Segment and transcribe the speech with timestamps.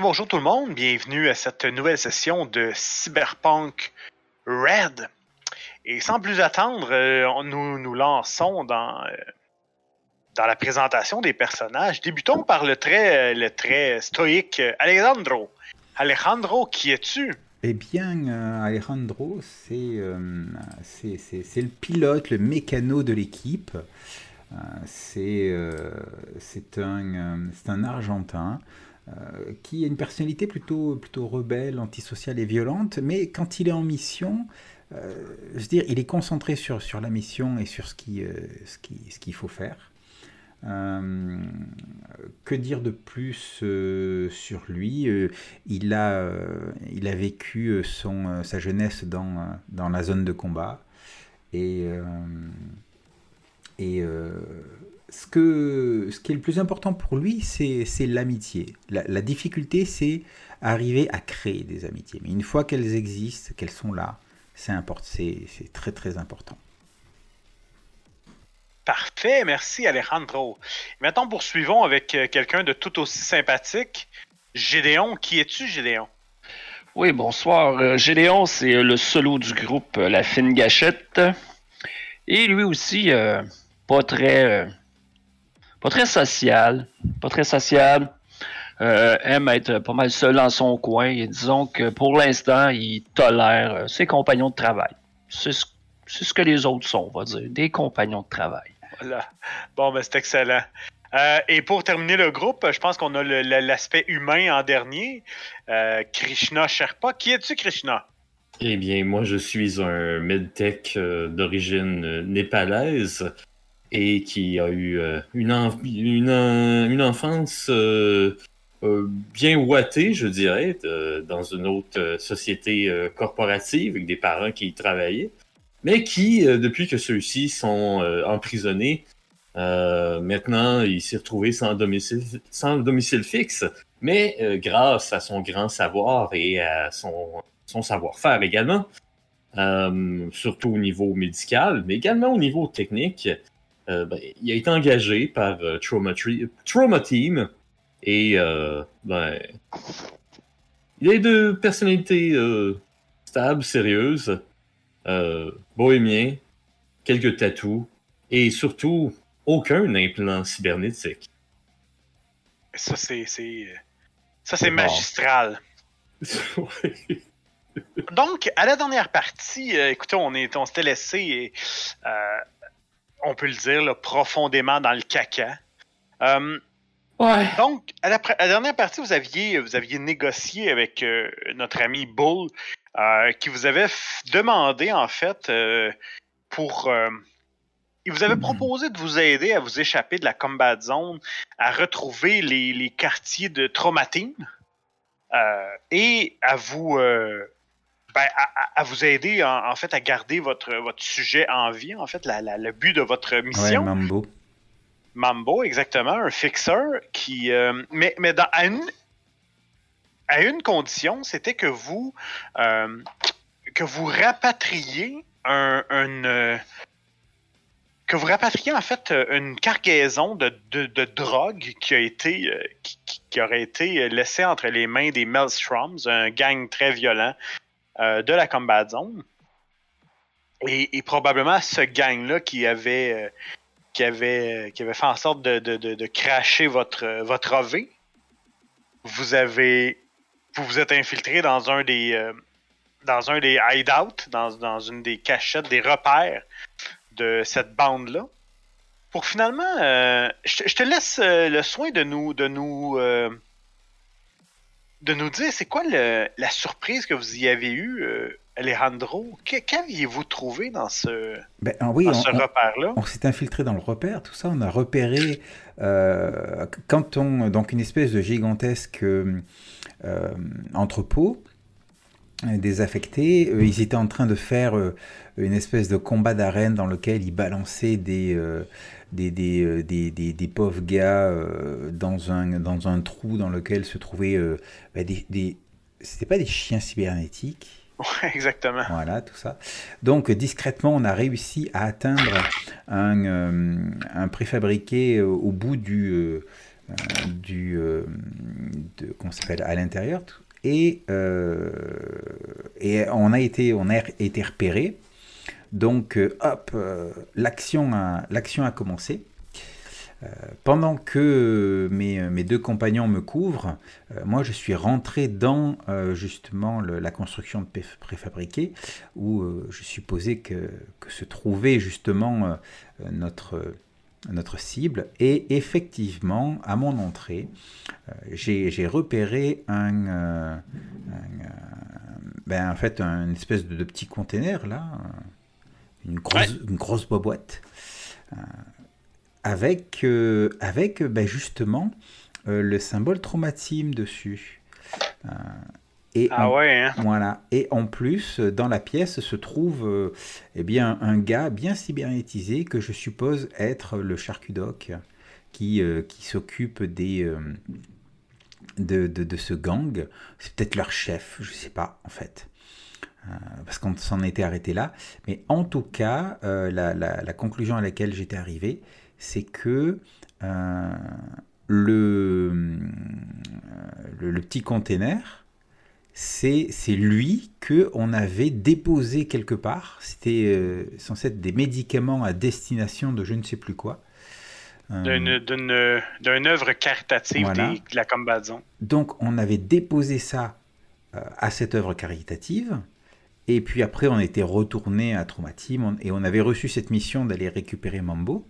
[0.00, 3.92] Bonjour tout le monde, bienvenue à cette nouvelle session de Cyberpunk
[4.46, 5.08] Red.
[5.84, 9.10] Et sans plus attendre, euh, nous nous lançons dans, euh,
[10.36, 12.00] dans la présentation des personnages.
[12.00, 15.50] Débutons par le très, le très stoïque Alejandro.
[15.96, 17.34] Alejandro, qui es-tu?
[17.62, 20.46] Eh bien, euh, Alejandro, c'est euh,
[20.82, 23.72] c'est- le pilote, le mécano de l'équipe.
[23.74, 25.92] Euh, c'est euh,
[26.38, 28.60] c'est un, euh, c'est un Argentin
[29.08, 33.72] euh, qui a une personnalité plutôt, plutôt rebelle, antisociale et violente, mais quand il est
[33.72, 34.46] en mission,
[34.92, 35.24] euh,
[35.68, 38.32] dire, il est concentré sur, sur la mission et sur ce qui, euh,
[38.66, 39.90] ce qui, ce qu'il faut faire.
[40.64, 41.38] Euh,
[42.44, 43.64] que dire de plus
[44.30, 45.08] sur lui?
[45.66, 46.30] Il, a,
[46.92, 50.84] il a vécu son, sa jeunesse dans, dans la zone de combat.
[51.52, 51.86] Et,
[53.78, 54.04] et
[55.10, 58.74] ce, que, ce qui est le plus important pour lui, c'est c'est l'amitié.
[58.88, 60.22] La, la difficulté, c'est
[60.62, 62.20] arriver à créer des amitiés.
[62.22, 64.18] Mais une fois qu'elles existent, qu'elles sont là,
[64.54, 66.56] c'est import- c'est c'est très très important.
[68.84, 70.58] Parfait, merci Alejandro.
[71.00, 74.08] Maintenant, poursuivons avec euh, quelqu'un de tout aussi sympathique.
[74.54, 76.08] Gédéon, qui es-tu, Gédéon?
[76.96, 77.78] Oui, bonsoir.
[77.78, 81.20] Euh, Gédéon, c'est euh, le solo du groupe La Fine Gâchette.
[82.26, 83.42] Et lui aussi, euh,
[83.86, 84.66] pas très euh,
[85.80, 86.86] pas très social.
[87.20, 88.12] Pas très social.
[88.80, 91.06] Euh, aime être pas mal seul dans son coin.
[91.06, 94.92] Et disons que pour l'instant, il tolère euh, ses compagnons de travail.
[95.28, 97.42] C'est ce, que les autres sont, on va dire.
[97.50, 98.70] Des compagnons de travail.
[99.00, 99.26] Voilà.
[99.76, 100.62] Bon, ben c'est excellent.
[101.14, 105.24] Euh, et pour terminer le groupe, je pense qu'on a l'aspect humain en dernier.
[105.68, 107.12] Euh, Krishna Sherpa.
[107.12, 108.06] Qui es-tu, Krishna?
[108.60, 113.32] Eh bien, moi, je suis un medtech euh, d'origine euh, népalaise
[113.92, 115.50] et qui a eu euh, une,
[115.84, 118.36] une, en- une enfance euh,
[118.82, 120.78] euh, bien ouatée, je dirais,
[121.26, 125.30] dans une autre euh, société euh, corporative avec des parents qui y travaillaient,
[125.84, 129.04] mais qui, euh, depuis que ceux-ci sont euh, emprisonnés,
[129.56, 133.64] euh, maintenant, il s'est retrouvé sans domicile, sans domicile fixe,
[134.00, 138.86] mais euh, grâce à son grand savoir et à son son savoir-faire également,
[139.58, 143.28] euh, surtout au niveau médical, mais également au niveau technique.
[143.90, 147.48] Euh, ben, il a été engagé par euh, Trauma, Team
[148.02, 149.38] et euh, ben,
[151.00, 152.80] il est de personnalité euh,
[153.24, 154.40] stable, sérieuse,
[155.06, 156.36] euh, bohémien,
[157.04, 157.86] quelques tatous
[158.30, 159.12] et surtout
[159.44, 161.28] aucun implant cybernétique.
[162.74, 163.24] Ça, c'est.
[164.44, 165.60] Ça, c'est magistral.
[168.12, 171.52] Donc, à la dernière partie, euh, écoutez, on est, on s'était laissé,
[172.04, 172.38] euh,
[173.22, 175.58] on peut le dire, là, profondément dans le caca.
[176.22, 176.58] Euh,
[177.18, 177.46] ouais.
[177.56, 181.30] donc, à la, pr- à la dernière partie, vous aviez, vous aviez négocié avec euh,
[181.54, 182.48] notre ami Bull,
[182.98, 183.86] euh, qui vous avait
[184.32, 185.50] demandé, en fait,
[186.48, 186.92] pour.
[188.04, 191.20] il vous avait proposé de vous aider à vous échapper de la combat zone,
[191.58, 194.34] à retrouver les, les quartiers de Traumatine
[195.34, 196.98] euh, et à vous.
[198.14, 198.26] Ben,
[198.74, 202.24] à, vous aider en, en fait à garder votre, votre sujet en vie, en fait,
[202.26, 203.82] la- la- le but de votre Ouais, mission.
[203.84, 204.26] Mambo.
[205.14, 207.50] Mambo, exactement, un fixeur qui.
[207.52, 208.80] euh, mais mais dans, à, une,
[210.28, 212.14] à une condition, c'était que vous.
[212.58, 213.02] euh,
[213.74, 215.84] que vous rapatriez un.
[215.90, 216.58] un, euh,
[218.06, 222.50] que vous rapatriez en fait une cargaison de, de, de drogue qui a été
[222.82, 227.34] qui, qui- qui aurait été laissée entre les mains des Maelstroms, un gang très violent
[228.00, 229.22] euh, de la Combat Zone.
[230.66, 233.28] Et, probablement ce gang-là qui avait euh,
[233.94, 237.86] qui avait, qui avait fait en sorte de, de, de, cracher votre, votre AV.
[239.04, 239.98] Vous avez.
[240.54, 242.12] Vous vous êtes infiltré dans un des.
[242.12, 242.32] euh,
[243.04, 246.42] dans un des hideouts, dans, dans une des cachettes, des repères
[247.12, 248.26] de cette bande-là.
[249.10, 249.76] Pour finalement.
[249.80, 252.34] euh, je, te- laisse euh, le soin de nous.
[252.34, 252.98] de nous.
[255.02, 259.38] De nous dire c'est quoi le- la surprise que vous y avez eue, euh, Alejandro?
[259.44, 262.92] Qu'aviez-vous trouvé dans ce, Ben, ah oui, dans on- ce on- repère-là?
[262.96, 264.48] On s'est infiltré dans le repère, tout ça.
[264.52, 265.40] On a repéré
[265.80, 269.40] euh, quand on donc une espèce de gigantesque euh,
[270.74, 271.42] entrepôt
[272.44, 273.52] désaffecté.
[273.60, 274.72] Ils étaient en train de faire
[275.36, 278.34] une espèce de combat d'arène dans lequel ils balançaient des
[279.12, 283.48] des, des, euh, des, des- des pauvres gars euh, dans un dans un trou dans
[283.48, 284.56] lequel se trouvaient euh,
[284.94, 285.56] ben, des,
[286.00, 287.86] c'était pas des chiens cybernétiques.
[287.98, 288.82] Ouais, exactement.
[288.88, 289.58] Voilà, tout ça.
[290.02, 292.32] Donc, discrètement, on a réussi à atteindre
[292.88, 293.76] un, euh,
[294.14, 296.40] un préfabriqué au bout du, euh,
[297.26, 298.04] du, euh,
[298.96, 300.22] de qu'on s'appelle à l'intérieur.
[300.64, 301.02] Et,
[302.80, 304.96] et on a été, on a été repéré.
[305.72, 309.24] Donc, euh, hop, euh, l'action a, commencé.
[310.22, 310.26] Euh,
[310.64, 313.78] pendant que mes, deux compagnons me couvrent,
[314.26, 315.78] moi je suis rentré dans
[316.12, 317.66] justement la construction de
[318.00, 318.74] préfabriqués
[319.16, 320.70] où je supposais que,
[321.08, 322.58] se trouvait justement
[323.10, 323.62] notre,
[324.58, 325.06] cible.
[325.20, 327.48] Et effectivement, à mon entrée,
[328.30, 330.62] j'ai repéré un, un,
[332.46, 334.98] ben, en fait, une espèce de petit container là,
[336.06, 336.60] une grosse, ouais.
[336.68, 337.62] une grosse boîte
[339.42, 341.90] avec, euh, avec ben justement
[342.48, 344.60] euh, le symbole traumatisme dessus.
[345.26, 345.28] Euh,
[346.14, 346.94] et ah en, ouais, hein?
[346.98, 347.42] Voilà.
[347.52, 350.12] Et en plus, dans la pièce se trouve euh,
[350.56, 354.92] eh bien, un gars bien cybernétisé que je suppose être le charcudoc
[355.52, 357.38] qui, euh, qui s'occupe des, euh,
[358.76, 360.08] de, de, de, ce gang.
[360.38, 362.48] C'est peut-être leur chef, je ne sais pas en fait.
[363.64, 364.92] Parce qu'on s'en était arrêté là.
[365.26, 368.80] Mais en tout cas, la, la, la conclusion à laquelle j'étais arrivé,
[369.20, 370.00] c'est que
[370.42, 370.92] euh,
[371.68, 372.52] le,
[374.18, 375.44] le, le, petit container,
[376.14, 379.98] c'est lui qu'on avait déposé quelque part.
[380.00, 384.02] C'était euh, censé être des médicaments à destination de je ne sais plus quoi.
[384.90, 387.74] Euh, D'une œuvre caritative voilà.
[387.74, 388.62] de la Combazzon.
[388.80, 390.58] Donc on avait déposé ça
[391.14, 392.80] euh, à cette œuvre caritative.
[393.52, 397.48] Et puis après, on était retourné à Traumatim et on avait reçu cette mission d'aller
[397.48, 398.46] récupérer Mambo.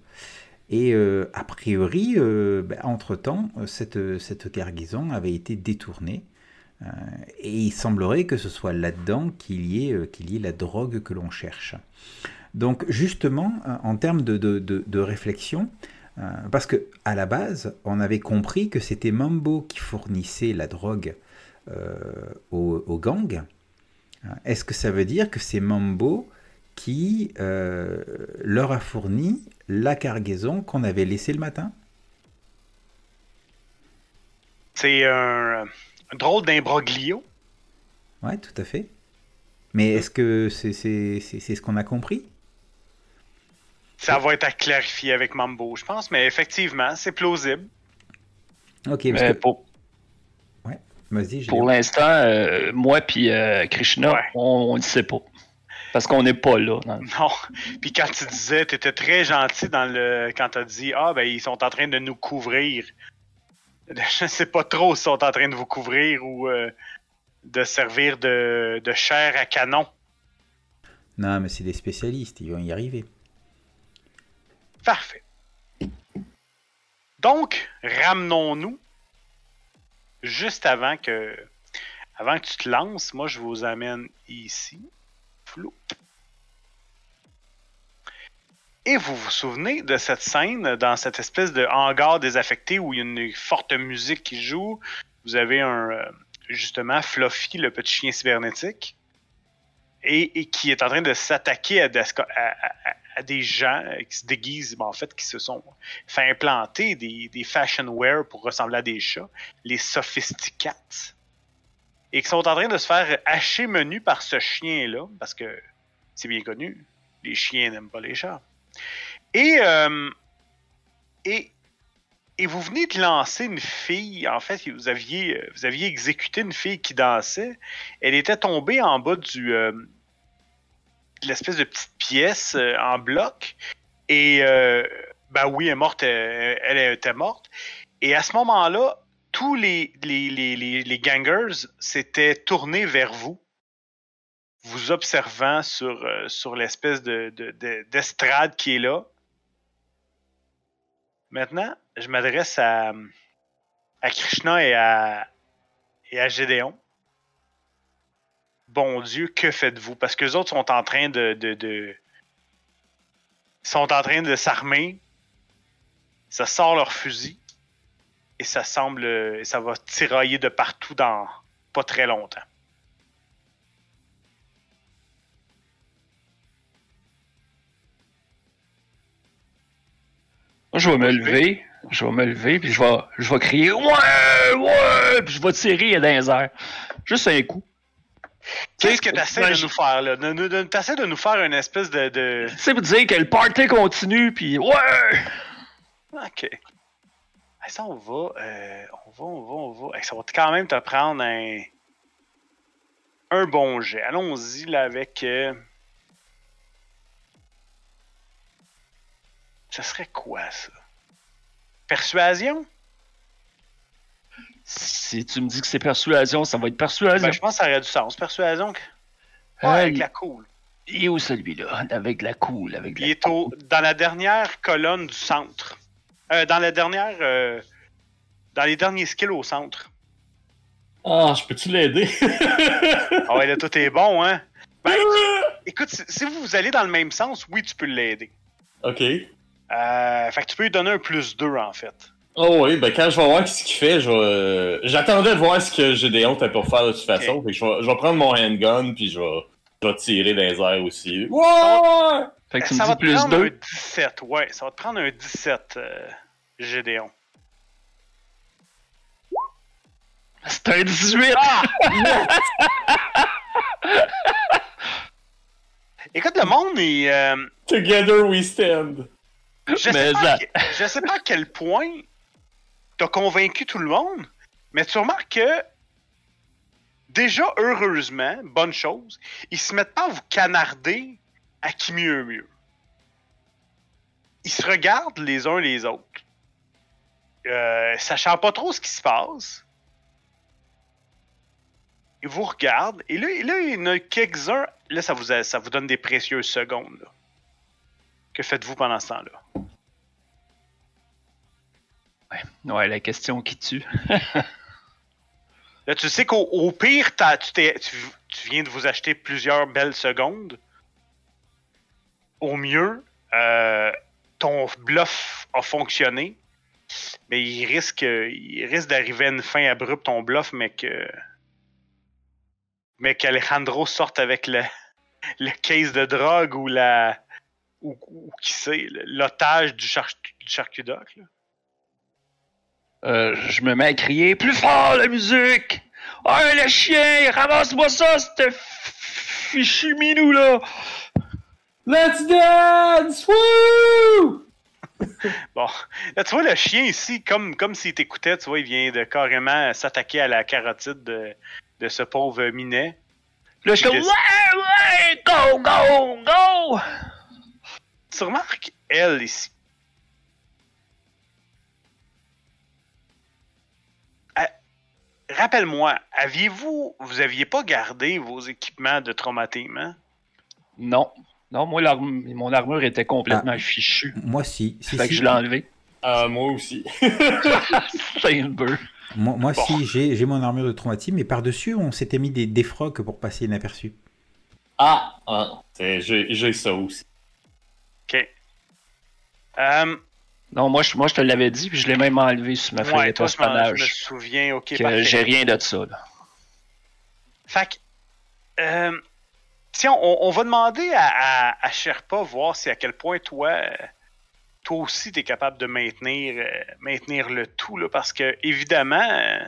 [0.69, 6.23] Et euh, a priori, euh, ben, entre-temps, cette, cargaison avait été détournée.
[6.83, 6.87] Euh,
[7.39, 11.77] et il semblerait que ce soit là-dedans qu'il y, ait, la drogue que l'on cherche.
[12.53, 15.71] Donc justement, en termes de, réflexion,
[16.51, 21.15] parce que à la base, on avait compris que c'était Mambo qui fournissait la drogue
[22.51, 23.45] au, au, gang.
[24.45, 26.29] Est-ce que ça veut dire que c'est Mambo
[26.75, 28.03] qui euh,
[28.43, 31.73] leur a fourni la cargaison qu'on avait laissée le matin?
[34.75, 37.23] C'est un, un, drôle d'imbroglio.
[38.23, 38.87] Ouais, tout à fait.
[39.73, 42.25] Mais est-ce que c'est c'est ce qu'on a compris?
[43.99, 47.67] Ça va être à clarifier avec Mambo, je pense, mais effectivement, c'est plausible.
[48.89, 49.39] Ok, mais que...
[49.39, 49.70] pour, ouais, vas-y.
[51.49, 54.21] Pour l'instant, euh, moi puis euh, Krishna, ouais.
[54.35, 55.21] on ne sait pas.
[55.93, 56.79] Parce qu'on n'est pas là.
[56.87, 57.01] Non.
[57.19, 57.31] non.
[57.81, 61.13] Puis quand tu disais, tu étais très gentil dans le quand tu as dit Ah,
[61.15, 62.85] ben ils sont en train de nous couvrir.
[63.89, 66.71] Je ne sais pas trop s'ils sont en train de vous couvrir ou euh,
[67.43, 69.87] de servir de, de chair à canon.
[71.19, 73.05] Non, mais c'est des spécialistes, ils vont y arriver.
[74.85, 75.25] Parfait.
[77.19, 78.79] Donc, ramenons-nous
[80.23, 81.37] juste avant que
[82.17, 84.81] avant que tu te lances, moi je vous amène ici.
[85.47, 85.73] Flou.
[88.85, 92.97] Et vous vous souvenez de cette scène dans cette espèce de hangar désaffecté où il
[92.97, 94.81] y a une forte musique qui joue?
[95.25, 95.91] Vous avez un
[96.49, 98.97] justement Fluffy, le petit chien cybernétique,
[100.03, 104.19] et, et qui est en train de s'attaquer à, à, à, à, des gens qui
[104.19, 105.63] se déguisent, ben, en fait, qui se sont
[106.07, 109.29] fait implanter des, des fashion wear pour ressembler à des chats,
[109.65, 111.15] les sophisticates
[112.13, 115.61] et qui sont en train de se faire hacher menu par ce chien-là, parce que
[116.15, 116.85] c'est bien connu,
[117.23, 118.43] les chiens n'aiment pas les chats.
[119.33, 120.11] Et, euh,
[121.25, 121.53] et,
[122.39, 126.53] et vous venez de lancer une fille, en fait, vous aviez, vous aviez exécuté une
[126.53, 127.59] fille qui dansait.
[128.01, 129.73] Elle était tombée en bas du, euh,
[131.23, 133.57] l'espèce de petite pièce euh, en bloc.
[134.09, 134.83] Et, euh,
[135.31, 137.49] ben oui, elle est morte, elle, elle était morte.
[138.01, 138.99] Et à ce moment-là,
[139.33, 143.41] tous les, les, les, les, gangers s'étaient tournés vers vous,
[144.65, 147.31] vous observant sur, euh, sur l'espèce de,
[147.91, 149.05] d'estrade de, qui est là.
[151.31, 152.93] Maintenant, je m'adresse à,
[154.03, 155.29] à Krishna et à,
[156.11, 156.77] et à Gédéon.
[158.71, 159.97] Bon Dieu, que faites-vous?
[159.97, 161.97] Parce que les autres sont en train de, de, de
[163.65, 165.01] sont en train de s'armer.
[166.29, 167.37] Ça sort leur fusil
[168.39, 171.27] et ça semble et ça va tirailler de partout dans
[171.73, 172.41] pas très longtemps.
[180.73, 183.73] Moi, je vais me lever, je vais me lever, puis je vais, je vais crier
[183.73, 186.51] Ouais, ouais, puis je vais tirer dans les airs.
[187.05, 187.65] Juste un coup.
[188.79, 190.17] Qu'est-ce que tu essaies de nous faire, là?
[190.17, 192.09] Tu essaies de nous faire une espèce de.
[192.09, 192.47] de...
[192.51, 195.25] Tu sais, vous dire que le party continue, puis ouais!
[196.13, 196.49] Ok
[197.69, 199.93] ça, on va, euh, on va, on va, on va.
[199.95, 201.61] Fait que ça va quand même te prendre un,
[203.31, 204.03] un bon jet.
[204.03, 205.23] Allons-y là avec.
[205.23, 205.55] euh,
[209.71, 210.73] Ça serait quoi ça?
[211.87, 212.67] Persuasion?
[214.73, 217.27] Si tu me dis que c'est persuasion, ça va être persuasion.
[217.27, 218.15] Ben, je pense que ça aurait du sens.
[218.15, 218.73] Persuasion.
[219.63, 220.47] Ouais, avec la cool.
[220.87, 221.87] Il est où celui-là?
[221.91, 225.77] Avec la cool, avec Il la est au, dans la dernière colonne du centre.
[226.33, 227.17] Euh, dans la dernière.
[227.21, 227.61] euh,
[228.55, 229.91] dans les derniers skills au centre.
[231.05, 232.09] Ah, je peux-tu l'aider?
[233.29, 234.41] Ah ouais, là, tout est bon, hein?
[234.85, 234.95] Ben,
[235.67, 238.31] écoute, si, si vous allez dans le même sens, oui, tu peux l'aider.
[238.85, 239.01] ok.
[239.01, 241.95] Euh, fait que tu peux lui donner un plus 2, en fait.
[242.37, 244.17] Oh oui, ben quand je vais voir ce qu'il fait, je vais...
[244.17, 247.43] euh, J'attendais de voir ce que Gédéon était pour faire de toute façon.
[247.43, 249.47] Fait que je, vais, je vais prendre mon handgun, puis je vais,
[249.83, 251.27] je vais tirer dans les airs aussi.
[251.29, 252.25] Ouais!
[252.51, 253.45] Fait que tu ça me va dis plus prendre 2.
[253.47, 254.49] un 17, ouais.
[254.53, 256.09] Ça va te prendre un 17, euh,
[256.59, 257.11] Gédéon.
[260.47, 261.35] C'est un 18!
[266.15, 267.11] Écoute, le monde est.
[267.13, 269.07] euh, Together we stand.
[269.69, 270.47] je, sais Mais pas ça- que-
[270.79, 271.89] je sais pas à quel point
[273.01, 274.27] t'as convaincu tout le monde,
[274.73, 275.63] mais tu remarques que.
[277.09, 279.19] Déjà, heureusement, bonne chose,
[279.51, 281.19] ils se mettent pas à vous canarder
[281.63, 282.49] à qui mieux mieux.
[284.45, 286.05] Ils se regardent les uns les autres.
[287.47, 289.65] Euh, sachant pas trop ce qui se passe.
[292.23, 293.03] Ils vous regardent.
[293.09, 294.67] Et là, il y en a quelques-uns.
[294.91, 297.05] Là, ça vous, a- ça vous donne des précieuses secondes.
[298.35, 299.63] Que faites-vous pendant ce temps-là?
[302.65, 303.85] Ouais, la question qui tue.
[305.87, 307.97] Là, tu sais qu'au au pire, tu,
[308.49, 310.59] viens de vous acheter plusieurs belles secondes.
[312.41, 313.93] Au mieux, euh,
[314.39, 316.37] ton bluff a fonctionné.
[317.29, 321.09] Mais il risque, il risque d'arriver à une fin abrupte, ton bluff, mais que.
[322.99, 324.63] Mais qu'Alejandro sorte avec le,
[325.63, 327.19] case de drogue ou la.
[327.83, 327.99] Ou,
[328.43, 330.09] qui sait, l'otage du, char,
[330.47, 330.85] du.
[333.05, 335.81] Euh, je me mets à crier plus fort la musique!
[336.25, 337.31] Ah, le chien!
[337.31, 340.61] Ramasse-moi ça, ce fichu minou là!
[341.87, 343.27] Let's dance!
[343.27, 344.47] Woo!
[345.55, 345.67] Bon,
[346.15, 349.05] là, tu vois, le chien ici, comme, comme s'il t'écoutait, tu vois, il vient de
[349.05, 351.35] carrément s'attaquer à la carotide de,
[351.81, 352.99] de ce pauvre minet.
[353.65, 355.23] Là, je ouais!
[355.27, 356.79] Go, go, go!
[358.11, 359.51] Tu remarques, elle ici.
[365.37, 369.97] Rappelle-moi, aviez-vous, vous aviez pas gardé vos équipements de traumatisme, hein?
[370.79, 371.11] Non.
[371.53, 374.15] Non, moi, mon armure était complètement fichue.
[374.23, 374.77] Moi, si.
[374.81, 375.15] si, Fait que si.
[375.17, 375.67] je l'ai enlevé.
[376.03, 376.85] Ah, moi aussi.
[378.23, 378.79] C'est une beurre.
[379.17, 379.65] Moi, moi Bon.
[379.67, 383.19] si, j'ai j'ai mon armure de traumatisme, mais par-dessus, on s'était mis des défroques pour
[383.19, 383.93] passer inaperçu.
[384.79, 387.05] Ah, ah c'est- j'ai j'ai ça aussi.
[388.09, 388.29] OK.
[389.59, 389.97] Euh,
[390.53, 392.85] Non, moi, je, moi, je te l'avais dit, puis je l'ai même enlevé sur ma
[392.85, 396.05] feuille ouais, de toi, je, me souviens, OK, Que j'ai rien de ça, là.
[397.47, 399.01] Fait que, euh,
[399.73, 403.61] tiens, on, on va demander à, à, à Sherpa voir si à quel point toi,
[404.65, 409.01] toi aussi, tu es capable de maintenir, euh, maintenir le tout, là, parce que, évidemment,
[409.01, 409.39] euh,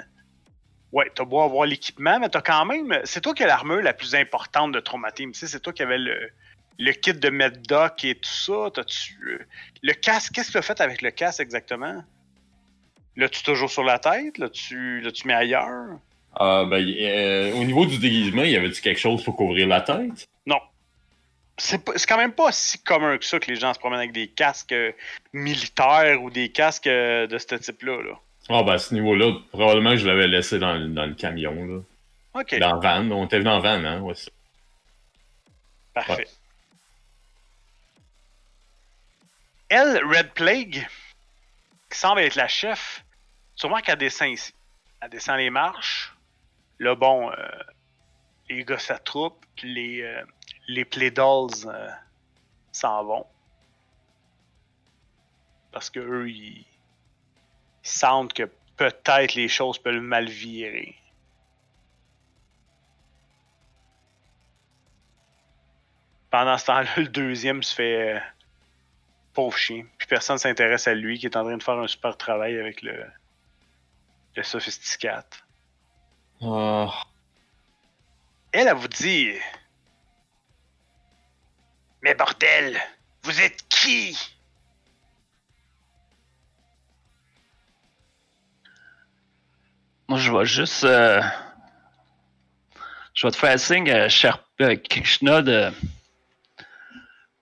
[0.93, 3.01] ouais, t'as beau avoir l'équipement, mais t'as quand même.
[3.05, 5.33] C'est toi qui as l'armure la plus importante de Traumatisme.
[5.33, 6.31] Tu sais, c'est toi qui avais le,
[6.79, 8.71] le kit de Meddoc et tout ça.
[8.75, 9.17] T'as-tu.
[9.29, 9.39] euh,
[9.83, 12.03] le casque, qu'est-ce que tu as fait avec le casque exactement?
[13.17, 14.39] L'as-tu toujours sur la tête?
[14.39, 15.99] L'as-tu l'as-tu mis ailleurs?
[16.35, 20.27] Ah, ben, euh, au niveau du déguisement, y avait-tu quelque chose pour couvrir la tête?
[20.47, 20.59] Non.
[21.59, 23.99] C'est pas- c'est quand même pas si commun que ça que les gens se promènent
[23.99, 24.93] avec des casques euh,
[25.35, 28.03] militaires ou des casques de ce type-là.
[28.03, 28.19] Là.
[28.49, 31.55] Ah, ben, à ce niveau-là, probablement que je l'avais laissé dans, le- dans le camion,
[31.67, 31.81] là.
[32.41, 33.11] Ok, Dans van.
[33.11, 34.01] On était dans le van, hein?
[34.01, 34.15] Ouais,
[35.93, 36.13] parfait.
[36.17, 36.27] ouais.
[39.75, 40.87] Elle, Red Plague,
[41.89, 43.07] qui semble être la chef,
[43.55, 44.53] sûrement qu'elle descend ici.
[45.01, 46.15] Elle descend les marches.
[46.79, 47.35] Là, bon, euh,
[48.51, 50.23] les gars s'attroupent, les, euh,
[50.69, 51.89] les Playdolls euh,
[52.71, 53.27] s'en vont.
[55.71, 56.67] Parce que eux, ils, ils
[57.83, 60.95] sentent que peut-être les choses peuvent mal virer.
[66.29, 68.23] Pendant ce temps-là, le deuxième se fait.
[69.33, 69.85] Euh, pauvre chien.
[69.99, 72.83] Puis personne s'intéresse à lui qui est en train de faire un super travail avec
[72.83, 73.05] le.
[74.37, 75.43] le sophisticate.
[76.43, 76.91] Ah,
[78.53, 79.33] Elle, elle vous dit.
[82.03, 82.81] Mais bordel,
[83.23, 84.19] vous êtes qui?
[90.09, 90.85] Moi, je vais juste.
[90.85, 91.23] euh,
[93.15, 95.73] je vais te faire signe, euh, cher euh, Krishna, de.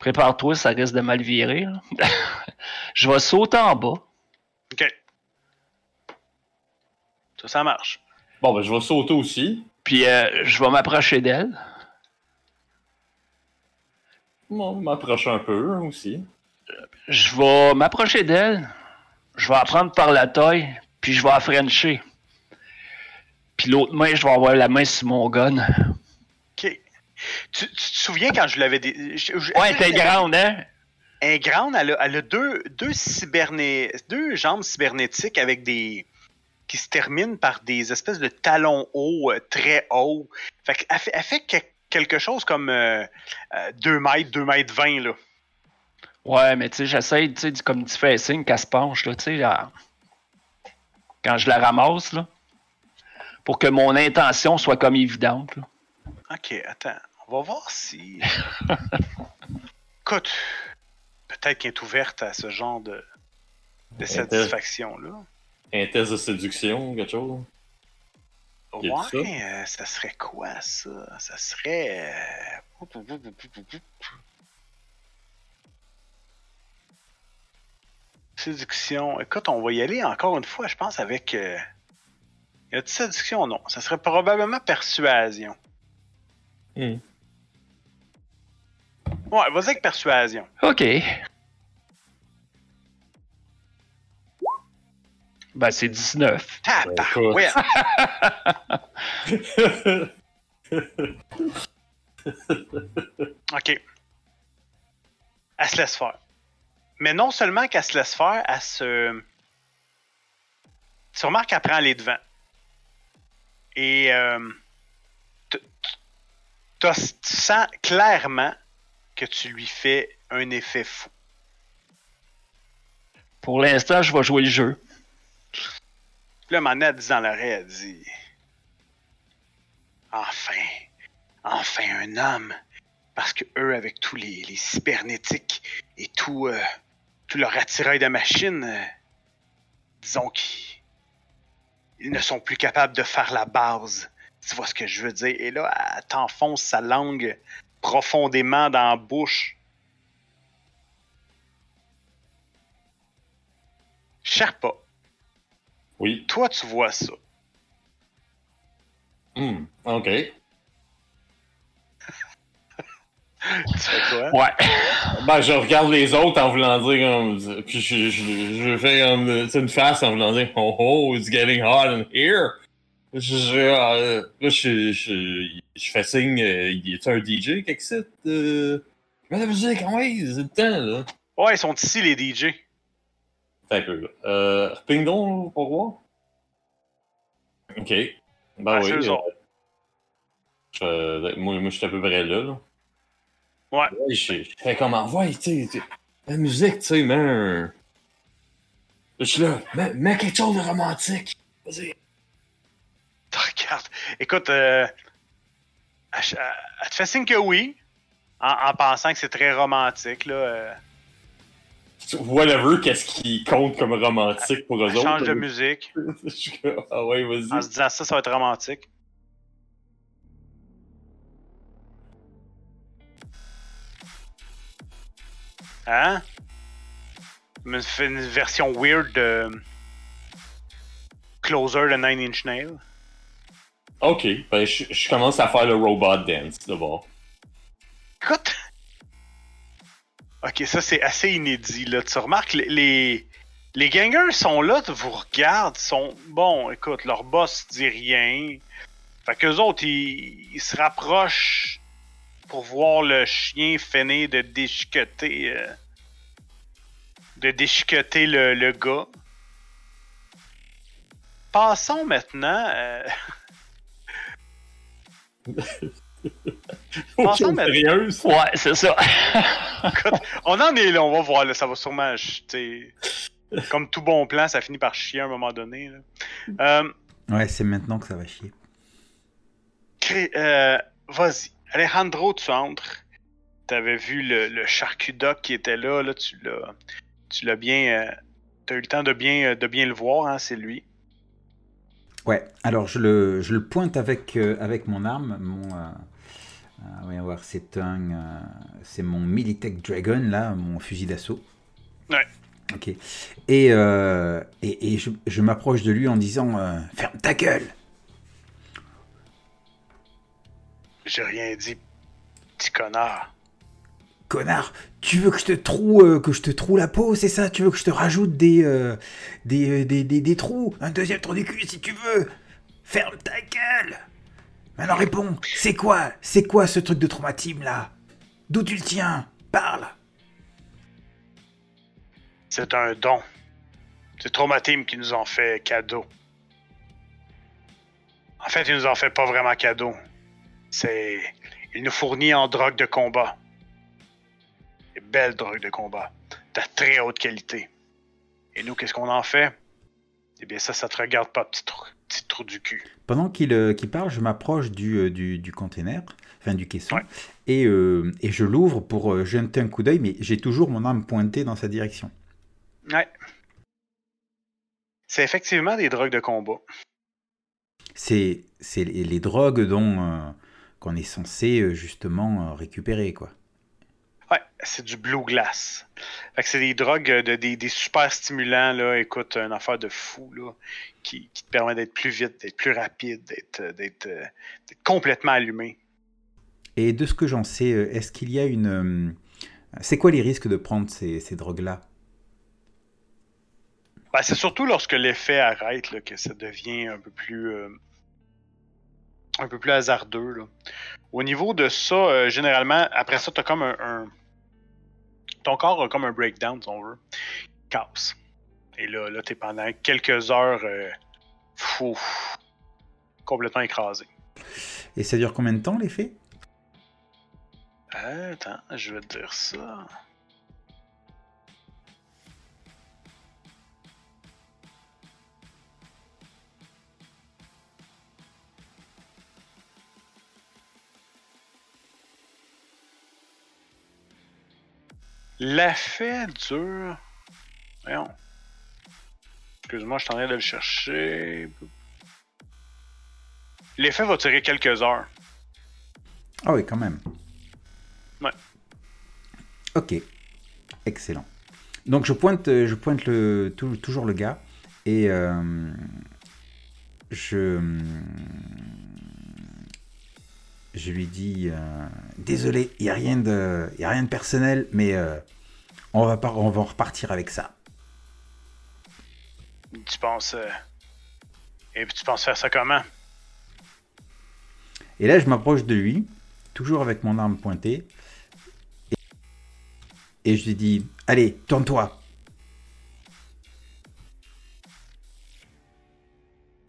[0.01, 1.67] Prépare-toi, ça risque de mal virer.
[2.95, 3.95] je vais sauter en bas.
[4.73, 4.85] OK.
[7.41, 8.01] Ça, ça marche.
[8.41, 9.63] Bon, ben, je vais sauter aussi.
[9.85, 11.57] Puis euh, je vais m'approcher d'elle.
[14.49, 16.25] Bon, m'approcher un peu hein, aussi.
[17.07, 18.69] Je vais m'approcher d'elle.
[19.37, 20.81] Je vais la prendre par la taille.
[21.03, 22.03] Puis je vais la frencher.
[23.57, 25.57] Puis l'autre main, je vais avoir la main sur mon gun.
[27.53, 28.79] Tu, tu te souviens quand je l'avais...
[28.79, 29.17] dé-
[29.57, 30.57] Ouais, t'es grande, hein?
[31.21, 36.07] Elle est grande, elle a, elle a deux, deux, cyberné- deux jambes cybernétiques avec des.
[36.67, 40.31] qui se terminent par des espèces de talons hauts, euh, très hauts.
[40.65, 42.69] Fait qu'elle fait, elle fait que- quelque chose comme
[43.83, 45.13] 2 mètres, 2 mètres 20, là.
[46.25, 49.15] Ouais, mais tu sais, j'essaye, tu sais, comme tu fais signe qu'elle se penche, là,
[49.17, 49.73] tu sais, là,
[51.25, 52.29] quand je la ramasse, là,
[53.45, 55.57] pour que mon intention soit comme évidente.
[55.57, 55.63] là.
[56.31, 56.97] Ok, attends.
[57.33, 58.21] On va voir si.
[60.01, 60.33] Écoute,
[61.29, 63.05] peut-être qu'elle est ouverte à ce genre de,
[63.93, 65.23] de satisfaction-là.
[65.73, 67.41] Un test de séduction, quelque chose?
[68.73, 69.19] A Ouais, ça?
[69.19, 71.19] euh, ça serait quoi ça?
[71.21, 72.13] Ça serait.
[72.13, 72.61] euh,
[78.35, 79.21] Séduction.
[79.21, 81.35] Écoute, on va y aller encore une fois, je pense, avec.
[81.35, 81.57] Euh...
[82.73, 83.47] Y a-t-il séduction?
[83.47, 83.61] Non.
[83.69, 85.55] Ça serait probablement persuasion.
[86.75, 86.97] Hmm.
[89.31, 90.47] Ouais, vas-y avec persuasion.
[90.63, 90.83] OK.
[95.55, 96.61] Ben, c'est 19.
[96.63, 97.55] Tabarouette!
[103.53, 103.81] OK.
[105.59, 106.19] Elle se laisse faire.
[107.01, 109.23] Mais non seulement qu'elle se laisse faire, elle se.
[111.13, 112.19] Tu remarques qu'elle prend les devants.
[113.77, 114.13] Et.
[114.13, 114.49] euh,
[115.51, 116.89] tu
[117.23, 118.55] sens clairement
[119.21, 121.11] que tu lui fais un effet fou.
[123.43, 124.83] Pour l'instant, je vais jouer le jeu.
[126.49, 128.07] Là, Manette dit dans l'oreille, elle dit
[130.11, 130.65] Enfin,
[131.45, 132.55] enfin un homme.
[133.15, 135.63] Parce que eux, avec tous les, les cybernétiques
[135.99, 136.59] et tout, euh,
[137.27, 138.85] tout leur attirail de machine, euh,
[140.01, 140.81] disons qu'ils
[141.99, 144.11] ils ne sont plus capables de faire la base.
[144.49, 145.37] Tu vois ce que je veux dire?
[145.39, 147.39] Et là, elle t'enfonce sa langue
[147.81, 149.57] profondément dans la bouche.
[154.23, 154.73] Sherpa,
[155.99, 156.25] Oui.
[156.29, 157.13] toi, tu vois ça.
[159.37, 159.65] Hmm.
[159.85, 160.09] Ok.
[163.73, 164.39] Tu fais quoi?
[164.39, 164.51] Ouais.
[165.27, 167.63] Ben, je regarde les autres en voulant dire comme.
[167.65, 168.23] Puis je, je,
[168.63, 171.87] je fais comme tu sais, une face en voulant dire Oh oh, it's getting hot
[171.89, 172.59] in here.
[173.15, 178.09] Je, je, euh, je, je, fais signe, euh, y a-tu un DJ qui excite?
[178.27, 178.85] Euh...
[179.31, 181.05] La musique, ouais, c'est le temps, là.
[181.37, 182.47] Ouais, ils sont ici, les DJ.
[183.71, 184.09] Attends un peu, là.
[184.25, 185.93] Euh, ping donc, pour voir?
[187.79, 187.89] Ok.
[188.59, 188.91] Ben Ah, oui.
[188.93, 189.01] euh,
[191.33, 192.61] je- moi, moi, je suis à peu près là, là.
[193.73, 193.87] Ouais.
[194.09, 195.81] je, je fais comme envoie, tu sais,
[196.27, 197.03] la musique, tu sais.
[197.07, 197.69] Là,
[199.21, 201.37] Je suis là, mets, mets quelque chose de romantique.
[201.65, 201.95] Vas-y.
[203.31, 203.87] Tu regardes.
[204.19, 204.87] Écoute, euh,
[206.13, 207.77] elle, te fait signe que oui,
[208.41, 210.27] en, en pensant que c'est très romantique.
[210.27, 210.75] Là, euh,
[212.19, 215.07] Whatever, qu'est-ce qui compte comme romantique pour eux elle autres.
[215.07, 215.93] change de musique
[216.91, 217.53] ah ouais, vas-y.
[217.53, 218.89] en se disant ça, ça va être romantique.
[225.87, 226.23] Hein?
[227.83, 229.51] Fait une version weird de
[231.43, 232.79] Closer de Nine Inch Nails?
[234.01, 237.07] Ok, ben je, commence à faire le robot dance d'abord.
[238.23, 238.57] Écoute.
[240.43, 241.85] Ok, ça c'est assez inédit.
[241.85, 242.03] Là.
[242.03, 243.27] Tu remarques, les-
[243.75, 246.15] les, gangers sont là, vous regardent, sont.
[246.29, 248.57] Bon, écoute, leur boss dit rien.
[249.27, 251.81] Fait qu'eux autres, ils, se rapprochent
[252.49, 255.51] pour voir le chien finir de déchiqueter.
[255.51, 255.67] euh,
[257.37, 259.07] de déchiqueter le, le gars.
[261.53, 262.65] Passons maintenant.
[262.75, 263.03] euh,
[267.17, 268.25] Ok, maintenant- sérieuse?
[268.25, 268.95] Ouais, c'est ça.
[269.85, 272.15] Écoute, on en est là, on va voir, là, ça va sûrement,
[272.47, 272.93] t'sais,
[273.71, 275.89] comme tout bon plan, ça finit par chier à un moment donné.
[275.89, 276.83] là.
[276.83, 276.93] Euh,
[277.31, 278.53] Ouais, c'est maintenant que ça va chier.
[280.01, 283.05] Cré- euh, Vas-y, Alejandro, tu entres.
[283.67, 286.75] T'avais vu le, le charcudoc qui était là, là tu l'as,
[287.29, 288.11] tu l'as bien, euh,
[288.67, 290.83] t'as eu le temps de bien, de bien le voir, hein, c'est lui.
[292.27, 295.39] Ouais, alors je le, je le pointe avec, euh, avec mon arme.
[295.41, 295.89] Mon, euh,
[296.81, 298.43] euh, voyons voir, c'est un,
[298.83, 301.43] c'est mon Militech Dragon, là, mon fusil d'assaut.
[302.11, 302.27] Ouais.
[302.75, 302.89] Ok.
[303.49, 306.57] Et, et, et je, je m'approche de lui en disant
[306.95, 307.67] Ferme ta gueule
[311.05, 311.77] J'ai rien dit,
[312.57, 313.35] petit connard.
[314.31, 317.29] Connard, tu veux que je te troue, euh, que je te troue la peau, c'est
[317.29, 317.51] ça?
[317.51, 318.97] Tu veux que je te rajoute des, euh,
[319.45, 320.73] des, des, des, des trous?
[320.81, 322.31] Un deuxième trou du cul si tu veux
[322.85, 323.99] Ferme ta gueule
[324.79, 327.91] Maintenant réponds, c'est quoi C'est quoi ce truc de traumatisme là?
[328.51, 329.27] D'où tu le tiens?
[329.51, 329.89] Parle
[332.49, 333.21] C'est un don.
[334.21, 336.07] C'est Traumatim qui nous en fait cadeau.
[338.39, 339.93] En fait, il nous en fait pas vraiment cadeau.
[340.71, 341.19] C'est.
[341.75, 343.37] Il nous fournit en drogue de combat.
[345.11, 346.13] Des belles drogues de combat.
[346.55, 347.69] De très haute qualité.
[348.55, 349.53] Et nous, qu'est-ce qu'on en fait?
[350.41, 352.85] Eh bien, ça, ça te regarde pas, petit trou, petit trou du cul.
[353.09, 356.03] Pendant qu'il euh, parle, je m'approche du, euh, du, du container,
[356.41, 357.03] enfin du caisson, Ouais.
[357.49, 360.85] et, euh, et je l'ouvre pour euh, jeter un coup d'œil, mais j'ai toujours mon
[360.85, 362.13] arme pointée dans sa direction.
[362.93, 363.09] Ouais.
[365.09, 366.61] C'est effectivement des drogues de combat.
[367.97, 368.45] C'est
[368.77, 370.31] les, drogues dont euh,
[370.79, 373.31] qu'on est censé justement récupérer, quoi.
[374.31, 375.87] Ouais, c'est du blue glass.
[376.37, 378.99] Fait que c'est des drogues, euh, de, des, des super stimulants, là.
[378.99, 380.53] Écoute, une affaire de fou, là,
[381.03, 384.25] qui, qui te permet d'être plus vite, d'être plus rapide, d'être, euh, d'être, euh,
[384.69, 385.79] d'être complètement allumé.
[386.77, 389.17] Et de ce que j'en sais, est-ce qu'il y a une...
[389.81, 391.81] c'est quoi les risques de prendre ces, ces drogues-là?
[394.13, 397.69] Ben, c'est surtout lorsque l'effet arrête, là, que ça devient un peu plus, euh,
[399.41, 400.45] un peu plus hasardeux, là.
[401.13, 404.09] Au niveau de ça, euh, généralement, après ça, t'as comme un, un-
[405.43, 406.99] Ton corps a comme un breakdown, si on veut.
[407.13, 408.15] Il casse.
[408.79, 410.61] Et là, là t'es pendant quelques heures...
[410.65, 410.91] euh,
[411.57, 411.97] fou,
[413.25, 414.07] complètement écrasé.
[414.97, 416.13] Et ça dure combien de temps, l'effet?
[417.97, 419.87] Euh, Attends, je vais te dire ça.
[435.41, 436.97] L'effet dure.
[437.85, 438.09] Voyons.
[439.65, 441.49] Excuse-moi, je suis en train de le chercher.
[443.79, 445.07] L'effet va durer quelques heures.
[446.45, 447.01] Ah oui, quand même.
[448.21, 448.31] Ouais.
[449.75, 449.95] Ok.
[450.85, 451.25] Excellent.
[451.87, 454.39] Donc je pointe, euh, je pointe le, tou- toujours le gars
[454.85, 455.73] et euh,
[457.11, 457.61] je,
[460.75, 464.69] je lui dis euh, désolé, il y a rien de, y a rien de personnel,
[464.73, 465.19] mais euh,
[465.93, 467.55] on va pas, on va repartir avec ça.
[469.87, 470.35] Tu penses.
[470.35, 470.49] euh,
[471.75, 472.83] Et tu penses faire ça comment?
[474.99, 476.07] Et là, je m'approche de lui,
[476.55, 477.87] toujours avec mon arme pointée,
[478.91, 478.97] et,
[480.25, 481.97] et je lui dis allez, tourne-toi.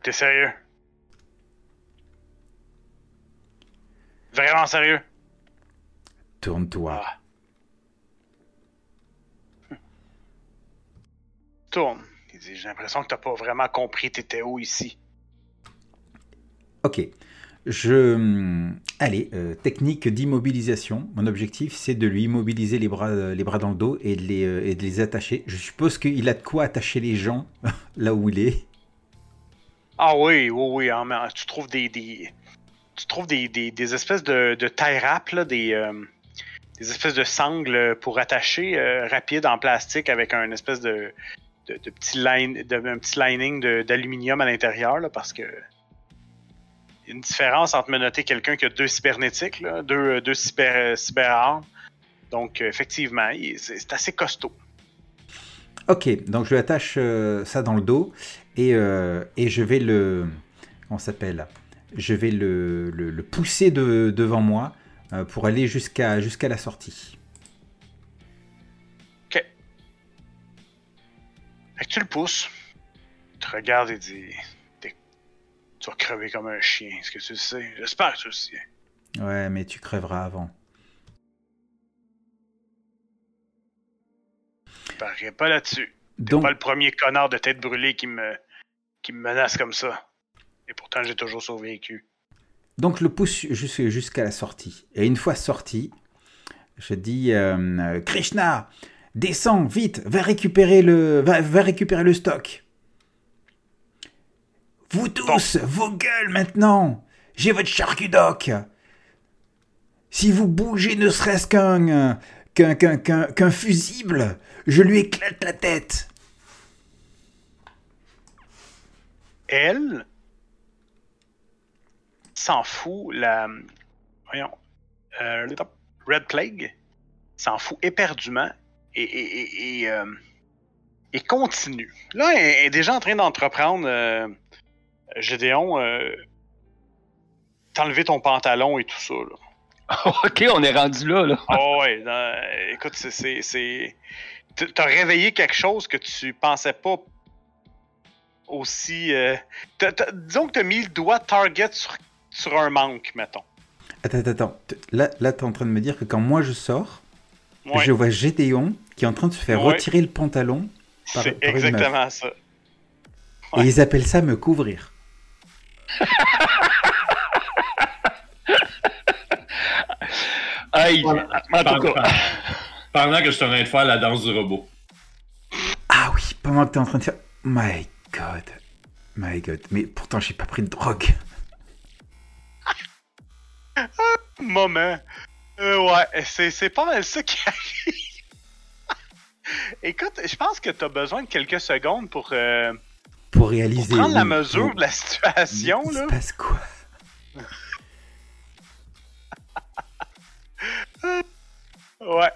[0.04, 0.52] T'es sérieux?
[4.34, 5.00] Vraiment sérieux?
[6.42, 7.02] Tourne-toi.
[7.04, 7.18] Ah.
[11.70, 12.02] Tourne.
[12.34, 14.98] Il dit, J'ai l'impression que t'as pas vraiment compris t'étais où ici?
[16.84, 17.02] Ok.
[17.66, 18.16] Je.
[18.16, 21.10] hum, Allez, euh, technique d'immobilisation.
[21.16, 24.16] Mon objectif, c'est de lui immobiliser les bras, euh, les bras dans le dos et
[24.16, 25.44] de les, euh, et de les attacher.
[25.48, 27.48] Je suppose qu'il a de quoi attacher les gens
[27.98, 28.66] là où il est.
[29.98, 30.90] Ah oui, oui, oui.
[30.90, 32.34] hein, mais, tu trouves des, des-
[32.96, 34.72] tu trouves des, des, espèces de, de
[35.36, 35.94] là, des, euh,
[36.80, 41.14] des espèces de sangles pour attacher euh, rapide en plastique avec un espèce de,
[41.68, 47.74] de, petit line, un petit lining d'aluminium à l'intérieur, parce que y a une différence
[47.74, 51.64] entre menotter quelqu'un qui a deux cybernétiques, deux, deux cyber, cyberarmes.
[52.32, 54.54] Donc, euh, effectivement, c'est assez costaud.
[55.88, 58.14] Ok, donc je lui attache euh, ça dans le dos
[58.56, 60.26] et, euh, et je vais le.
[60.88, 61.48] Comment ça s'appelle?
[61.96, 64.74] Je vais le, le- le pousser de- devant moi
[65.14, 67.18] euh, pour aller jusqu'à jusqu'à la sortie.
[71.78, 72.48] Fait que tu le pousses.
[73.34, 74.26] Il te regarde et dit
[74.80, 74.96] T'es-
[75.80, 76.90] Tu vas crever comme un chien.
[77.00, 77.74] Est-ce que tu le sais?
[77.78, 78.62] J'espère que tu le sais.
[79.20, 80.52] Ouais, mais tu crèveras avant.
[84.92, 85.92] Je parierais pas là-dessus.
[86.18, 88.38] T'es Donc, pas le premier connard de tête brûlée qui me,
[89.02, 90.08] qui me menace comme ça.
[90.72, 92.06] Et pourtant, j'ai toujours survécu.
[92.78, 94.88] Donc je le pousse jus- jusqu'à la sortie.
[94.96, 95.92] Et une fois sorti,
[96.78, 98.70] je dis euh, euh, Krishna,
[99.14, 102.64] descends vite, va récupérer le, va, va récupérer le stock.
[104.92, 107.06] Vous tous, vos gueules maintenant
[107.36, 108.52] J'ai votre charcudoc
[110.10, 112.18] Si vous bougez ne serait-ce qu'un
[112.54, 116.08] qu'un qu'un qu'un qu'un fusible, je lui éclate la tête
[119.48, 120.06] Elle
[122.42, 123.48] s'en fout, la.
[124.26, 124.52] Voyons.
[125.22, 125.48] euh,
[126.08, 126.74] Red Plague
[127.38, 128.50] s'en fout éperdument
[128.96, 130.06] et, et, et, et, euh,
[131.14, 131.94] et continue.
[132.14, 134.28] Là, elle est déjà en train d'entreprendre, euh,
[135.18, 135.78] Gédéon,
[137.74, 139.14] t'enlever ton pantalon et tout ça.
[139.14, 139.98] Là.
[140.24, 141.26] ok, on est rendu là.
[141.26, 141.38] là.
[141.50, 142.34] Oh ouais, non,
[142.72, 143.42] écoute, c'est-
[144.56, 146.96] t- T'as réveillé quelque chose que tu pensais pas
[148.48, 149.14] aussi.
[149.14, 149.36] euh,
[149.78, 151.96] t'as- t'as- disons que t'as mis le doigt target sur,
[152.32, 153.44] sur un manque, mettons.
[154.04, 154.58] Attends, attends,
[154.92, 157.02] Là, là t'es en train de me dire que quand moi je sors,
[157.66, 159.74] Ouais, je vois Gédéon qui est en train de se faire Ouais.
[159.74, 160.68] retirer le pantalon
[161.14, 161.66] par- c'est par une meuf.
[161.66, 162.28] exactement ça.
[163.58, 164.92] et ils appellent ça me couvrir.
[170.74, 171.24] Hey, Voilà.
[171.24, 172.04] en tout Pendant, cas,
[172.94, 174.68] pendant que je suis en train de faire la danse du robot.
[175.90, 177.16] Ah oui, pendant que t'es en train de faire...
[177.44, 178.44] My God.
[179.18, 179.60] My God.
[179.72, 181.06] Mais pourtant, j'ai pas pris de drogue.
[184.40, 185.00] Moment.
[185.60, 187.96] Euh, ouais, c'est, c'est pas mal ça qui arrive.
[189.84, 192.74] Écoute, je pense que t'as besoin de quelques secondes pour, euh,
[193.32, 193.96] Pour pour réaliser...
[193.96, 194.76] prendre la mesure oui.
[194.76, 195.84] de la situation.
[195.86, 196.04] Il Là.
[196.04, 196.60] se passe quoi?
[202.00, 202.32] Ouais.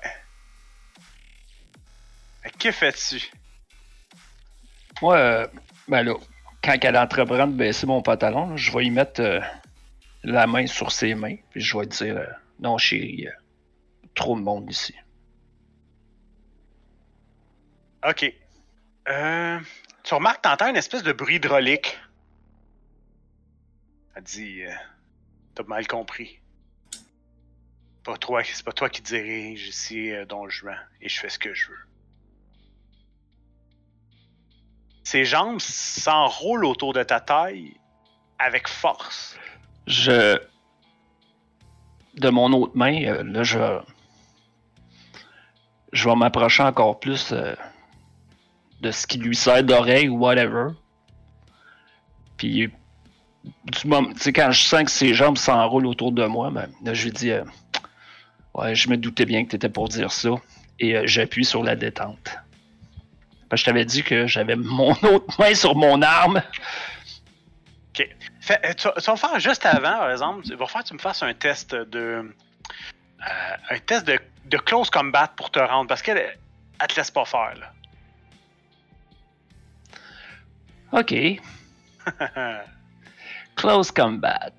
[2.60, 3.22] Que fais-tu?
[5.02, 5.48] moi, euh,
[5.88, 6.14] ben là,
[6.64, 9.40] quand elle entreprend de baisser mon pantalon, là, je vais y mettre euh,
[10.26, 12.26] la main sur ses mains, puis je vais dire euh,
[12.60, 13.32] Non, chérie, euh,
[14.14, 14.94] trop de monde ici.
[18.08, 18.34] Ok.
[19.08, 19.60] Euh,
[20.04, 21.98] tu remarques, t'entends une espèce de bruit hydraulique.
[24.16, 24.64] Elle dit,
[25.56, 26.40] t'as mal compris.
[28.06, 31.40] Pas toi, c'est pas toi qui dirige ici euh, Don Juan, et je fais ce
[31.40, 31.88] que je veux.
[35.04, 37.76] Ses jambes s'enroulent autour de ta taille
[38.38, 39.40] avec force.
[39.88, 40.38] Je.
[42.16, 43.80] De mon autre main, euh, là, je.
[45.92, 47.56] Je vais m'approcher encore plus euh,
[48.82, 50.72] de ce qui lui sert d'oreille ou whatever.
[52.38, 52.70] Puis,
[53.44, 56.70] du moment, tu sais, quand je sens que ses jambes s'enroulent autour de moi, ben,
[56.94, 57.44] je lui dis euh,
[58.54, 60.32] Ouais, je me doutais bien que tu étais pour dire ça.
[60.80, 62.38] Et j'appuie sur la détente.
[63.54, 66.42] Je t'avais dit que j'avais mon autre main sur mon arme.
[68.46, 70.84] Fait, euh, tu, vas- tu vas me faire juste avant, par exemple, il va falloir
[70.84, 72.00] que tu me fasses un test de.
[72.00, 72.24] euh,
[73.72, 76.18] un test de, de close combat pour te rendre, parce qu'elle
[76.80, 77.72] elle te laisse pas faire, là.
[80.92, 81.14] Ok.
[83.56, 84.52] Close combat.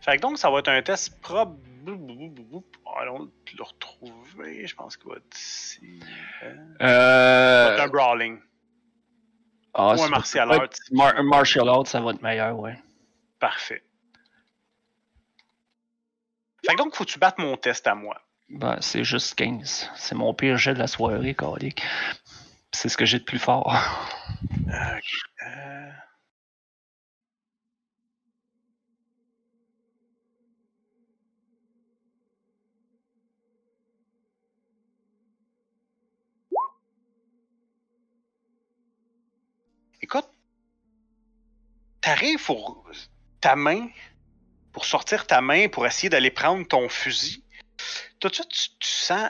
[0.00, 1.58] fait que donc, ça va être un test prob.
[3.00, 6.00] Allons le retrouver, je pense qu'il va être ici.
[6.42, 7.74] Euh, ça va Euh.
[7.74, 8.38] être un brawling.
[9.74, 10.68] ah, ou un martial arts.
[10.92, 12.78] Mar- un martial art, ça va être meilleur, ouais.
[13.40, 13.82] Parfait.
[16.64, 18.20] Fait que donc, faut que tu battes mon test à moi.
[18.50, 19.90] Ben, c'est juste 15.
[19.96, 21.82] C'est mon pire jet de la soirée, calique.
[22.72, 23.74] C'est ce que j'ai de plus fort.
[24.68, 24.68] Ok,
[25.46, 25.90] euh,
[40.02, 40.28] Écoute,
[42.00, 42.84] t'arrives pour
[43.40, 43.88] ta main,
[44.72, 47.44] pour sortir ta main, pour essayer d'aller prendre ton fusil.
[48.20, 49.28] Tout de suite, tu, tu sens,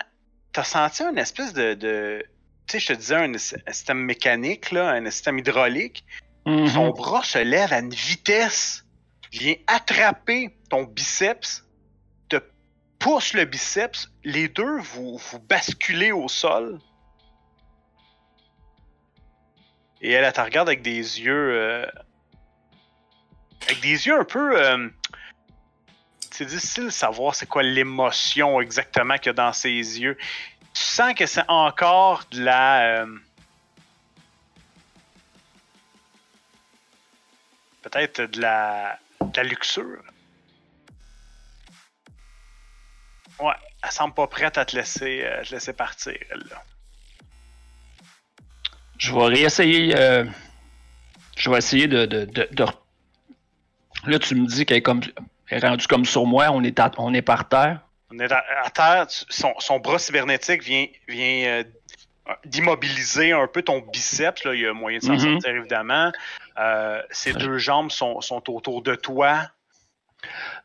[0.52, 2.24] t'as senti une espèce de, de
[2.66, 6.04] tu sais, je te disais un, un système mécanique, là, un système hydraulique.
[6.46, 6.68] Mhm.
[6.68, 8.84] Son bras se lève à une vitesse,
[9.32, 11.64] vient attraper ton biceps,
[12.28, 12.36] te
[12.98, 16.80] pousse le biceps, les deux, vous, vous basculez au sol.
[20.00, 21.52] Et elle, elle te regarde avec des yeux.
[21.54, 21.86] euh,
[23.62, 24.60] avec des yeux un peu.
[24.60, 24.88] euh,
[26.30, 30.16] c'est difficile de savoir c'est quoi l'émotion exactement qu'il y a dans ses yeux.
[30.72, 33.02] Tu sens que c'est encore de la.
[33.02, 33.18] euh,
[37.82, 40.02] peut-être de la, de la luxure.
[43.38, 46.62] Ouais, elle semble pas prête à te laisser, euh, te laisser partir, elle, là.
[48.98, 49.94] Je vais réessayer.
[49.96, 50.24] euh,
[51.36, 52.66] Je vais essayer de, de, de- de-
[54.06, 55.00] Là, tu me dis qu'elle est, comme...
[55.48, 57.80] elle est rendue comme sur moi, on est, à- on est par terre.
[58.12, 61.64] On est à, à terre, son, son bras cybernétique vient, vient euh,
[62.44, 64.44] d'immobiliser un peu ton biceps.
[64.44, 64.54] Là.
[64.54, 65.18] Il y a moyen de s'en Mhm.
[65.40, 66.10] sortir, évidemment.
[66.58, 69.42] Euh, ses deux jambes sont, sont autour de toi.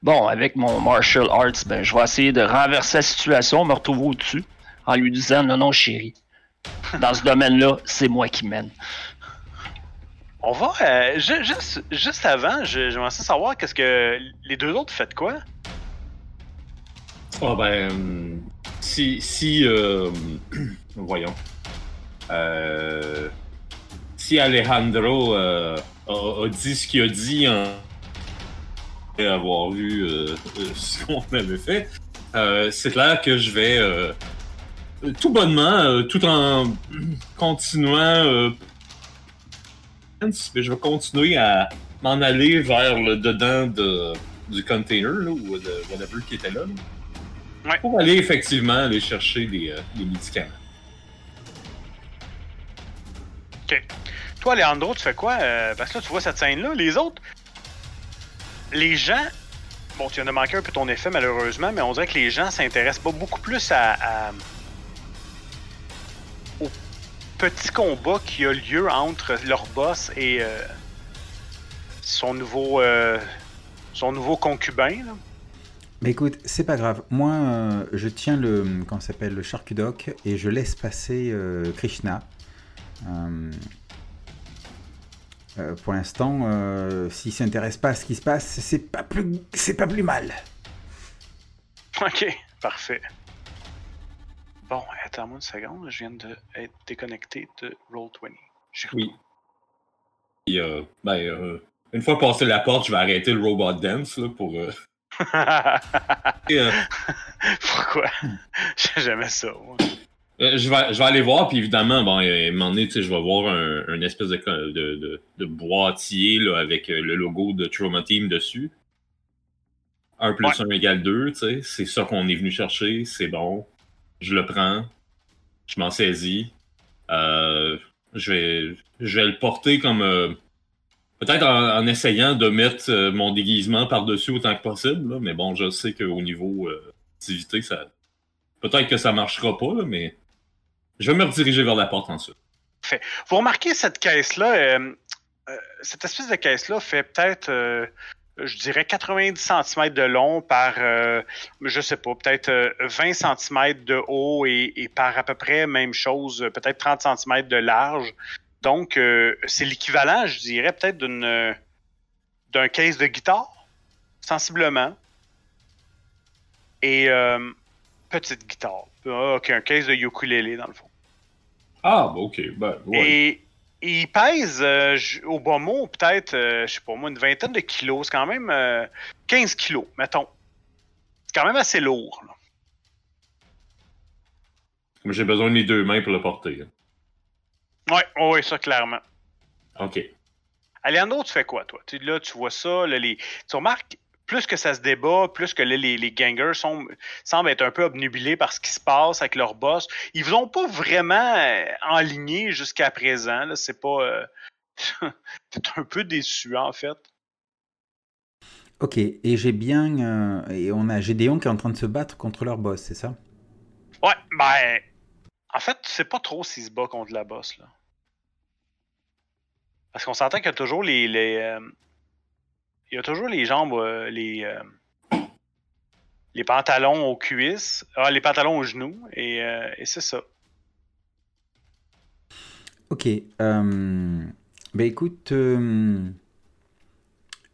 [0.01, 4.05] Bon, avec mon martial arts, ben, je vais essayer de renverser la situation, me retrouver
[4.07, 4.43] au-dessus,
[4.85, 6.13] en lui disant non, non, chérie.
[6.99, 8.69] Dans ce domaine-là, c'est moi qui mène.
[10.47, 10.73] On va.
[10.81, 15.35] euh, ju- juste, juste avant, j'aimerais savoir qu'est-ce que les deux autres faites quoi?
[17.41, 18.39] Ah ben,
[18.79, 20.11] si, si euh,
[20.95, 21.33] voyons,
[22.31, 23.29] Euh,
[24.17, 25.75] si Alejandro a,
[26.49, 27.65] dit ce qu'il a dit en
[29.11, 30.07] après avoir vu
[30.75, 31.89] ce qu'on avait fait,
[32.71, 33.79] c'est clair que je vais
[35.19, 36.73] tout bonnement, tout en
[37.37, 38.51] continuant,
[40.27, 41.69] euh, je vais continuer à
[42.01, 44.13] m'en aller vers le dedans de,
[44.49, 46.61] du container là, ou de whatever qui était là.
[46.61, 47.71] là.
[47.71, 47.79] Ouais.
[47.79, 50.47] Pour aller effectivement aller chercher des, euh, des médicaments.
[54.41, 55.37] Toi, Leandro, tu fais quoi?
[55.41, 56.75] Euh, parce que là, tu vois cette scène-là.
[56.75, 57.19] Les autres,
[58.71, 59.23] les gens,
[59.97, 62.29] bon, tu viens de manquer un peu ton effet, malheureusement, mais on dirait que les
[62.29, 64.31] gens s'intéressent pas beaucoup plus à, à-
[66.61, 66.69] au
[67.49, 70.65] petit combat qui a lieu entre leur boss et euh,
[72.01, 73.19] son nouveau euh,
[73.93, 74.89] son nouveau concubin.
[74.89, 75.13] là.
[76.01, 77.03] Mais écoute, c'est pas grave.
[77.11, 81.35] Moi, euh, je tiens le, comment s'appelle, le charcudoc et je laisse passer
[81.77, 82.23] Krishna.
[85.83, 86.49] Pour l'instant,
[87.11, 90.33] s'il s'intéresse pas à ce qui se passe, c'est pas plus, c'est pas plus mal.
[92.01, 92.25] Ok,
[92.59, 93.01] parfait.
[94.69, 98.31] Bon, attends-moi une seconde, je viens de être déconnecté de Roll20.
[98.73, 99.11] J'y Oui.
[100.47, 101.59] Et, euh, ben, euh,
[101.93, 104.53] une fois passé la porte, je vais arrêter le robot dance là, pour.
[104.55, 104.71] euh,
[106.49, 106.71] et, euh,
[107.61, 108.09] Pourquoi?
[108.77, 109.51] J'ai jamais ça.
[109.63, 109.77] moi.
[110.41, 112.99] Euh, je, vais, je vais aller voir, puis évidemment, bon, à un moment donné, je
[112.99, 117.53] vais voir un, un espèce de, de, de, de boîtier là, avec euh, le logo
[117.53, 118.71] de Trauma Team dessus.
[120.19, 120.53] 1 plus Ouais.
[120.59, 123.65] 1 égale 2, tu sais, c'est ça qu'on est venu chercher, c'est bon.
[124.25, 124.85] Je le prends,
[125.67, 126.51] je m'en saisis.
[127.11, 127.77] Euh,
[128.15, 130.01] je, vais, je vais le porter comme.
[130.01, 130.33] euh,
[131.19, 135.69] Peut-être en, essayant de mettre euh, mon déguisement par-dessus autant que possible, mais bon, je
[135.69, 136.67] sais qu'au niveau
[137.17, 137.85] activité, ça.
[138.61, 140.17] Peut-être que ça marchera pas, mais
[140.99, 142.35] je vais me rediriger vers la porte ensuite.
[143.29, 144.79] Vous remarquez cette caisse-là,
[145.81, 147.49] cette espèce de caisse-là fait peut-être,
[148.37, 151.21] je dirais, 90 cm de long par, euh,
[151.61, 155.67] je sais pas, peut-être euh, 20 cm de haut et, et par à peu près
[155.67, 158.13] même chose, euh, peut-être 30 cm de large.
[158.61, 161.53] Donc, euh, c'est l'équivalent, je dirais, peut-être d'une euh,
[162.51, 163.51] d'un case de guitare,
[164.21, 164.95] sensiblement.
[166.81, 167.51] Et euh,
[168.09, 168.85] petite guitare.
[169.05, 170.89] Ah, ok, un case de ukulélé, dans le fond.
[171.83, 173.09] Ah, bah, ok, ben, ouais.
[173.09, 173.44] Et
[173.85, 177.59] il pèse, euh, au bon mot, peut-être, euh, je sais pas moi, une vingtaine de
[177.59, 178.07] kilos.
[178.07, 178.85] C'est quand même euh,
[179.27, 180.27] 15 kilos, mettons.
[181.27, 182.23] C'est quand même assez lourd.
[185.05, 186.63] J'ai besoin des deux mains pour le porter.
[186.63, 187.93] hein.
[187.93, 188.99] Ouais, ouais, ouais, ça, clairement.
[189.79, 189.99] Ok.
[190.81, 191.79] Alejandro, tu fais quoi, toi?
[191.85, 193.17] Tu, là, tu vois ça, là, les...
[193.17, 196.87] tu remarques, plus que ça se débat, plus que là, les, les gangers sont,
[197.23, 199.87] semblent être un peu obnubilés par ce qui se passe avec leur boss.
[200.13, 203.55] Ils vous ont pas vraiment euh, enligné jusqu'à présent.
[203.55, 204.01] C'est pas...
[204.01, 204.25] euh,
[205.51, 206.97] T'es un peu déçu, en fait.
[208.81, 211.85] Ok, et j'ai bien, euh, et on a Gédéon qui est en train de se
[211.85, 213.15] battre contre leur boss, c'est ça?
[214.03, 214.79] Ouais, ben.
[215.53, 217.67] En fait, tu sais pas trop s'il se bat contre la boss, là.
[219.93, 221.07] Parce qu'on s'entend qu'il y a toujours les.
[221.07, 221.61] les euh,
[222.91, 224.43] il y a toujours les jambes, euh, les.
[224.43, 224.59] euh,
[226.35, 230.21] les pantalons aux cuisses, ah, les pantalons aux genoux, et, euh, et c'est ça.
[232.89, 234.25] Ok, euh,
[234.73, 236.09] ben écoute, euh,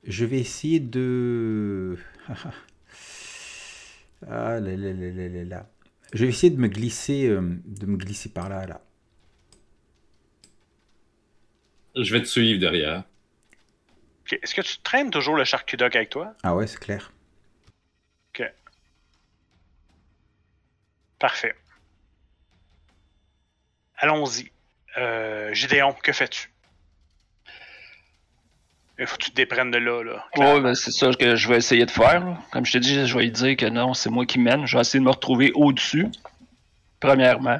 [0.03, 1.97] je vais essayer de...
[4.27, 5.69] ah là là là là là là.
[6.13, 8.82] Je vais essayer de me glisser, euh, de me glisser par là, là.
[11.95, 13.03] Je vais te suivre derrière.
[14.32, 16.34] Ok, Est-ce que tu traînes toujours le charcudoc avec toi?
[16.43, 17.11] Ah ouais, c'est clair.
[21.21, 21.53] Parfait.
[23.95, 24.51] Allons-y.
[24.97, 26.49] Euh, Gideon, que fais-tu?
[28.97, 30.25] Il faut que tu te déprennes de là, là.
[30.36, 32.25] Ouais, ben, c'est ça que je vais essayer de faire.
[32.25, 32.38] là.
[32.51, 34.65] Comme je t'ai dit, je vais lui dire que non, c'est moi qui mène.
[34.65, 36.07] Je vais essayer de me retrouver au-dessus,
[36.99, 37.59] premièrement.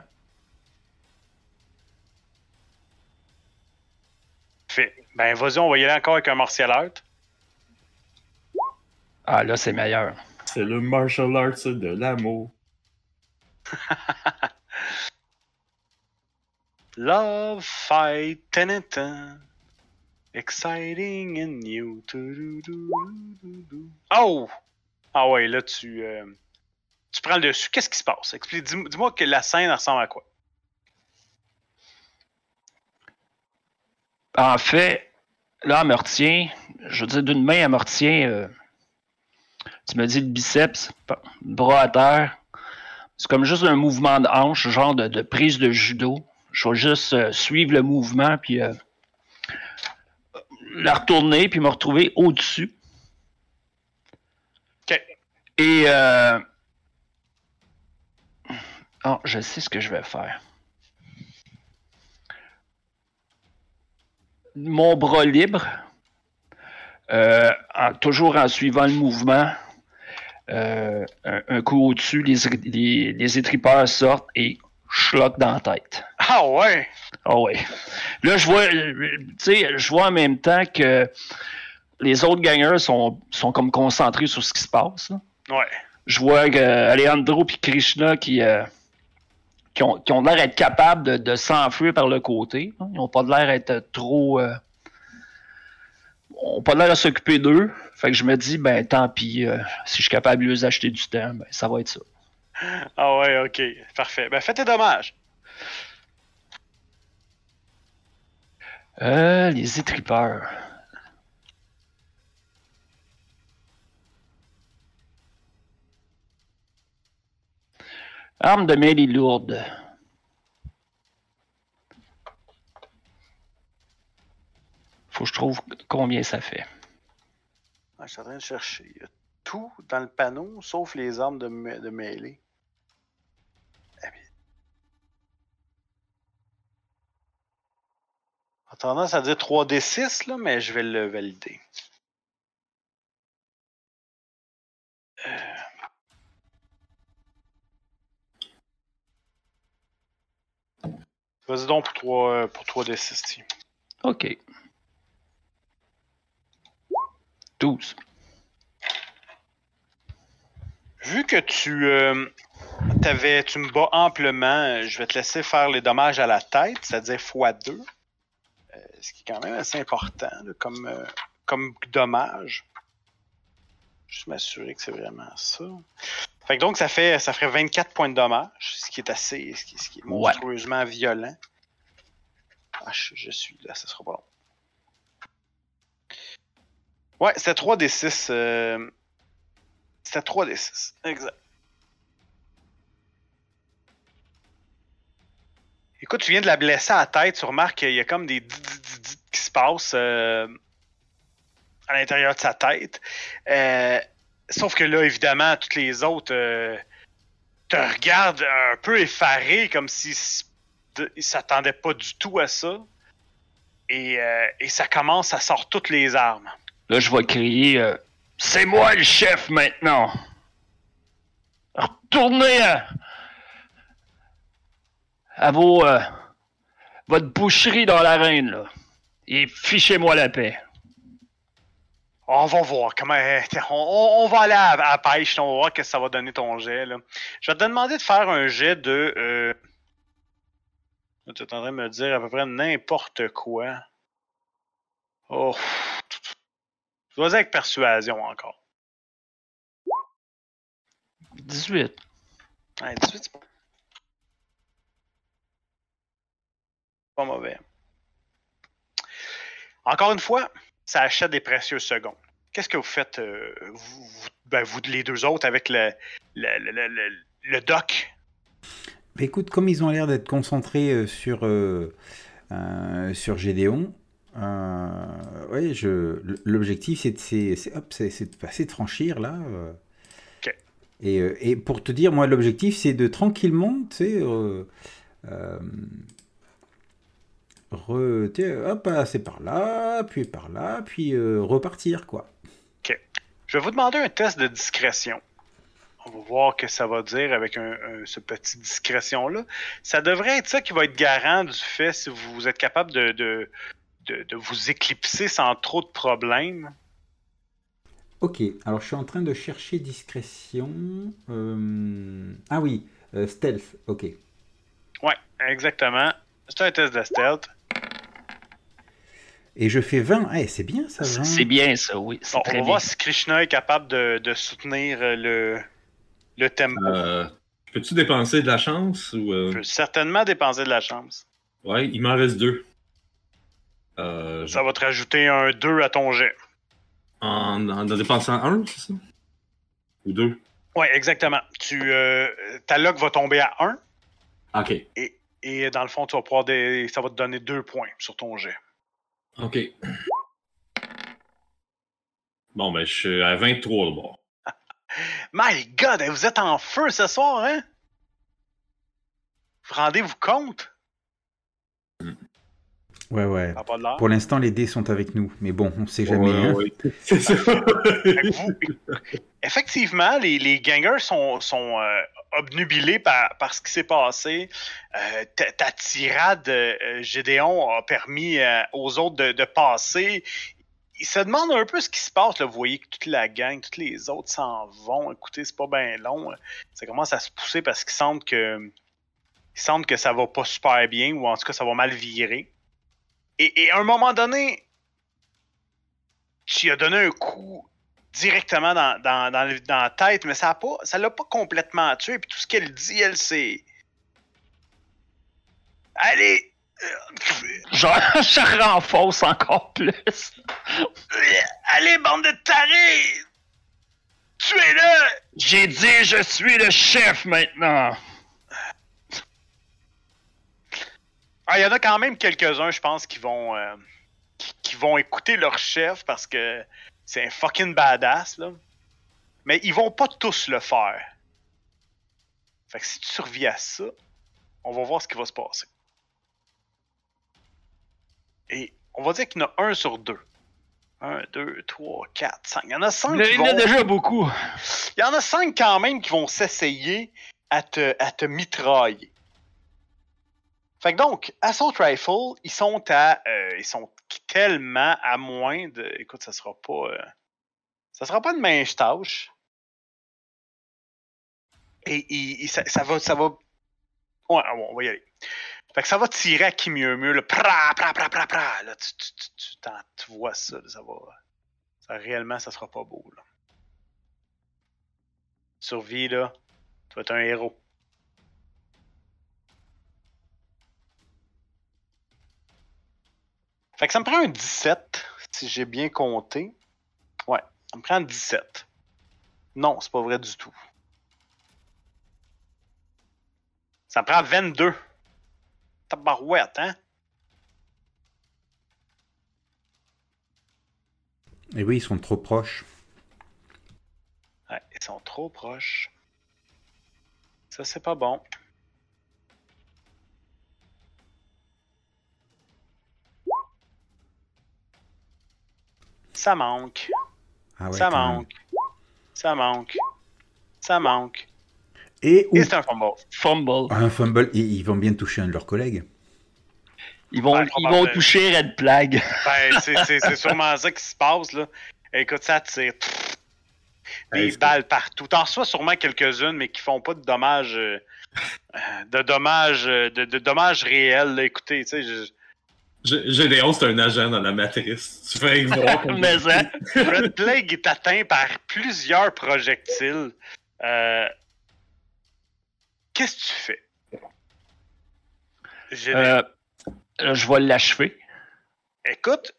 [5.16, 6.91] Ben, vas-y, on va y aller encore avec un martial art.
[9.26, 10.16] Ah, là, c'est meilleur.
[10.45, 12.51] C'est le martial arts de l'amour.
[16.97, 19.39] Love fight, tan, tan.
[20.34, 22.03] Exciting and new.
[24.12, 24.49] Oh!
[25.14, 26.26] Ah ouais, là, tu, euh,
[27.12, 27.70] tu prends le dessus.
[27.70, 28.34] Qu'est-ce qui se passe?
[28.49, 30.24] Dis- dis-moi que la scène ressemble à quoi?
[34.38, 35.11] En fait,
[35.63, 36.47] là, elle me retient.
[36.88, 38.29] Je veux dire, d'une main, elle me retient.
[38.29, 38.47] euh,
[39.88, 40.91] tu me dis le biceps,
[41.41, 42.38] bras à terre.
[43.17, 46.25] C'est comme juste un mouvement de hanche, genre de, de prise de judo.
[46.51, 48.73] Je vais juste euh, suivre le mouvement, puis euh,
[50.75, 52.73] la retourner, puis me retrouver au-dessus.
[54.89, 55.01] OK.
[55.57, 55.84] Et.
[55.88, 56.39] Euh...
[59.03, 60.41] Oh, je sais ce que je vais faire.
[64.56, 65.66] Mon bras libre,
[67.12, 69.49] euh, en- toujours en suivant le mouvement,
[70.49, 74.58] euh, un, un coup au-dessus, les, les, les étripeurs sortent et
[74.89, 76.04] schlock dans la tête.
[76.20, 76.88] Ah ouais!
[77.26, 77.58] Ah ouais.
[78.24, 81.10] Là, je vois, euh, tu sais, je vois en même temps que
[82.02, 85.10] les autres gagneurs sont, sont comme concentrés sur ce qui se passe.
[85.10, 85.22] là.
[85.49, 85.66] Ouais.
[86.08, 88.64] Je vois que Alejandro et Krishna qui, euh,
[89.74, 92.74] qui ont, qui ont l'air d'être capables de, de s'enfuir par le côté.
[92.80, 92.88] hein.
[92.91, 94.39] Ils n'ont pas l'air d'être trop.
[94.39, 94.53] euh,
[96.43, 97.72] ont pas l'air de s'occuper d'eux.
[97.95, 100.65] Fait que je me dis, ben tant pis, euh, si je suis capable de les
[100.65, 101.99] acheter du temps, ben ça va être ça.
[102.97, 103.61] Ah ouais, ok.
[103.95, 104.28] Parfait.
[104.30, 105.15] Ben, fais tes dommages.
[109.01, 110.47] Euh, les étripeurs.
[118.43, 119.63] Arme de mêlée lourde.
[125.11, 126.65] Faut que je trouve combien ça fait.
[127.99, 128.91] Ah, je suis en train de chercher.
[128.95, 129.09] Il y a
[129.43, 132.39] tout dans le panneau, sauf les armes de, mê- de mêlée.
[134.03, 134.07] Eh
[138.79, 141.59] tendance à dire 3D6, là, mais je vais le valider.
[151.52, 153.43] Vas-y donc pour 3, pour 3D6, tiens.
[154.04, 154.38] OK.
[157.60, 157.95] 12.
[161.04, 162.26] Vu que tu, euh,
[163.02, 166.41] t'avais, tu me bats amplement, euh, je vais te laisser faire les dommages à la
[166.41, 167.72] tête, c'est-à-dire x2.
[167.72, 171.06] Euh, ce qui est quand même assez important là, comme, euh,
[171.45, 172.66] comme dommage.
[174.08, 175.66] Juste m'assurer que c'est vraiment ça.
[176.45, 179.53] Fait que donc, ça, fait, ça ferait 24 points de dommage, ce qui est assez,
[179.55, 180.09] ce qui, ce qui est Ouais.
[180.09, 181.35] monstrueusement violent.
[182.83, 184.23] Ah, je, je suis là, ça sera pas long.
[187.19, 188.27] Ouais, c'était 3 des 6.
[188.31, 188.89] Euh...
[190.03, 190.95] C'était 3 des 6.
[191.03, 191.37] Exact.
[196.01, 197.35] Écoute, tu viens de la blesser à la tête.
[197.35, 198.41] Tu remarques qu'il y a comme des
[199.31, 200.47] qui se passent euh,
[201.87, 202.99] à l'intérieur de sa tête.
[203.47, 203.99] Euh,
[204.52, 206.78] sauf que là, évidemment, toutes les autres euh,
[207.70, 208.43] te regardent
[208.74, 210.45] un peu effarés, comme si s-
[210.95, 212.78] de- ils s'attendaient pas du tout à ça.
[213.89, 216.49] Et, euh, et ça commence à sortir toutes les armes.
[216.89, 217.95] Là, je vais crier euh,
[218.38, 220.12] C'est moi le chef maintenant.
[221.76, 222.88] Retournez à,
[225.36, 225.86] à vos,
[227.08, 228.66] votre boucherie dans l'arène, là.
[229.28, 230.58] Et fichez-moi la paix.
[232.34, 233.13] On va voir comment.
[233.71, 236.07] On, on- va aller à, à la pêche, on va voir ce que ça va
[236.07, 236.86] donner ton jet.
[236.86, 236.95] Là.
[237.41, 239.13] Je vais te demander de faire un jet de.
[239.17, 239.53] Euh...
[241.36, 243.84] Tu es en train de me dire à peu près n'importe quoi.
[245.27, 245.53] Oh.
[247.17, 248.57] Vas-y avec persuasion encore.
[251.34, 251.93] 18.
[252.82, 253.39] Ouais, 18, c'est pas-
[257.15, 257.59] pas mauvais.
[259.84, 260.49] Encore une fois,
[260.86, 262.15] ça achète des précieux secondes.
[262.54, 264.06] Qu'est-ce que vous faites, euh, vous,
[264.45, 265.91] ben, vous, les deux autres, avec le,
[266.36, 267.10] le, le, le-
[267.43, 268.12] le- doc?
[269.16, 271.93] Bah, écoute, comme ils ont l'air d'être concentrés euh, sur, euh,
[272.52, 273.93] euh, sur Gédéon,
[274.36, 279.38] ouais, je, l'objectif c'est de, c'est, c'est- hop, c'est, c'est de passer, de franchir là.
[281.04, 281.18] Et,
[281.49, 284.66] et pour te dire, moi, l'objectif c'est de tranquillement, tu sais, re-
[287.72, 292.30] hop, passer par là, puis par là, puis euh, repartir quoi.
[293.52, 295.22] Je vais vous demander un test de discrétion.
[296.06, 299.43] On va voir que ça va dire avec un, un- ce petit discrétion-là.
[299.84, 303.12] Ça devrait être ça qui va être garant du fait si vous êtes capable de,
[303.12, 303.52] de,
[304.06, 306.74] de, de vous éclipser sans trop de problèmes.
[308.22, 310.70] Ok, alors je suis en train de chercher discrétion.
[311.30, 312.86] euh, Ah oui,
[313.16, 314.06] euh, stealth, ok.
[315.04, 315.16] Ouais,
[315.47, 316.14] exactement.
[316.47, 317.49] C'est un test de stealth.
[319.56, 320.30] Et je fais 20.
[320.36, 321.24] Eh, c'est bien ça, 20.
[321.24, 322.20] C'est bien ça, oui.
[322.34, 322.62] on va bien.
[322.64, 325.60] voir si Krishna est capable de, de soutenir euh, le,
[326.38, 326.84] le tempo.
[326.86, 327.28] Euh,
[327.74, 329.32] Peux-tu dépenser de la chance ou.
[329.34, 331.26] euh, Je peux certainement dépenser de la chance.
[331.64, 332.66] Ouais, il m'en reste deux.
[333.99, 336.36] Euh, je- Ça va te rajouter un 2 à ton jet.
[337.20, 338.93] en, en dépensant un, c'est ça?
[340.06, 340.39] Ou deux?
[340.76, 341.41] Ouais, exactement.
[341.60, 342.28] Tu, euh,
[342.66, 343.78] ta luck va tomber à 1
[344.62, 344.72] Ok.
[344.95, 347.88] et, et dans le fond, tu vas pouvoir dé- ça va te donner 2 points
[347.99, 348.56] sur ton jet.
[349.38, 349.57] Ok.
[352.53, 354.19] Bon, ben, je suis à 23 de bord.
[355.34, 357.63] My God, vous êtes en feu ce soir, hein?
[359.67, 360.71] Vous rendez-vous compte?
[363.12, 363.47] Ouais, ouais.
[363.47, 363.97] Ça n'a pas de l'air.
[363.97, 365.32] Pour l'instant, les dés sont avec nous.
[365.41, 366.32] Mais bon, on sait jamais.
[366.32, 366.53] Ouais, hein.
[366.53, 366.72] ouais.
[369.43, 372.01] Effectivement, les, les gangers sont, sont euh,
[372.38, 374.49] obnubilés par, par ce qui s'est passé.
[374.95, 380.24] Euh, ta, ta tirade, euh, Gédéon, a permis euh, aux autres de, de passer.
[380.99, 382.39] Ils se demandent un peu ce qui se passe.
[382.39, 382.45] Là.
[382.45, 385.12] Vous voyez que toute la gang, tous les autres s'en vont.
[385.12, 386.32] Écoutez, c'est pas bien long.
[386.74, 388.72] Ça commence à se pousser parce qu'ils sentent que
[389.53, 391.89] ils sentent que ça va pas super bien ou en tout cas ça va mal
[391.89, 392.49] virer.
[393.41, 394.63] Et, et à un moment donné,
[396.45, 397.67] tu as donné un coup
[398.13, 402.19] directement dans, dans, dans, la tête, mais ça a pas, ça l'a pas complètement tué.
[402.19, 403.63] Puis tout ce qu'elle dit, elle, c'est.
[405.95, 406.53] Allez!
[406.83, 406.87] euh,
[407.71, 409.89] Genre, je renforce encore plus.
[409.89, 410.85] euh,
[411.73, 413.23] allez, bande de tarés!
[414.37, 415.09] Tuez-le!
[415.37, 417.97] J'ai dit, je suis le chef maintenant.
[421.54, 423.76] Ah, il y en a quand même quelques-uns, je pense, qui vont, euh,
[424.38, 426.64] qui, qui vont écouter leur chef parce que
[427.06, 428.52] c'est un fucking badass, là.
[429.43, 431.06] Mais ils vont pas tous le faire.
[432.70, 433.84] Fait que si tu survis à ça,
[434.64, 435.68] on va voir ce qui va se passer.
[438.49, 440.20] Et on va dire qu'il y en a un sur deux.
[441.02, 442.62] Un, deux, trois, quatre, cinq.
[442.64, 444.26] Il y en a cinq Il qui y en a déjà beaucoup.
[444.95, 447.12] Il y en a cinq quand même qui vont s'essayer
[447.49, 449.11] à te, à te mitrailler.
[450.82, 453.21] Fait que donc, Assault Rifle, ils sont à.
[453.27, 453.91] euh, ils sont
[454.27, 455.84] tellement à moins de.
[455.99, 456.89] Écoute, ça sera pas.
[456.91, 457.05] euh,
[457.91, 459.32] ça sera pas une mince tâche.
[461.86, 462.99] Et, il- il- ça, ça va.
[462.99, 463.25] Ça va.
[464.29, 465.03] Ouais, on va y aller.
[465.75, 467.13] Fait que ça va tirer à qui mieux mieux.
[467.13, 467.21] Là.
[467.21, 468.63] Pra, pra, pra, pra, pra.
[468.63, 469.57] Là, tu, tu, tu,
[469.97, 470.57] tu vois ça.
[470.57, 470.95] là, ça va.
[471.82, 473.03] Ça, réellement, ça sera pas beau.
[473.15, 473.23] Là.
[475.59, 476.34] Survie, là.
[476.89, 477.61] Tu vas être un héros.
[483.82, 486.53] Fait que ça me prend un 17, si j'ai bien compté.
[487.25, 488.67] Ouais, ça me prend un 17.
[489.55, 490.53] Non, c'est pas vrai du tout.
[493.88, 494.75] Ça me prend 22.
[495.89, 496.75] Tabarouette, hein?
[501.55, 502.63] Et oui, ils sont trop proches.
[504.51, 505.91] Ouais, ils sont trop proches.
[507.49, 508.21] Ça, c'est pas bon.
[516.22, 516.88] Ça manque.
[517.59, 518.32] Ah ouais, ça manque.
[519.15, 519.76] Ça manque.
[520.59, 521.28] Ça manque.
[522.03, 522.91] Et c'est un fumble.
[523.09, 523.74] Fumble.
[523.74, 525.84] un fumble, ils, ils vont bien toucher un de leurs collègues.
[527.11, 529.01] Ils vont, Ouais, ils vont toucher Red Plague.
[529.26, 531.47] Ben, c'est- sûrement ça qui se passe, là.
[531.91, 532.74] Écoute, ça tire.
[534.13, 535.07] Des balles partout.
[535.07, 537.57] T'en reçois sûrement quelques-unes, mais qui font pas de dommages.
[537.57, 537.80] euh,
[538.91, 539.65] de dommages.
[539.67, 541.24] euh, De, de dommages réels, là.
[541.24, 542.11] Écoutez, tu sais, je-
[542.84, 545.07] Gédéon, c'est un agent dans la matrice.
[545.11, 550.11] Tu fais voir Mais hein, Red Plague est atteint par plusieurs projectiles.
[550.63, 551.07] Euh,
[552.93, 553.63] Qu'est-ce que tu fais?
[555.93, 556.23] Euh,
[556.99, 557.97] je vais l'achever.
[558.86, 559.32] Écoute,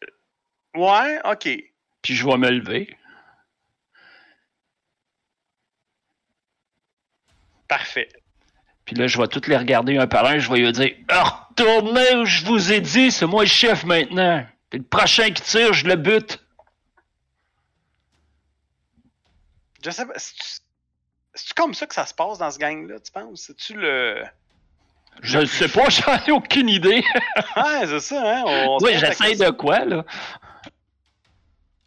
[0.73, 1.49] ouais, ok.
[2.01, 2.97] Puis je vais me lever.
[7.67, 8.09] Parfait.
[8.85, 10.39] Puis là, je vais toutes les regarder un par un.
[10.39, 14.45] Je vais lui dire Retournez où je vous ai dit, c'est moi le chef maintenant.
[14.69, 16.43] Puis le prochain qui tire, je le bute.
[19.83, 20.13] Je sais pas.
[20.17, 20.63] C'est-tu
[21.35, 23.41] c'est-tu comme ça que ça se passe dans ce gang-là, tu penses?
[23.47, 24.23] C'est-tu le.
[25.21, 27.03] Je ne sais pas, j'en ai aucune idée.
[27.55, 28.43] Ouais, c'est ça, hein?
[28.45, 29.45] On oui, question.
[29.45, 30.05] de quoi, là?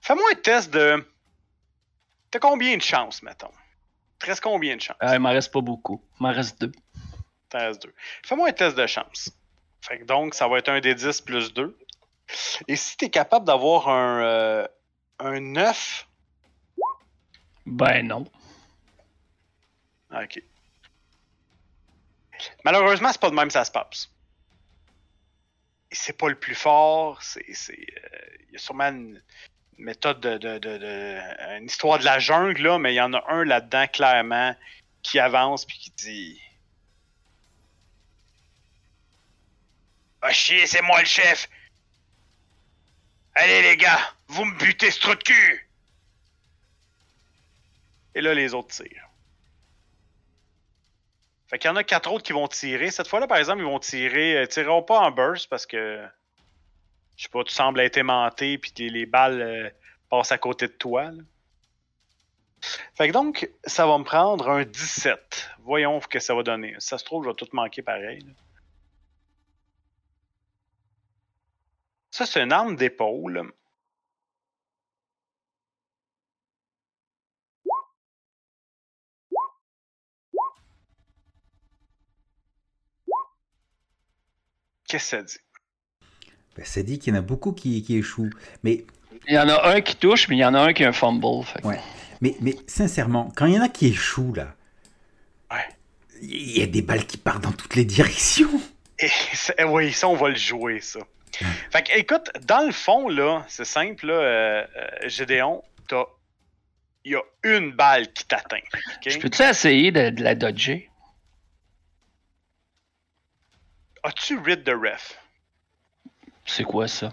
[0.01, 1.05] Fais-moi un test de.
[2.31, 3.51] T'as combien de chances, mettons?
[4.21, 4.97] Reste combien de chances?
[5.01, 6.03] Ah, Il m'en reste pas beaucoup.
[6.19, 6.73] Il m'en reste deux.
[8.25, 9.31] Fais-moi un test de chance.
[9.83, 11.77] Fait que donc, ça va être un des 10 plus 2.
[12.69, 14.69] Et si t'es capable d'avoir un, euh,
[15.21, 16.07] un 9.
[17.67, 18.25] Ben non.
[20.13, 20.43] Ok.
[22.65, 24.11] Malheureusement, c'est pas de même que ça se passe.
[25.91, 27.23] c'est pas le plus fort.
[27.23, 27.75] C'est, euh,
[28.49, 29.23] il y a sûrement une
[29.79, 33.13] méthode de, de, de, de- une histoire de la jungle là, mais il y en
[33.15, 34.55] a un là-dedans clairement
[35.03, 36.41] qui avance puis qui dit.
[40.29, 41.49] Ah chier, c'est moi le chef.
[43.37, 45.69] Allez les gars, vous me butez ce trou de cul.
[48.17, 49.09] Et là les autres tirent.
[51.49, 52.91] Fait qu'il y en a quatre autres qui vont tirer.
[52.91, 54.39] Cette fois-là, par exemple, ils vont tirer.
[54.39, 56.05] euh, tireront pas en burst parce que.
[57.17, 59.71] Je sais pas, tu sembles être aimanté puis les, les balles euh,
[60.11, 61.05] passent à côté de toi.
[61.05, 61.23] là.
[62.97, 65.51] Fait que donc, ça va me prendre un 17.
[65.61, 66.75] Voyons ce que ça va donner.
[66.79, 68.27] Ça se trouve, je vais tout manquer pareil.
[72.17, 73.53] Ça, c'est une arme d'épaule.
[84.89, 85.39] Qu'est-ce que ça dit?
[86.57, 88.31] Ben, ça dit qu'il y en a beaucoup qui, qui échouent.
[88.63, 88.85] Mais,
[89.29, 90.89] Il y en a un qui touche, mais il y en a un qui a
[90.89, 91.45] un fumble.
[91.45, 91.81] fait que- Ouais.
[92.21, 94.55] mais, mais sincèrement, quand il y en a qui échouent, là,
[95.51, 95.69] Ouais.
[96.23, 98.61] il y a des balles qui partent dans toutes les directions.
[98.99, 101.01] Et oui, ça, on va le jouer, ça.
[101.71, 106.05] Fait que, écoute, dans le fond, là, c'est simple, là, euh, euh, Gédéon, t'as.
[107.05, 108.57] Il y a une balle qui t'atteint.
[108.75, 109.09] ok?
[109.09, 110.91] Je peux-tu essayer de, de la dodger?
[114.03, 115.19] As-tu rid de ref?
[116.45, 117.13] C'est quoi ça?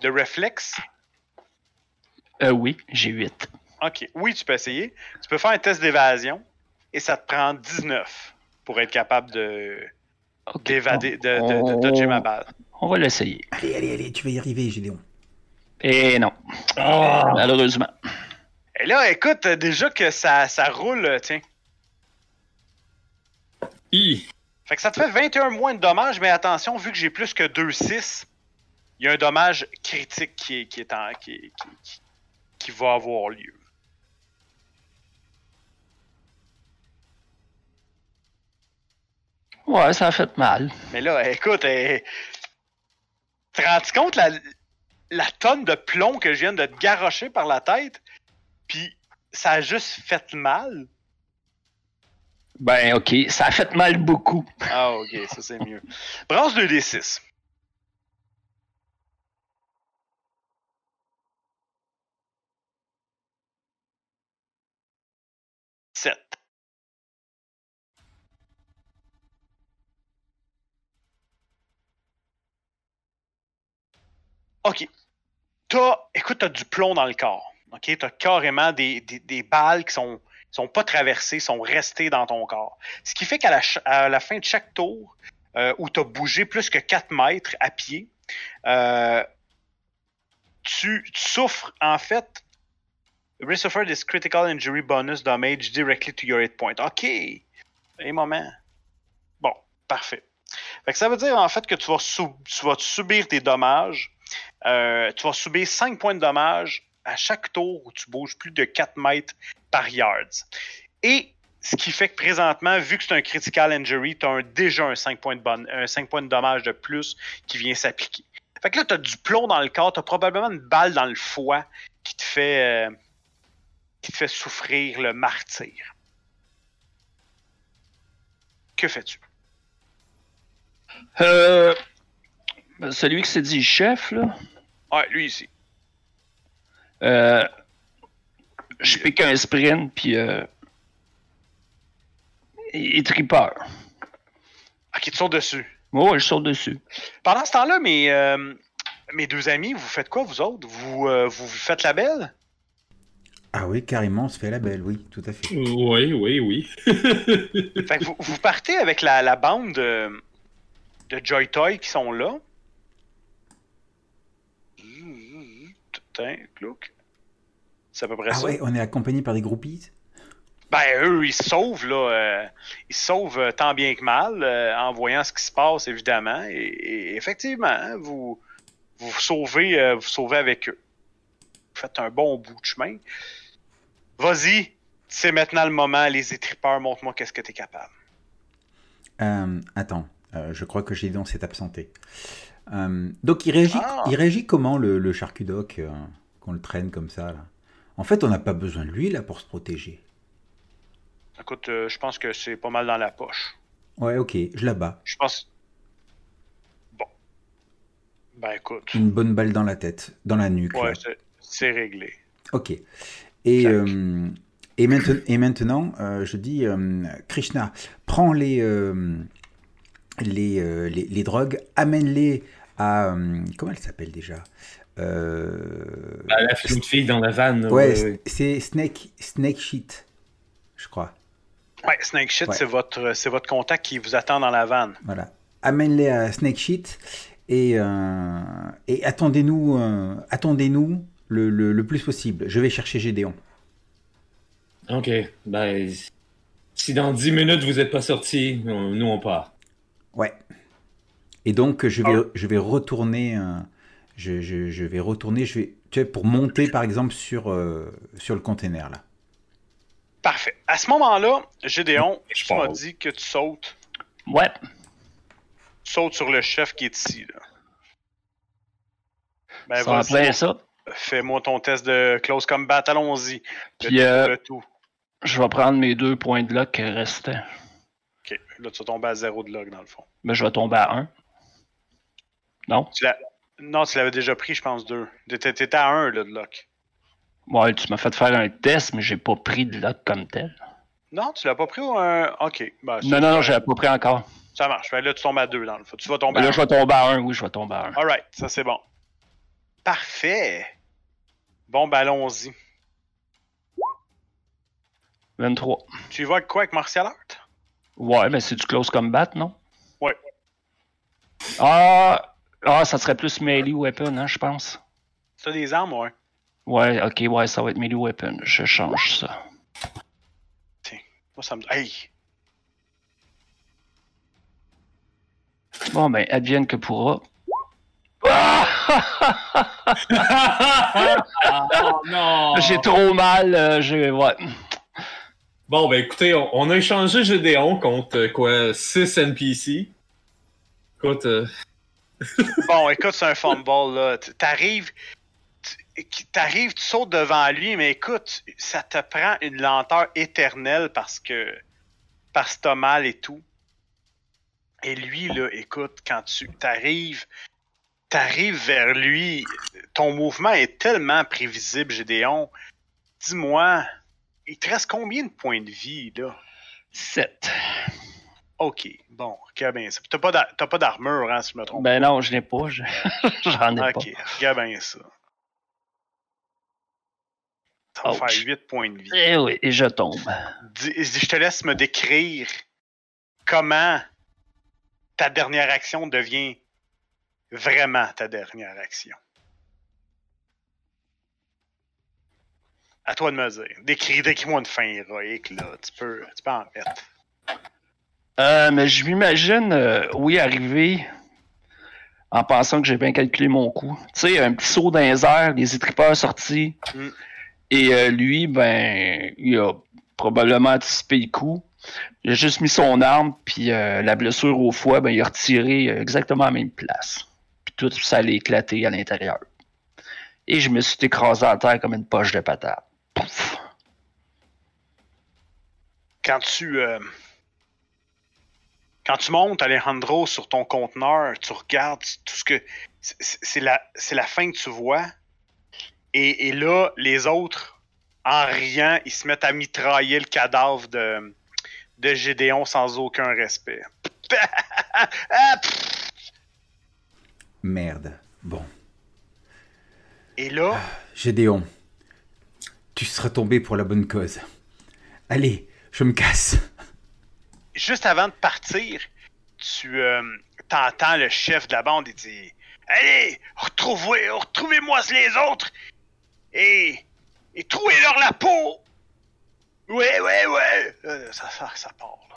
[0.00, 0.78] De réflexe?
[2.42, 3.48] Euh, oui, j'ai 8.
[3.82, 4.06] Ok.
[4.14, 4.94] Oui, tu peux essayer.
[5.22, 6.42] Tu peux faire un test d'évasion
[6.92, 8.34] et ça te prend 19
[8.64, 9.78] pour être capable de
[10.64, 12.46] d'évader, de, de dodger ma balle.
[12.84, 13.40] On va l'essayer.
[13.52, 14.98] Allez, allez, allez, tu vas y arriver, Gédéon.
[15.80, 16.32] Et non,
[16.76, 17.30] Ah!
[17.34, 17.86] malheureusement.
[18.80, 21.40] Et là, écoute, déjà que ça, ça roule, tiens.
[24.64, 27.34] Fait que ça te fait 21 moins de dommages, mais attention, vu que j'ai plus
[27.34, 28.24] que 2-6,
[28.98, 32.00] il y a un dommage critique qui, est, qui, est en, qui, est- qui, qui-
[32.58, 33.54] qui va avoir lieu.
[39.66, 40.70] Ouais, ça a fait mal.
[40.92, 42.31] Mais là, écoute, eh, tu
[43.52, 44.30] te rends compte la,
[45.10, 48.02] la tonne de plomb que je viens de te garrocher par la tête?
[48.66, 48.96] Puis
[49.32, 50.86] ça a juste fait mal?
[52.60, 54.44] Ben, ok, ça a fait mal beaucoup.
[54.60, 55.82] Ah, ok, ça c'est mieux.
[56.28, 57.20] Brasse 2d6.
[74.64, 74.86] Ok.
[75.68, 77.52] T'as, écoute, t'as du plomb dans le corps.
[77.72, 82.26] Ok, t'as carrément des, des, des balles qui sont, sont pas traversées, sont restées dans
[82.26, 82.78] ton corps.
[83.04, 85.16] Ce qui fait qu'à la, à la fin de chaque tour,
[85.56, 88.08] euh, où tu as bougé plus que 4 mètres à pied,
[88.66, 89.24] euh,
[90.62, 92.44] tu, tu souffres en fait.
[93.40, 96.78] You suffer this critical injury bonus damage directly to your hit point.
[96.78, 97.04] OK.
[97.98, 98.48] Un moment.
[99.40, 99.52] Bon,
[99.88, 100.22] parfait.
[100.84, 104.11] Fait que ça veut dire en fait que tu vas, tu vas subir des dommages.
[104.66, 108.50] Euh, tu vas subir 5 points de dommages à chaque tour où tu bouges plus
[108.52, 109.34] de 4 mètres
[109.70, 110.46] par yards.
[111.02, 114.84] Et ce qui fait que présentement, vu que c'est un critical injury, tu as déjà
[114.84, 118.24] un 5 points, de bon- un 5 points de dommage de plus qui vient s'appliquer.
[118.62, 120.92] Fait que là, tu as du plomb dans le corps, tu as probablement une balle
[120.92, 121.66] dans le foie
[122.04, 122.90] qui te fait, euh,
[124.00, 125.72] qui te fait souffrir le martyr.
[128.76, 129.20] Que fais-tu?
[131.20, 131.74] Euh,
[132.78, 134.34] ben, celui qui s'est dit chef, là,
[134.92, 135.48] Ouais, lui ici.
[137.02, 137.46] euh,
[138.80, 140.44] je pique un sprint, puis euh,
[142.74, 143.54] il il tripeur.
[144.94, 145.66] Ok, tu sautes dessus.
[145.92, 146.78] Moi, je saute dessus.
[147.22, 148.54] Pendant ce temps-là, mes, euh,
[149.14, 150.66] mes deux amis, vous faites quoi, vous autres?
[150.68, 152.32] Vous, euh, vous vous faites la belle?
[153.54, 155.54] Ah oui, carrément, on se fait la belle, oui, tout à fait.
[155.54, 156.70] Oui, oui, oui.
[156.84, 160.22] Fait que vous, vous partez avec la, la bande de,
[161.10, 162.38] de Joy Toy qui sont là.
[167.92, 168.44] C'est à peu près Ah ça.
[168.46, 169.90] ouais, on est accompagné par des groupies?
[170.70, 172.10] Ben, eux, ils se sauvent, là.
[172.10, 172.46] euh,
[172.88, 175.86] ils se sauvent euh, tant bien que mal euh, en voyant ce qui se passe,
[175.88, 176.44] évidemment.
[176.48, 178.40] Et, et effectivement, hein, vous,
[178.98, 180.78] vous vous sauvez, euh, vous sauvez avec eux.
[181.74, 182.96] Vous faites un bon bout de chemin.
[184.18, 184.72] Vas-y,
[185.08, 187.92] c'est maintenant le moment, les étripeurs, montre-moi qu'est-ce que t'es capable.
[189.20, 190.08] Euh, attends,
[190.52, 191.90] je crois que Gédéon s'est absenté.
[192.72, 194.04] Euh, donc, il réagit, Ah.
[194.06, 195.90] il réagit comment le, le charcudoc euh,
[196.40, 197.46] qu'on le traîne comme ça là?
[197.96, 200.00] En fait, on n'a pas besoin de lui là pour se protéger.
[201.40, 203.56] Écoute, euh, je pense que c'est pas mal dans la poche.
[203.98, 205.00] Ouais, ok, je la bats.
[205.04, 205.50] Je pense.
[206.98, 207.04] Bon.
[208.38, 208.94] Ben écoute.
[208.94, 210.74] Une bonne balle dans la tête, dans la nuque.
[210.80, 210.92] Ouais,
[211.40, 212.12] c'est- réglé.
[212.52, 212.70] Ok.
[213.44, 213.72] Et, Clac.
[213.74, 214.28] euh,
[214.78, 215.92] et, maintenant, et maintenant,
[216.24, 216.64] je dis,
[217.28, 217.72] Krishna,
[218.06, 218.60] prends les,
[220.20, 222.42] les, euh, les, les drogues, amène-les
[222.78, 223.12] à...
[223.12, 224.42] euh, comment elle s'appelle déjà
[224.98, 225.58] Euh,
[226.28, 227.66] Bah, la petite fille dans la vanne.
[227.72, 230.06] Ouais, c'est Snake, Snake Sheet,
[230.76, 231.12] je crois.
[231.86, 232.54] Ouais, Snake Shit, Ouais.
[232.56, 234.94] c'est votre, c'est votre contact qui vous attend dans la vanne.
[235.04, 235.32] Voilà.
[235.62, 236.98] Amène-les à Snake Sheet
[237.48, 238.40] et, euh,
[238.88, 242.44] et attendez-nous euh, attendez-nous le, le, le plus possible.
[242.48, 243.34] Je vais chercher Gédéon.
[244.90, 245.10] Ok,
[245.46, 245.90] ben,
[246.74, 249.52] si dans 10 minutes vous êtes pas sortis, on- nous on part.
[250.14, 250.32] Ouais.
[251.44, 252.30] Et donc je vais, Ah.
[252.34, 253.58] je vais retourner, euh,
[254.16, 257.92] je, je- je vais retourner, je vais, tu sais, pour monter par exemple sur, euh,
[258.18, 258.98] sur le container là.
[260.22, 260.56] Parfait.
[260.68, 263.76] À ce moment-là, Gédéon, Je tu m'as dit que tu sautes.
[264.28, 264.48] Ouais.
[265.82, 267.24] Tu sautes sur le chef qui est ici.
[267.34, 267.40] Là.
[269.68, 269.82] Ben,
[270.32, 270.56] ça
[270.94, 273.42] fais-moi ton test de close combat, allons-y.
[273.80, 274.62] Puis euh, tout.
[275.24, 277.40] je vais prendre mes deux points de luck restants.
[278.58, 280.04] Là tu vas tomber à zéro de log dans le fond.
[280.24, 281.08] Mais je vais tomber à 1.
[282.68, 282.84] Non?
[282.94, 283.06] Tu
[283.60, 285.08] Non, tu l'avais déjà pris, je pense, deux.
[285.28, 286.68] T'étais t'étais à un là, de lock.
[287.48, 290.54] Ouais, tu m'as fait faire un test, mais j'ai pas pris de luck comme tel.
[291.10, 292.34] Non, tu l'as pas pris ou un.
[292.40, 292.62] Ok.
[292.82, 294.22] Ben, c'est- Non, non, non, j'ai pas pris encore.
[294.54, 294.90] Ça marche.
[294.90, 295.96] Ben, là, tu tombes à deux dans le fond.
[295.96, 297.86] Tu vas tomber Là, à je vais tomber à 1, oui, je vais tomber à
[297.88, 297.92] 1.
[297.94, 298.78] Alright, ça c'est bon.
[299.84, 300.64] Parfait.
[301.68, 302.52] Bon, ben allons-y.
[305.38, 305.78] 23.
[306.10, 306.62] Tu y vas avec quoi?
[306.62, 307.41] Avec Martial Art?
[308.02, 309.54] Ouais, mais c'est du close combat, non?
[310.00, 310.16] Ouais.
[311.60, 312.34] Ah,
[312.64, 314.80] ah, ça serait plus melee weapon, hein, je pense.
[315.40, 316.10] T'as des armes, ouais.
[316.66, 318.38] Ouais, ok, ouais, ça va être melee weapon.
[318.42, 319.44] Je change ça.
[321.36, 321.62] Moi, ça me.
[321.70, 322.10] Hey!
[325.92, 327.20] Bon, ben, advienne que pourra.
[331.44, 331.76] Ah!
[331.84, 332.54] oh non!
[332.58, 334.10] J'ai trop mal, euh, j'ai.
[334.10, 334.36] Ouais.
[335.72, 339.88] Bon, ben écoutez, on, a échangé Gédéon contre euh, quoi 6 NPC.
[340.98, 341.46] Écoute, euh,
[342.68, 344.18] Bon, écoute, c'est un fumble, là.
[344.36, 344.90] T'arrives.
[346.30, 351.56] T'arrives, tu sautes devant lui, mais écoute, ça te prend une lenteur éternelle parce que.
[352.34, 353.40] Parce que t'as mal et tout.
[354.82, 357.24] Et lui, là, écoute, quand tu t'arrives.
[358.10, 359.46] T'arrives vers lui,
[359.94, 362.50] ton mouvement est tellement prévisible, Gédéon.
[363.24, 363.86] Dis-moi,
[364.46, 366.36] il te reste combien de points de vie, là?
[366.92, 367.50] 7.
[368.58, 370.00] Ok, bon, regarde bien ça.
[370.08, 371.82] T'as pas pas d'armure, hein, si je me trompe.
[371.82, 372.68] Ben non, je n'ai pas.
[372.68, 372.82] je-
[373.44, 374.98] J'en ai ok, regarde bien ça.
[377.94, 379.10] Ça va faire 8 points de vie.
[379.10, 379.16] pas.
[379.16, 380.18] Eh oui, et je tombe.
[380.76, 382.48] Je te laisse me décrire
[383.46, 384.00] comment
[385.16, 386.56] ta dernière action devient
[387.50, 389.16] vraiment ta dernière action.
[393.04, 393.64] À toi de me dire.
[393.82, 395.64] Décris, décris-moi une fin héroïque, là.
[395.82, 397.02] Tu peux, tu peux en mettre.
[398.40, 401.04] Euh, mais je m'imagine, euh, oui, arriver
[402.30, 403.98] en pensant que j'ai bien calculé mon coup.
[404.14, 406.74] Tu sais, un petit saut dans les airs, les étripeurs sortis.
[406.94, 407.08] Mm.
[407.70, 409.72] Et euh, lui, ben, il a
[410.16, 411.62] probablement anticipé le coup.
[412.24, 415.88] Il a juste mis son arme, puis la blessure au foie, ben, il a retiré
[415.88, 417.26] exactement à la même place.
[417.64, 419.38] Puis tout ça allait éclater à l'intérieur.
[420.46, 422.84] Et je me suis écrasé à terre comme une poche de patate.
[423.22, 423.56] Pouf.
[426.24, 426.98] quand tu euh,
[429.04, 432.62] quand tu montes Alejandro sur ton conteneur, tu regardes tout ce que
[433.00, 435.04] c'est- la c'est la fin que tu vois
[436.14, 437.80] et, et là les autres
[438.24, 441.34] en riant ils se mettent à mitrailler le cadavre de
[441.98, 443.82] de Gédéon sans aucun respect.
[445.30, 445.60] Ah.
[447.62, 448.18] Merde.
[448.42, 448.64] Bon.
[450.36, 450.80] et là
[451.14, 451.62] Gédéon,
[452.94, 454.40] tu seras tombé pour la bonne cause.
[455.28, 456.56] Allez, je me casse.
[457.74, 459.00] juste avant de partir,
[459.58, 460.22] tu euh,
[460.68, 462.52] t'entends le chef de la bande il dit
[462.88, 465.70] Allez, retrouvez, retrouvez-moi les autres
[466.52, 466.98] et,
[467.54, 468.78] et trouvez-leur la peau.
[469.88, 470.96] Ouais, ouais, ouais.
[471.04, 472.36] Euh, ça, ça, ça part là.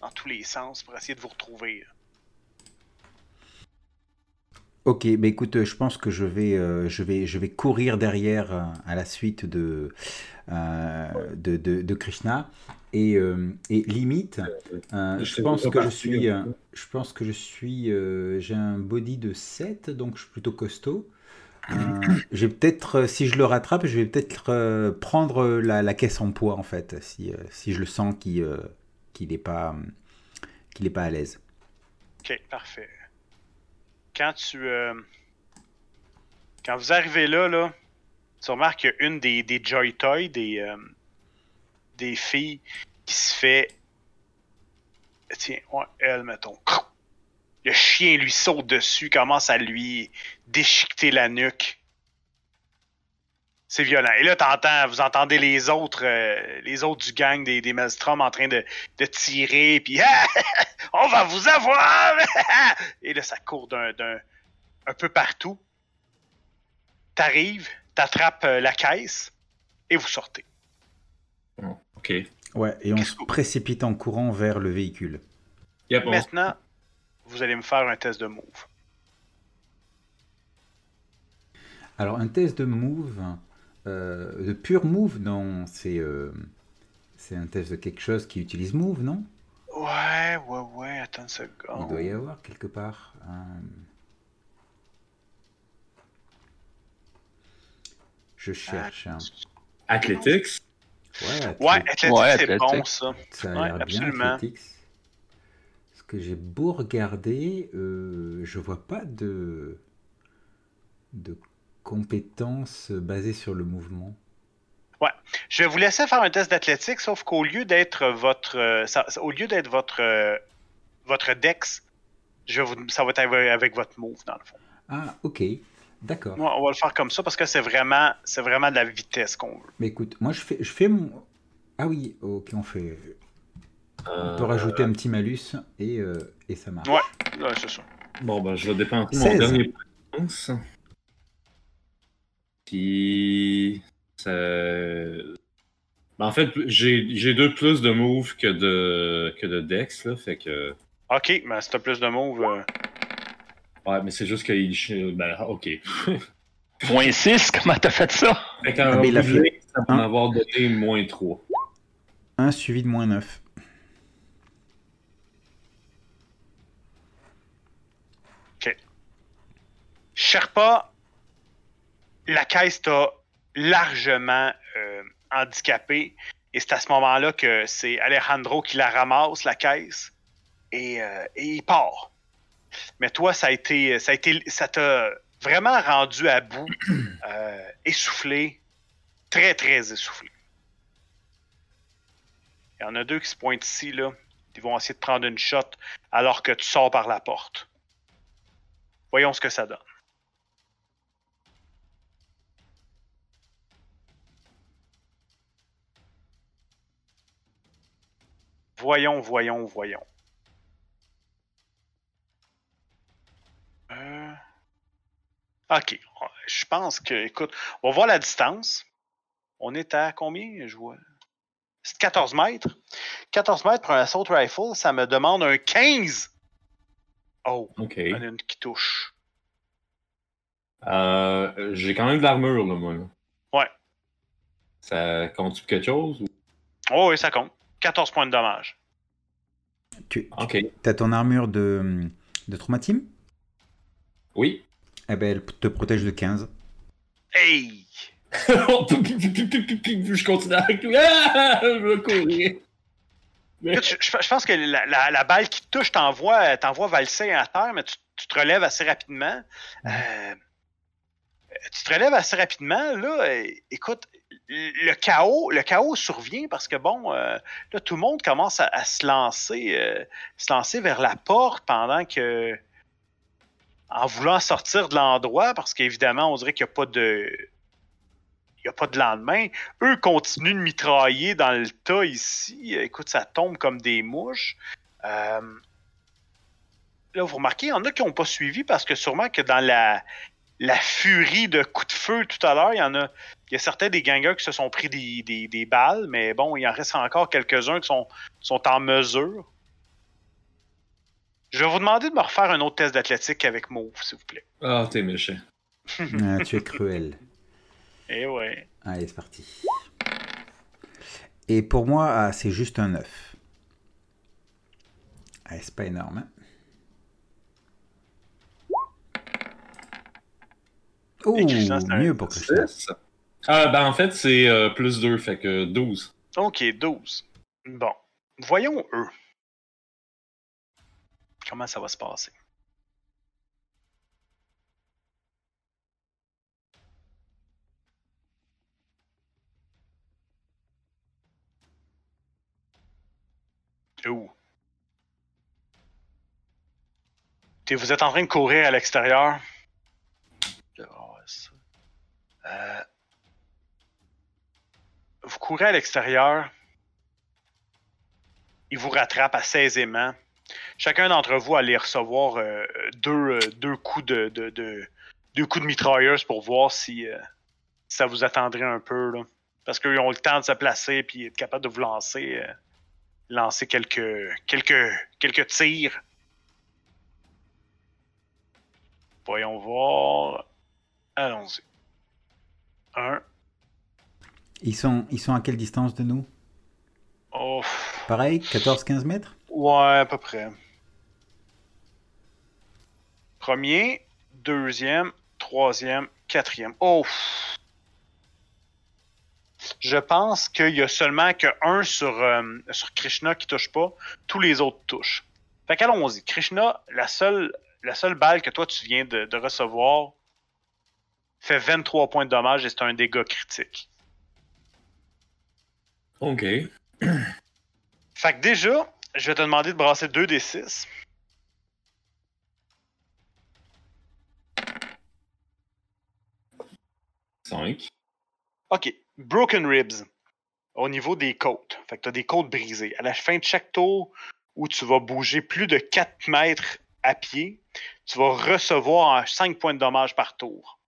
[0.00, 1.84] Dans tous les sens pour essayer de vous retrouver.
[4.84, 8.52] Ok, bah écoute, je pense que je vais, euh, je vais, je vais courir derrière
[8.52, 9.94] euh, à la suite de,
[10.50, 12.50] euh, de, de, de Krishna.
[12.92, 14.40] Et, euh, et limite,
[14.92, 18.78] euh, Je pense que je suis, euh, je pense que je suis, euh, j'ai un
[18.78, 21.08] body de 7, donc je suis plutôt costaud.
[21.70, 21.76] Euh,
[22.32, 26.20] je vais peut-être, si je le rattrape, je vais peut-être euh, prendre la, la caisse
[26.20, 28.58] en poids en fait, si, euh, si je le sens qu'il euh,
[29.20, 29.76] n'est pas,
[30.74, 31.40] qu'il est pas à l'aise.
[32.20, 32.88] Ok, parfait.
[34.14, 34.66] Quand tu.
[34.66, 34.94] euh,
[36.64, 37.72] quand vous arrivez là, là,
[38.42, 40.76] tu remarques qu'il y a une des, des Joy Toy, des, euh,
[41.96, 42.60] des filles,
[43.04, 43.68] qui se fait.
[45.38, 46.58] Tiens, ouais, elle, mettons.
[47.64, 50.10] Le chien lui saute dessus, commence à lui
[50.46, 51.78] déchiqueter la nuque.
[53.76, 54.12] C'est violent.
[54.20, 58.20] Et là, t'entends, vous entendez les autres, euh, les autres du gang des, des Maelstrom
[58.20, 58.64] en train de,
[58.98, 59.98] de tirer, puis
[60.92, 62.14] on va vous avoir!
[63.02, 64.20] Et là, ça court d'un, d'un-
[64.86, 65.58] un peu partout.
[67.16, 69.32] T'arrives, t'attrapes euh, la caisse,
[69.90, 70.44] et vous sortez.
[71.96, 72.12] Ok.
[72.54, 75.18] Ouais, et on se précipite en courant vers le véhicule.
[75.90, 76.54] Yep, on- Maintenant,
[77.24, 78.66] vous allez me faire un test de move.
[81.98, 83.20] Alors, un test de move,
[83.86, 86.32] euh, de pur move, non, c'est euh,
[87.16, 89.24] c'est un test de quelque chose qui utilise move, non?
[89.76, 91.28] Ouais, ouais, ouais, attends une
[91.74, 91.86] Il seconde.
[91.86, 93.16] doit y avoir quelque part.
[93.28, 93.60] un-
[98.36, 99.08] Je cherche.
[99.08, 99.26] hein.
[99.88, 100.60] Athletics?
[101.20, 103.12] Ouais, Ouais, Athletics, Athlétique, Ouais, c'est bon, ça.
[103.30, 104.38] ça a ouais, l'air bien, absolument.
[104.42, 104.60] Athletics.
[105.92, 109.78] Parce que j'ai beau regarder, euh, je vois pas de
[111.12, 111.36] de
[111.84, 114.14] compétences basées sur le mouvement?
[115.50, 119.04] Je vais vous laisser faire un test d'athlétique, sauf qu'au lieu d'être votre, euh, ça-
[119.20, 120.36] au lieu d'être votre, euh,
[121.04, 121.82] votre dex,
[122.46, 124.56] je vais vous, ça va être avec, votre move dans le fond.
[124.88, 125.42] Ah, ok,
[126.00, 126.38] d'accord.
[126.38, 128.84] Ouais, on va le faire comme ça parce que c'est vraiment, c'est vraiment de la
[128.84, 129.72] vitesse qu'on veut.
[129.78, 131.10] Mais écoute, moi je fais, je fais mon.
[131.76, 132.98] Ah oui, ok, on fait.
[134.06, 136.14] On peut Euh, rajouter un petit malus et, euh,
[136.48, 136.88] et ça marche.
[136.88, 137.42] Ouais.
[137.42, 137.82] Ouais, c'est ça.
[138.22, 139.38] Bon, ben, je vais dépenser mon 16.
[139.38, 139.74] dernier.
[142.64, 143.82] Puis.
[144.16, 144.30] Ça...
[146.16, 150.16] Ben, en fait, j'ai j'ai deux plus de move que de, que de dex, là.
[150.16, 150.74] Fait que.
[151.10, 152.62] Ok, mais si t'as plus de move, euh,
[153.86, 155.14] Ouais, mais c'est juste qu'il.
[155.16, 155.68] Ben, ok.
[156.86, 158.38] Point 6, comment t'as fait ça?
[158.64, 159.96] Fait qu'en Ah, fait ça va un.
[159.96, 161.40] m'avoir donné moins 3.
[162.38, 163.40] 1 suivi de moins 9.
[170.14, 170.92] Sherpa,
[172.26, 173.10] la caisse t'a
[173.54, 176.16] largement euh, handicapé.
[176.52, 180.12] Et c'est à ce moment-là que c'est Alejandro qui la ramasse, la caisse,
[180.72, 182.10] et, euh, il part.
[183.00, 183.98] Mais toi, ça a été.
[183.98, 184.42] Ça a été.
[184.46, 185.10] Ça t'a
[185.42, 186.68] vraiment rendu à bout,
[187.28, 188.60] euh, essoufflé,
[189.30, 190.30] très, très essoufflé.
[192.80, 194.12] Il y en a deux qui se pointent ici, là.
[194.56, 195.62] Ils vont essayer de prendre une shot
[196.12, 197.68] alors que tu sors par la porte.
[199.10, 199.78] Voyons ce que ça donne.
[208.84, 210.04] Voyons, voyons, voyons.
[213.90, 214.32] Euh,
[215.70, 215.98] Ok,
[216.46, 217.50] je pense que, écoute,
[217.82, 218.84] on va voir la distance.
[219.58, 220.96] On est à combien, je vois?
[221.82, 222.68] C'est 14 mètres.
[223.30, 226.30] 14 mètres pour un assault rifle, ça me demande un 15.
[227.46, 227.94] Oh, Ok.
[227.96, 229.14] il y en a une qui touche.
[230.86, 232.92] Euh, j'ai quand même de l'armure, là, moi.
[232.92, 233.04] là.
[233.54, 233.70] Ouais.
[234.82, 236.20] Ça compte quelque chose?
[236.20, 236.26] ou-
[236.90, 237.50] Oh oui, ça compte.
[237.84, 238.76] 14 points de dommage.
[240.08, 240.56] Tu Ok.
[240.86, 242.08] as ton armure de,
[242.48, 243.02] de traumatisme
[244.34, 244.64] Oui.
[245.08, 246.48] Eh ben, elle te protège de 15.
[247.34, 247.86] Hey!
[248.48, 250.66] je continue à
[250.96, 251.60] Ah!
[251.62, 252.56] Je veux courir.
[253.62, 257.30] Je, je- je pense que la, la- la balle qui te touche t'envoie t'envoie valser
[257.32, 259.42] à terre, mais tu, tu te relèves assez rapidement.
[259.86, 260.34] Euh,
[261.72, 262.96] tu te relèves assez rapidement.
[262.96, 264.08] Là, écoute,
[264.48, 267.36] le chaos, le chaos survient parce que bon, euh,
[267.72, 270.04] là, tout le monde commence à, à se lancer, euh,
[270.36, 272.58] se lancer vers la porte pendant que,
[273.90, 277.30] en voulant sortir de l'endroit, parce qu'évidemment, on dirait qu'il n'y a pas de,
[278.58, 279.48] il y a pas de lendemain.
[279.82, 282.74] Eux continuent de mitrailler dans le tas ici.
[282.74, 284.56] Écoute, ça tombe comme des mouches.
[285.04, 285.40] Euh,
[287.14, 289.40] Là, vous remarquez, il y en a qui n'ont pas suivi parce que sûrement que
[289.40, 290.02] dans la,
[290.60, 293.10] la furie de coups de feu tout à l'heure, il y en a.
[293.50, 296.32] Il y a certains des gangers qui se sont pris des, des- des balles, mais
[296.34, 298.06] bon, il en reste encore quelques-uns qui sont,
[298.40, 299.50] sont en mesure.
[301.50, 304.24] Je vais vous demander de me refaire un autre test d'athlétique avec Mauve, s'il vous
[304.26, 304.44] plaît.
[304.62, 305.36] Ah, t'es méchant.
[305.98, 307.16] Ah, tu es cruel.
[308.08, 308.66] Eh ouais.
[308.84, 309.44] Allez, c'est parti.
[311.48, 313.36] Et pour moi, ah, c'est juste un 9.
[315.44, 316.18] Ah, c'est pas énorme.
[316.18, 316.28] hein.
[321.26, 322.94] Oh, mieux pour Christian.
[323.46, 326.14] Ah, ben en fait, c'est euh, plus 2, fait que 12.
[326.36, 327.26] Ok, 12.
[327.66, 327.92] Bon.
[328.38, 329.08] Voyons eux.
[331.48, 332.32] Comment ça va se passer?
[344.06, 344.30] Où?
[347.70, 349.38] Vous êtes en train de courir à l'extérieur?
[352.46, 352.80] Euh,
[355.22, 356.50] vous courez à l'extérieur.
[358.70, 360.12] Il vous rattrape assez aisément.
[360.76, 362.64] Chacun d'entre vous allait recevoir euh,
[362.96, 364.86] deux, euh, deux coups de, de- de-
[365.34, 367.06] deux coups de mitrailleuse pour voir si
[367.88, 369.10] ça vous attendrait un peu.
[369.12, 369.22] Là.
[369.64, 372.42] Parce qu'ils ont le temps de se placer et être capable de vous lancer,
[373.30, 375.98] lancer quelques, quelques, quelques tirs.
[379.24, 380.44] Voyons voir.
[381.16, 381.62] Allons-y.
[384.62, 386.26] Ils sont, ils sont à quelle distance de nous?
[387.32, 387.62] Oh.
[388.08, 389.36] Pareil, 14-15 mètres?
[389.50, 390.50] Ouais, à peu près.
[393.38, 396.74] Premier, deuxième, troisième, quatrième.
[396.80, 397.04] Oh!
[399.80, 403.92] Je pense qu'il y a seulement que un sur, euh, sur Krishna qui touche pas.
[404.26, 405.24] Tous les autres touchent.
[405.66, 406.22] Fait qu'allons-y.
[406.22, 410.12] Krishna, la seule, la seule balle que toi tu viens de, de recevoir
[411.44, 413.90] fait 23 points de dommage et c'est un dégât critique.
[416.20, 416.42] Ok.
[418.14, 420.88] Fait que déjà, je vais te demander de brasser 2 des 6.
[427.42, 427.88] Cinq.
[428.70, 428.94] OK.
[429.18, 430.06] Broken ribs.
[430.74, 431.78] Au niveau des côtes.
[431.88, 432.96] Fait que tu as des côtes brisées.
[432.96, 434.12] À la fin de chaque tour
[434.56, 437.60] où tu vas bouger plus de 4 mètres à pied,
[438.06, 440.78] tu vas recevoir 5 points de dommage par tour.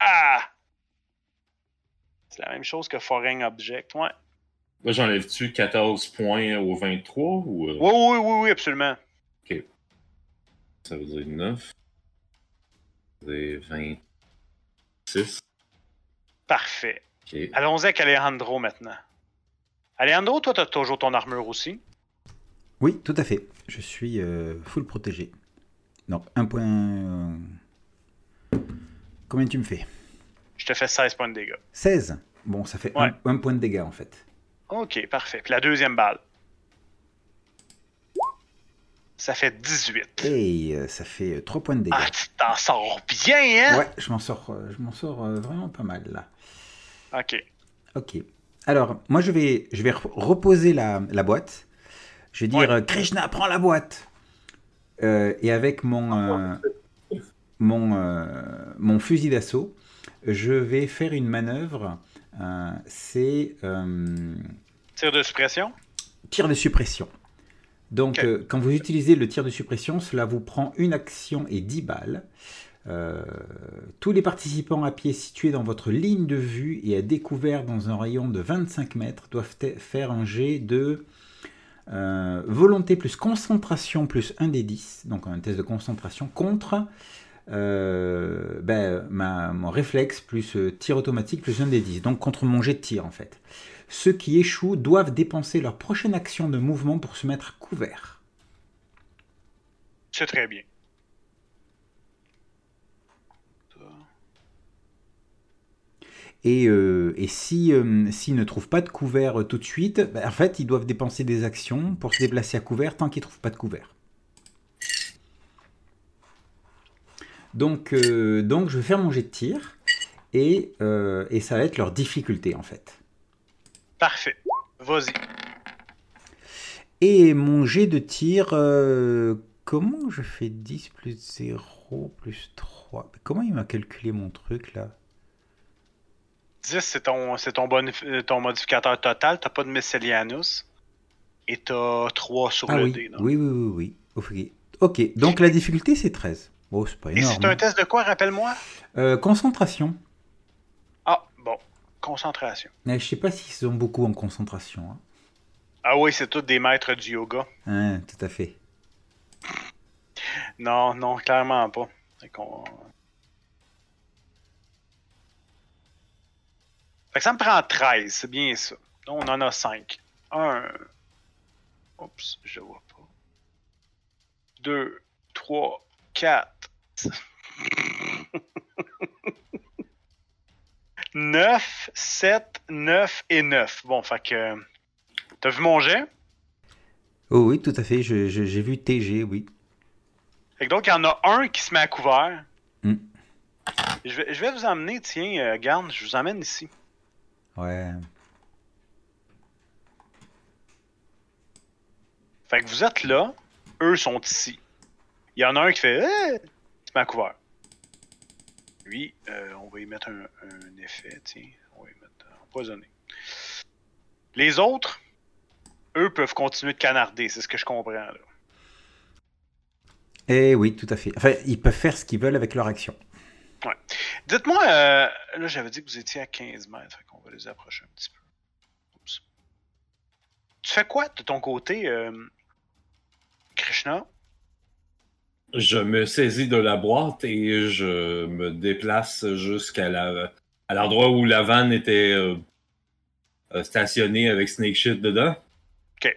[0.00, 0.40] Ah!
[2.28, 3.94] C'est la même chose que Foreign Object.
[3.94, 4.10] Ouais.
[4.84, 7.68] Là, j'enlève-tu 14 points au 23 ou.
[7.68, 8.96] euh, Oui, oui, oui, oui, absolument.
[10.84, 11.66] Ça veut dire 9.
[13.20, 15.38] Ça veut dire 26.
[16.46, 17.02] Parfait.
[17.26, 17.38] Ok.
[17.52, 18.94] Allons-y avec Alejandro maintenant.
[19.98, 21.78] Alejandro, toi, tu as toujours ton armure aussi?
[22.80, 23.46] Oui, tout à fait.
[23.66, 25.30] Je suis euh, full protégé.
[26.08, 27.36] Donc, un point.
[29.28, 29.86] Euh, Combien tu me fais
[30.56, 31.54] Je te fais 16 points de dégâts.
[31.72, 32.18] 16.
[32.46, 33.10] Bon, ça fait Ouais.
[33.24, 34.24] un, un point de dégâts en fait.
[34.70, 35.40] Ok, parfait.
[35.42, 36.18] Puis la deuxième balle.
[39.16, 40.24] Ça fait 18.
[40.26, 41.94] Et euh, ça fait 3 points de dégâts.
[41.98, 43.36] Ah, tu t'en sors bien,
[43.72, 43.78] hein?
[43.78, 46.28] Ouais, je m'en sors, euh, je m'en sors euh, vraiment pas mal là.
[47.18, 47.34] Ok.
[47.96, 48.18] Ok.
[48.66, 51.66] Alors, moi je vais, je vais re- reposer la, la boîte.
[52.32, 52.70] Je vais dire Ouais.
[52.70, 54.06] euh, Krishna, prends la boîte.
[55.02, 56.54] Euh, et avec mon, euh,
[57.58, 58.24] mon, euh,
[58.78, 59.74] mon fusil d'assaut,
[60.26, 61.98] je vais faire une manœuvre.
[62.40, 64.34] euh, C'est euh,
[64.94, 65.72] Tir de suppression?
[66.30, 67.08] tir de suppression.
[67.90, 71.60] Donc, euh, quand vous utilisez le tir de suppression, cela vous prend une action et
[71.62, 72.22] 10 balles.
[72.86, 73.22] Euh,
[74.00, 77.88] tous les participants à pied situés dans votre ligne de vue et à découvert dans
[77.88, 81.04] un rayon de 25 mètres doivent faire un jet de
[81.90, 86.86] euh, volonté plus concentration plus 1 des 10, donc un test de concentration, contre
[87.50, 92.44] euh, ben, ma- mon réflexe plus euh, tir automatique plus 1 des 10, donc contre
[92.44, 93.40] mon jet de tir en fait.
[93.88, 98.20] Ceux qui échouent doivent dépenser leur prochaine action de mouvement pour se mettre à couvert.
[100.12, 100.62] C'est très bien.
[106.44, 110.26] Et, euh, et si, euh, s'ils ne trouvent pas de couvert tout de suite, ben,
[110.26, 113.24] en fait, ils doivent dépenser des actions pour se déplacer à couvert tant qu'ils ne
[113.26, 113.94] trouvent pas de couvert.
[117.54, 119.76] Donc, euh, donc, je vais faire mon jet de tir
[120.34, 122.98] et, euh, et ça va être leur difficulté en fait.
[123.98, 124.36] Parfait.
[124.80, 125.12] Vas-y.
[127.00, 133.42] Et mon jet de tir, euh, comment je fais 10 plus 0 plus 3 Comment
[133.42, 134.90] il m'a calculé mon truc là?
[136.64, 139.38] 10, c'est ton, c'est ton, bonif- euh, ton modificateur total.
[139.40, 140.64] T'as pas de Miscellaneous.
[141.46, 142.92] Et t'as 3 sur Ah le oui.
[142.92, 143.08] dé.
[143.10, 143.18] non?
[143.20, 144.52] oui, oui, oui, oui.
[144.80, 145.16] Ok, ok.
[145.16, 146.50] donc la difficulté c'est 13.
[146.70, 147.34] Bon, c'est pas Et énorme.
[147.40, 148.54] c'est un test de quoi, rappelle-moi?
[148.96, 149.94] Euh, concentration.
[151.06, 151.58] Ah, bon.
[152.00, 152.70] Concentration.
[152.84, 154.90] Mais je sais pas s'ils sont beaucoup en concentration.
[154.90, 154.98] hein.
[155.82, 157.46] Ah oui, c'est tous des maîtres du yoga.
[157.66, 158.56] Hein, tout à fait.
[160.58, 161.88] Non, non, clairement pas.
[162.20, 162.64] Fait qu'on-
[167.12, 168.74] Fait que ça me prend 13, c'est bien ça.
[169.06, 169.98] On en a 5.
[170.30, 170.62] 1.
[171.98, 173.02] Oups, je vois pas.
[174.62, 175.00] 2,
[175.34, 175.82] 3,
[176.18, 176.48] 4.
[181.14, 183.82] 9, 7, 9 et 9.
[183.86, 184.54] Bon, fait que.
[185.40, 186.04] T'as vu mon jet?
[187.30, 188.02] Oh oui, tout à fait.
[188.02, 189.46] je- je- J'ai vu TG, oui.
[190.58, 192.44] Fait que donc, il y en a un qui se met à couvert.
[194.04, 196.68] Je, vais, je vais vous emmener, tiens, euh, garde, je vous emmène ici.
[197.56, 197.90] Ouais.
[202.48, 203.34] Fait que vous êtes là,
[203.82, 204.58] eux sont ici.
[205.38, 206.40] Il y en a un qui fait Eh!
[206.40, 207.34] Tu à couvert.
[208.84, 211.48] Lui, euh, on va y mettre un, un effet, tiens.
[211.76, 212.88] On va y mettre empoisonné.
[214.34, 215.00] Les autres,
[215.96, 217.92] eux, peuvent continuer de canarder, c'est ce que je comprends.
[217.92, 218.12] Là.
[220.26, 221.12] Eh oui, tout à fait.
[221.16, 222.96] Enfin, ils peuvent faire ce qu'ils veulent avec leur action.
[224.26, 227.84] Dites-moi, euh, là, j'avais dit que vous étiez à 15 mètres, qu'on va les approcher
[227.84, 228.18] un petit peu.
[228.96, 229.22] Oups.
[230.62, 232.26] Tu fais quoi de ton côté, euh,
[233.54, 234.04] Krishna?
[235.54, 240.32] Je me saisis de la boîte et je me déplace jusqu'à la,
[240.68, 242.36] à l'endroit où la vanne était euh,
[243.54, 245.34] euh, stationnée avec Snake Shit dedans.
[245.96, 246.16] Ok.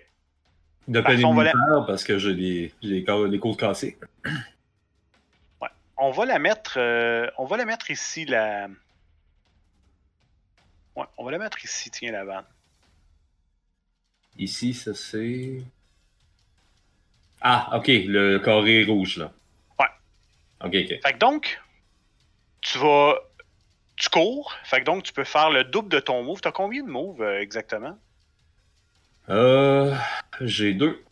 [0.89, 1.53] De Parfait, peine la-
[1.87, 3.97] parce que j'ai les, les, les côtes cassées.
[6.03, 8.67] On va la mettre, euh, on va la mettre ici, la.
[10.95, 12.45] Ouais, on va la mettre ici, tiens, la vanne.
[14.37, 15.61] Ici, ça c'est.
[17.41, 19.31] Ah, ok, le carré rouge là.
[19.79, 19.87] Ouais.
[20.63, 20.99] Ok, ok.
[21.03, 21.59] Fait que donc,
[22.61, 23.15] tu vas.
[23.97, 26.41] Tu cours, fait que donc tu peux faire le double de ton move.
[26.41, 27.97] T'as combien de moves euh, exactement?
[29.29, 29.95] Euh.
[30.39, 31.03] J'ai deux.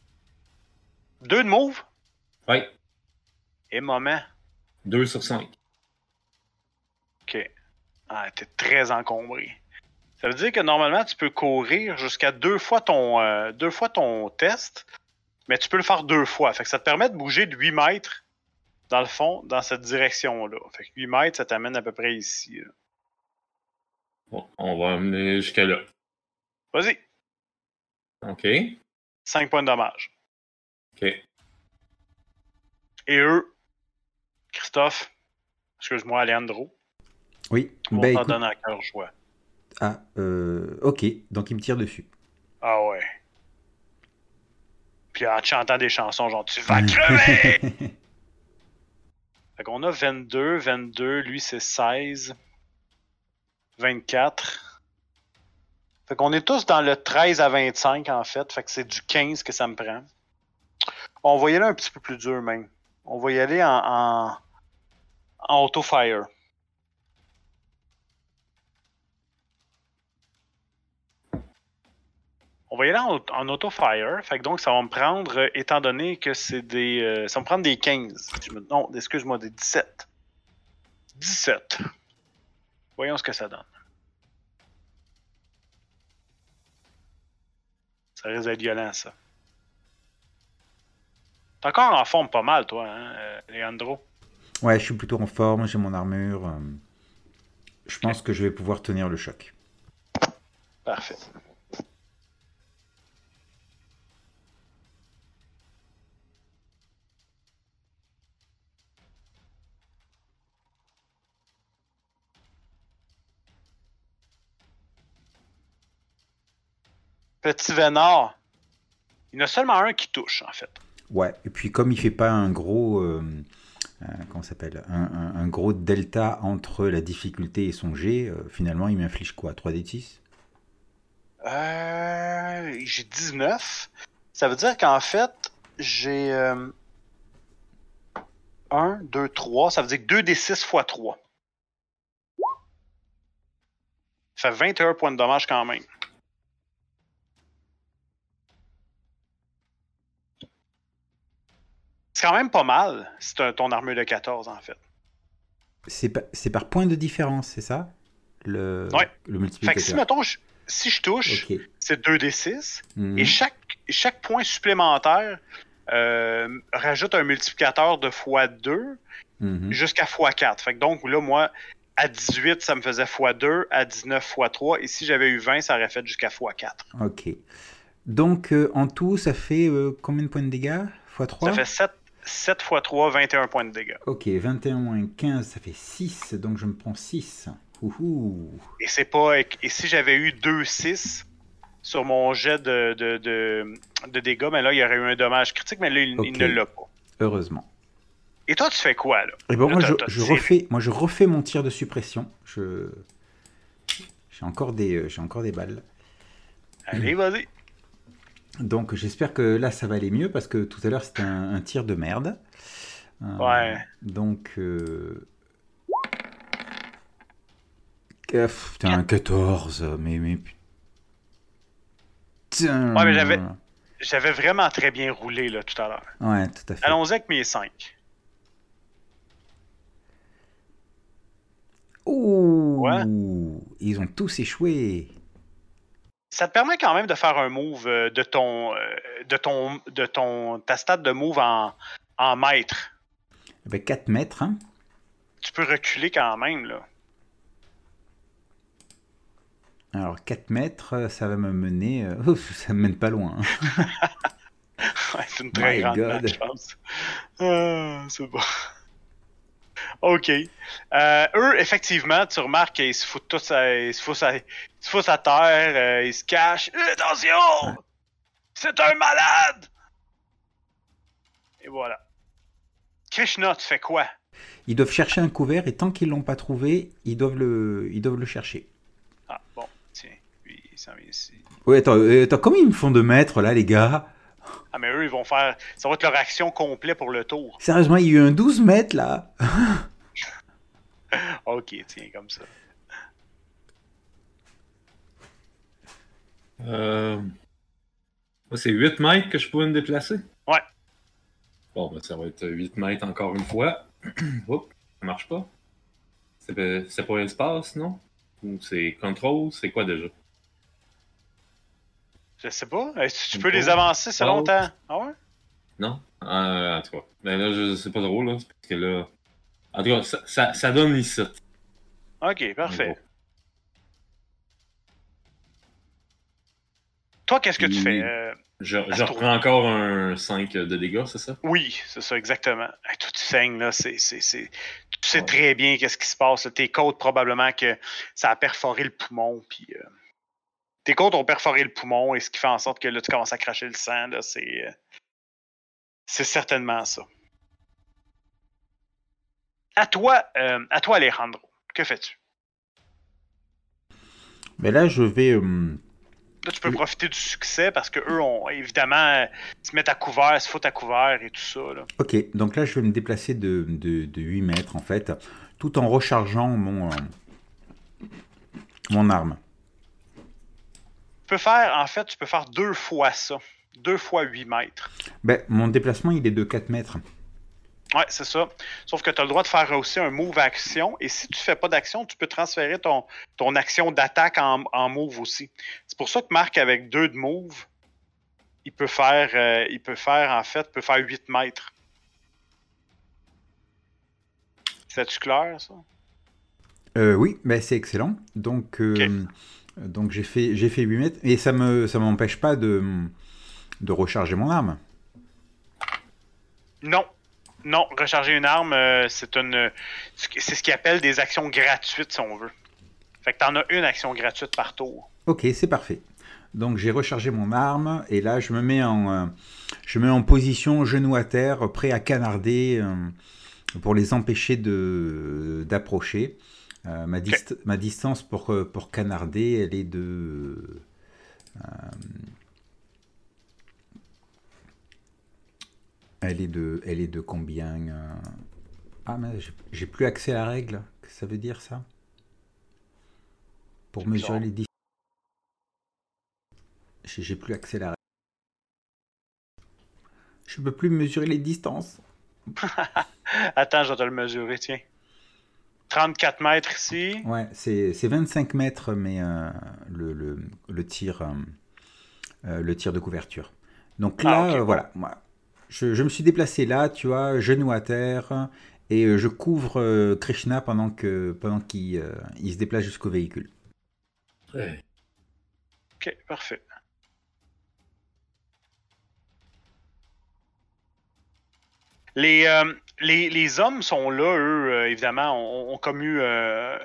[1.22, 1.84] Deux de moves?
[2.48, 2.68] Ouais,
[3.72, 4.20] Et moment.
[4.86, 5.48] deux sur cinq.
[7.24, 7.38] Ok.
[8.08, 9.52] Ah, t'es très encombré.
[10.20, 13.90] Ça veut dire que normalement, tu peux courir jusqu'à deux fois ton euh, deux fois
[13.90, 14.88] ton test,
[15.50, 16.54] mais tu peux le faire deux fois.
[16.54, 18.24] Fait que ça te permet de bouger de 8 mètres,
[18.90, 20.58] dans le fond, dans cette direction-là.
[20.78, 22.60] Fait que 8 mètres, ça t'amène à peu près ici.
[22.60, 22.72] là.
[24.30, 25.80] Bon, on va amener jusqu'à là.
[26.72, 26.98] Vas-y,
[28.28, 28.46] Ok,
[29.24, 30.12] 5 points de dommage.
[30.96, 31.04] ok.
[33.08, 33.52] Et eux,
[34.52, 35.12] Christophe,
[35.80, 36.72] excuse-moi, Alejandro,
[37.50, 38.28] Oui, on t'en écoute.
[38.28, 39.12] donne à cœur joie.
[39.82, 42.06] Ah, euh, ok, donc il me tire dessus.
[42.62, 43.02] Ah ouais.
[45.20, 47.60] Puis en chantant des chansons, genre tu vas crever!
[49.58, 52.34] Fait qu'on a 22, 22, lui c'est 16,
[53.80, 54.82] 24.
[56.08, 59.02] Fait qu'on est tous dans le 13 à 25 en fait, fait que c'est du
[59.02, 60.06] 15 que ça me prend.
[61.22, 62.70] On va y aller un petit peu plus dur même.
[63.04, 64.38] On va y aller en, en,
[65.50, 66.28] en auto-fire.
[72.72, 74.20] On va y aller en, en auto-fire.
[74.24, 77.02] Fait que donc, ça va me prendre, euh, étant donné que c'est des.
[77.02, 78.30] euh, ça va me prendre des 15.
[78.46, 80.08] Je me- non, excuse-moi, des 17.
[81.16, 81.80] 17.
[82.96, 83.64] Voyons ce que ça donne.
[88.16, 89.14] Ça risque d'être violent, ça.
[91.62, 94.06] T'es encore en forme pas mal, toi, hein, euh, Leandro?
[94.62, 96.46] Ouais, je suis plutôt en forme, j'ai mon armure.
[96.48, 96.60] euh,
[97.88, 99.54] Je pense que je vais pouvoir tenir le choc.
[100.84, 101.16] Parfait.
[117.54, 118.38] Petit Vénard.
[119.34, 120.70] Il y en a seulement un qui touche, en fait.
[121.10, 123.24] Ouais, et puis comme il fait pas un gros, euh,
[124.04, 128.28] euh, comment ça s'appelle, un, un- un gros delta entre la difficulté et son jet,
[128.30, 130.20] euh, finalement il m'inflige quoi 3d6
[131.48, 133.90] Euh, j'ai 19.
[134.34, 135.32] Ça veut dire qu'en fait,
[135.80, 136.32] j'ai
[138.72, 139.72] 1, 2, 3.
[139.72, 141.18] Ça veut dire que 2 des 6 x 3.
[144.36, 145.82] Ça fait 21 points de dommage quand même.
[152.20, 154.76] C'est quand même pas mal t'as ton armure de 14 en fait.
[155.88, 157.88] C'est pa- c'est par point de différence, c'est ça?
[158.44, 159.10] Le, Ouais.
[159.26, 159.96] le Fait que si, multiplicateur.
[159.96, 160.38] mettons, je-
[160.68, 161.48] si je touche,
[161.80, 162.82] c'est 2 des 6.
[162.98, 163.18] Mhm.
[163.18, 163.56] Et chaque,
[163.88, 165.40] chaque point supplémentaire
[165.92, 168.98] euh, rajoute un multiplicateur de x2
[169.40, 169.72] Mhm.
[169.72, 170.60] jusqu'à x4.
[170.62, 171.52] Fait que donc là, moi,
[171.96, 175.76] à 18, ça me faisait x2, à 19, x3, et si j'avais eu 20, ça
[175.76, 176.86] aurait fait jusqu'à x4.
[177.00, 177.30] Ok.
[178.06, 180.82] Donc euh, en tout, ça fait euh, combien de points de dégâts?
[181.18, 181.92] X 3 Ça fait 7,
[182.24, 183.98] 7 x 3, 21 points de dégâts.
[184.06, 187.50] Ok, 21 moins 15, ça fait 6, donc je me prends 6.
[187.82, 188.52] Ouhou.
[188.82, 189.40] Et c'est pas.
[189.40, 191.26] Et si j'avais eu 2, 6
[191.82, 193.74] sur mon jet de, de, de,
[194.10, 196.20] de dégâts, mais là, il y aurait eu un dommage critique, mais là, il, il
[196.20, 196.38] Ok.
[196.40, 196.90] ne l'a pas.
[197.22, 197.66] Heureusement.
[198.50, 199.34] Et toi, tu fais quoi, là?
[199.50, 202.30] Et bon, Là, moi, je, je refais, moi, je refais mon tir de suppression.
[202.46, 202.90] Je,
[204.30, 205.84] j'ai encore des, euh, j'ai encore des balles.
[206.86, 207.48] Allez, vas-y.
[208.60, 211.60] Donc j'espère que là ça va aller mieux parce que tout à l'heure c'était un,
[211.62, 212.38] tir de merde.
[213.22, 213.78] Euh, ouais.
[214.02, 214.52] Donc.
[214.58, 215.28] Euh...
[218.84, 220.38] Ah, 14, mais, mais.
[222.62, 223.40] Ouais, mais j'avais,
[224.00, 226.06] j'avais vraiment très bien roulé là tout à l'heure.
[226.20, 226.86] Ouais, tout à fait.
[226.86, 227.72] Allons-y avec mes 5.
[232.06, 235.08] Ouh, ils ont tous échoué.
[236.30, 238.78] Ça te permet quand même de faire un move euh, de ton, euh,
[239.28, 241.74] de ton, de ton, ta stat de move en,
[242.18, 242.92] en mètres.
[243.66, 244.58] Eh ben, 4 mètres, hein.
[245.42, 246.86] Tu peux reculer quand même, là.
[249.94, 252.06] Alors 4 mètres, euh, ça va me mener...
[252.06, 253.38] euh, ouf, ça me mène pas loin.
[253.40, 253.86] hein.
[255.16, 256.38] Ouais, c'est une très My grande God.
[256.38, 256.78] pense.
[257.42, 258.40] Ah, c'est bon.
[260.02, 260.30] OK.
[260.30, 264.44] Euh, eux, effectivement, tu remarques qu'ils se foutent tous à, ils se foutent à, ils
[264.80, 266.72] se foutent à terre, euh, ils se cachent.
[266.74, 267.78] Euh, Attention!
[268.54, 269.68] C'est un malade!
[271.62, 272.00] Et voilà.
[273.12, 274.06] Krishna, tu fais quoi?
[274.68, 278.02] Ils doivent chercher un couvert et tant qu'ils l'ont pas trouvé, ils doivent le, ils
[278.02, 278.68] doivent le chercher.
[279.28, 280.12] Ah, bon, tiens.
[280.46, 281.34] Lui, il s'en vient ici.
[281.66, 284.08] Ouais, attends, euh, attends, combien ils me font de mètres là, les gars?
[284.72, 285.56] Ah, mais eux, ils vont faire.
[285.76, 287.58] Ça va être leur action complète pour le tour.
[287.60, 289.34] Sérieusement, il y a eu un 12 mètres là.
[291.46, 292.42] Ok, tiens, comme ça.
[296.62, 297.20] Euh...
[298.56, 300.18] C'est 8 mètres que je pourrais me déplacer?
[300.48, 300.60] Ouais.
[301.76, 303.86] Bon, ben, ça va être 8 mètres encore une fois.
[304.48, 304.68] Oups,
[305.00, 305.48] ça marche pas.
[306.40, 308.00] C'est pas- c'est pas espace, non?
[308.44, 309.52] Ou c'est contrôle?
[309.52, 310.08] C'est quoi déjà?
[312.44, 312.94] Je sais pas.
[312.98, 314.46] Est-ce que tu peux les avancer selon Pause?
[314.46, 314.74] ta.
[314.88, 315.12] Ah ouais?
[315.78, 316.02] Non?
[316.24, 317.04] Euh, en tout cas.
[317.24, 318.38] Ben là, je sais pas trop, là.
[318.40, 319.08] c'est Parce que là.
[319.74, 321.22] En tout cas, ça, ça, ça donne ici.
[322.22, 322.98] Ok, parfait.
[327.26, 328.02] Toi, qu'est-ce que tu fais?
[328.02, 331.38] Euh, Je, je reprends encore un 5 de dégâts, c'est ça?
[331.44, 332.68] oui, c'est ça, exactement.
[332.90, 333.72] Hey, toi, tu saignes, là.
[333.72, 334.50] C'est, c'est, c'est...
[335.02, 335.26] Tu sais Ouais.
[335.26, 336.46] très bien qu'est-ce qui se passe.
[336.46, 336.52] là.
[336.52, 337.78] Tes côtes, probablement que
[338.16, 339.42] ça a perforé le poumon.
[339.50, 339.84] Puis, euh,
[340.84, 343.12] Tes côtes ont perforé le poumon et ce qui fait en sorte que là, tu
[343.12, 344.08] commences à cracher le sang.
[344.08, 344.72] Là, c'est, euh,
[346.06, 347.04] c'est certainement ça.
[349.76, 351.42] À toi, euh, à toi, Alejandro.
[351.74, 352.18] Que fais-tu?
[354.58, 355.32] Mais là, je vais.
[355.32, 355.78] euh,
[356.46, 356.76] Là, tu peux Oui.
[356.76, 359.28] profiter du succès parce que eux ont évidemment
[359.62, 361.60] se mettent à couvert, se foutent à couvert et tout ça.
[361.76, 361.86] Là.
[362.00, 365.12] Ok, donc là, je vais me déplacer de, de, de 8 mètres en fait,
[365.60, 366.96] tout en rechargeant mon, euh,
[368.90, 369.38] mon arme.
[371.30, 373.38] Tu peux faire, en fait, tu peux faire deux fois ça.
[373.78, 374.90] Deux fois 8 mètres.
[375.24, 376.98] Ben, mon déplacement, il est de 4 mètres.
[377.94, 378.50] Ouais, c'est ça.
[378.88, 380.98] Sauf que tu as le droit de faire aussi un move action.
[381.00, 383.06] Et si tu fais pas d'action, tu peux transférer ton,
[383.38, 385.52] ton action d'attaque en, en move aussi.
[385.86, 387.64] C'est pour ça que Marc, avec deux de move,
[388.66, 391.72] il peut faire, euh, il peut faire en fait, peut faire 8 mètres.
[394.88, 395.76] C'est-tu clair, ça?
[396.98, 398.16] Euh, oui, ben, c'est excellent.
[398.36, 399.28] Donc, euh,
[399.86, 402.84] donc j'ai fait, j'ai fait 8 mètres et ça me, ça m'empêche pas de,
[403.82, 404.78] de recharger mon arme.
[406.84, 407.06] Non.
[407.66, 409.70] Non, recharger une arme, euh, c'est une
[410.16, 412.52] c'est ce qu'ils appellent des actions gratuites, si on veut.
[413.22, 415.10] Fait que t'en as une action gratuite par tour.
[415.26, 416.00] Ok, c'est parfait.
[416.54, 419.26] Donc j'ai rechargé mon arme et là je me mets en, euh,
[419.86, 422.96] je me mets en position genou à terre, prêt à canarder euh,
[423.82, 426.38] pour les empêcher de d'approcher.
[426.86, 430.82] Euh, ma, dist- ma distance pour, euh, pour canarder, elle est de
[431.58, 431.62] euh,
[436.22, 438.16] elle est de elle est de combien euh
[439.06, 439.40] Ah mais
[439.72, 440.84] j'ai- plus accès à la règle.
[441.02, 441.84] Qu'est-ce que ça veut dire ça?
[443.92, 444.66] Pour mesurer les distances.
[447.04, 447.96] J'ai j'ai plus accès à la règle.
[450.48, 452.02] Je peux plus mesurer les distances.
[453.56, 454.80] Attends, je vais te le mesurer, tiens.
[455.90, 457.16] 34 mètres ici.
[457.24, 459.50] Ouais, c'est c'est 25 mètres, mais euh,
[459.90, 460.40] le, le,
[460.70, 461.28] le tir, euh,
[462.46, 463.52] euh, le tir de couverture.
[464.00, 464.64] Donc là, Ah, euh, bon.
[464.64, 465.22] voilà, moi,
[465.70, 468.50] je, je me suis déplacé là, tu vois, genou à terre,
[468.90, 473.50] et je couvre euh, Krishna pendant que pendant qu'il euh, il se déplace jusqu'au véhicule.
[474.54, 474.84] Ouais.
[475.96, 476.62] Ok, parfait.
[482.20, 486.78] Les, euh, les, les hommes sont là, eux, euh, évidemment, ont, ont comme eu euh,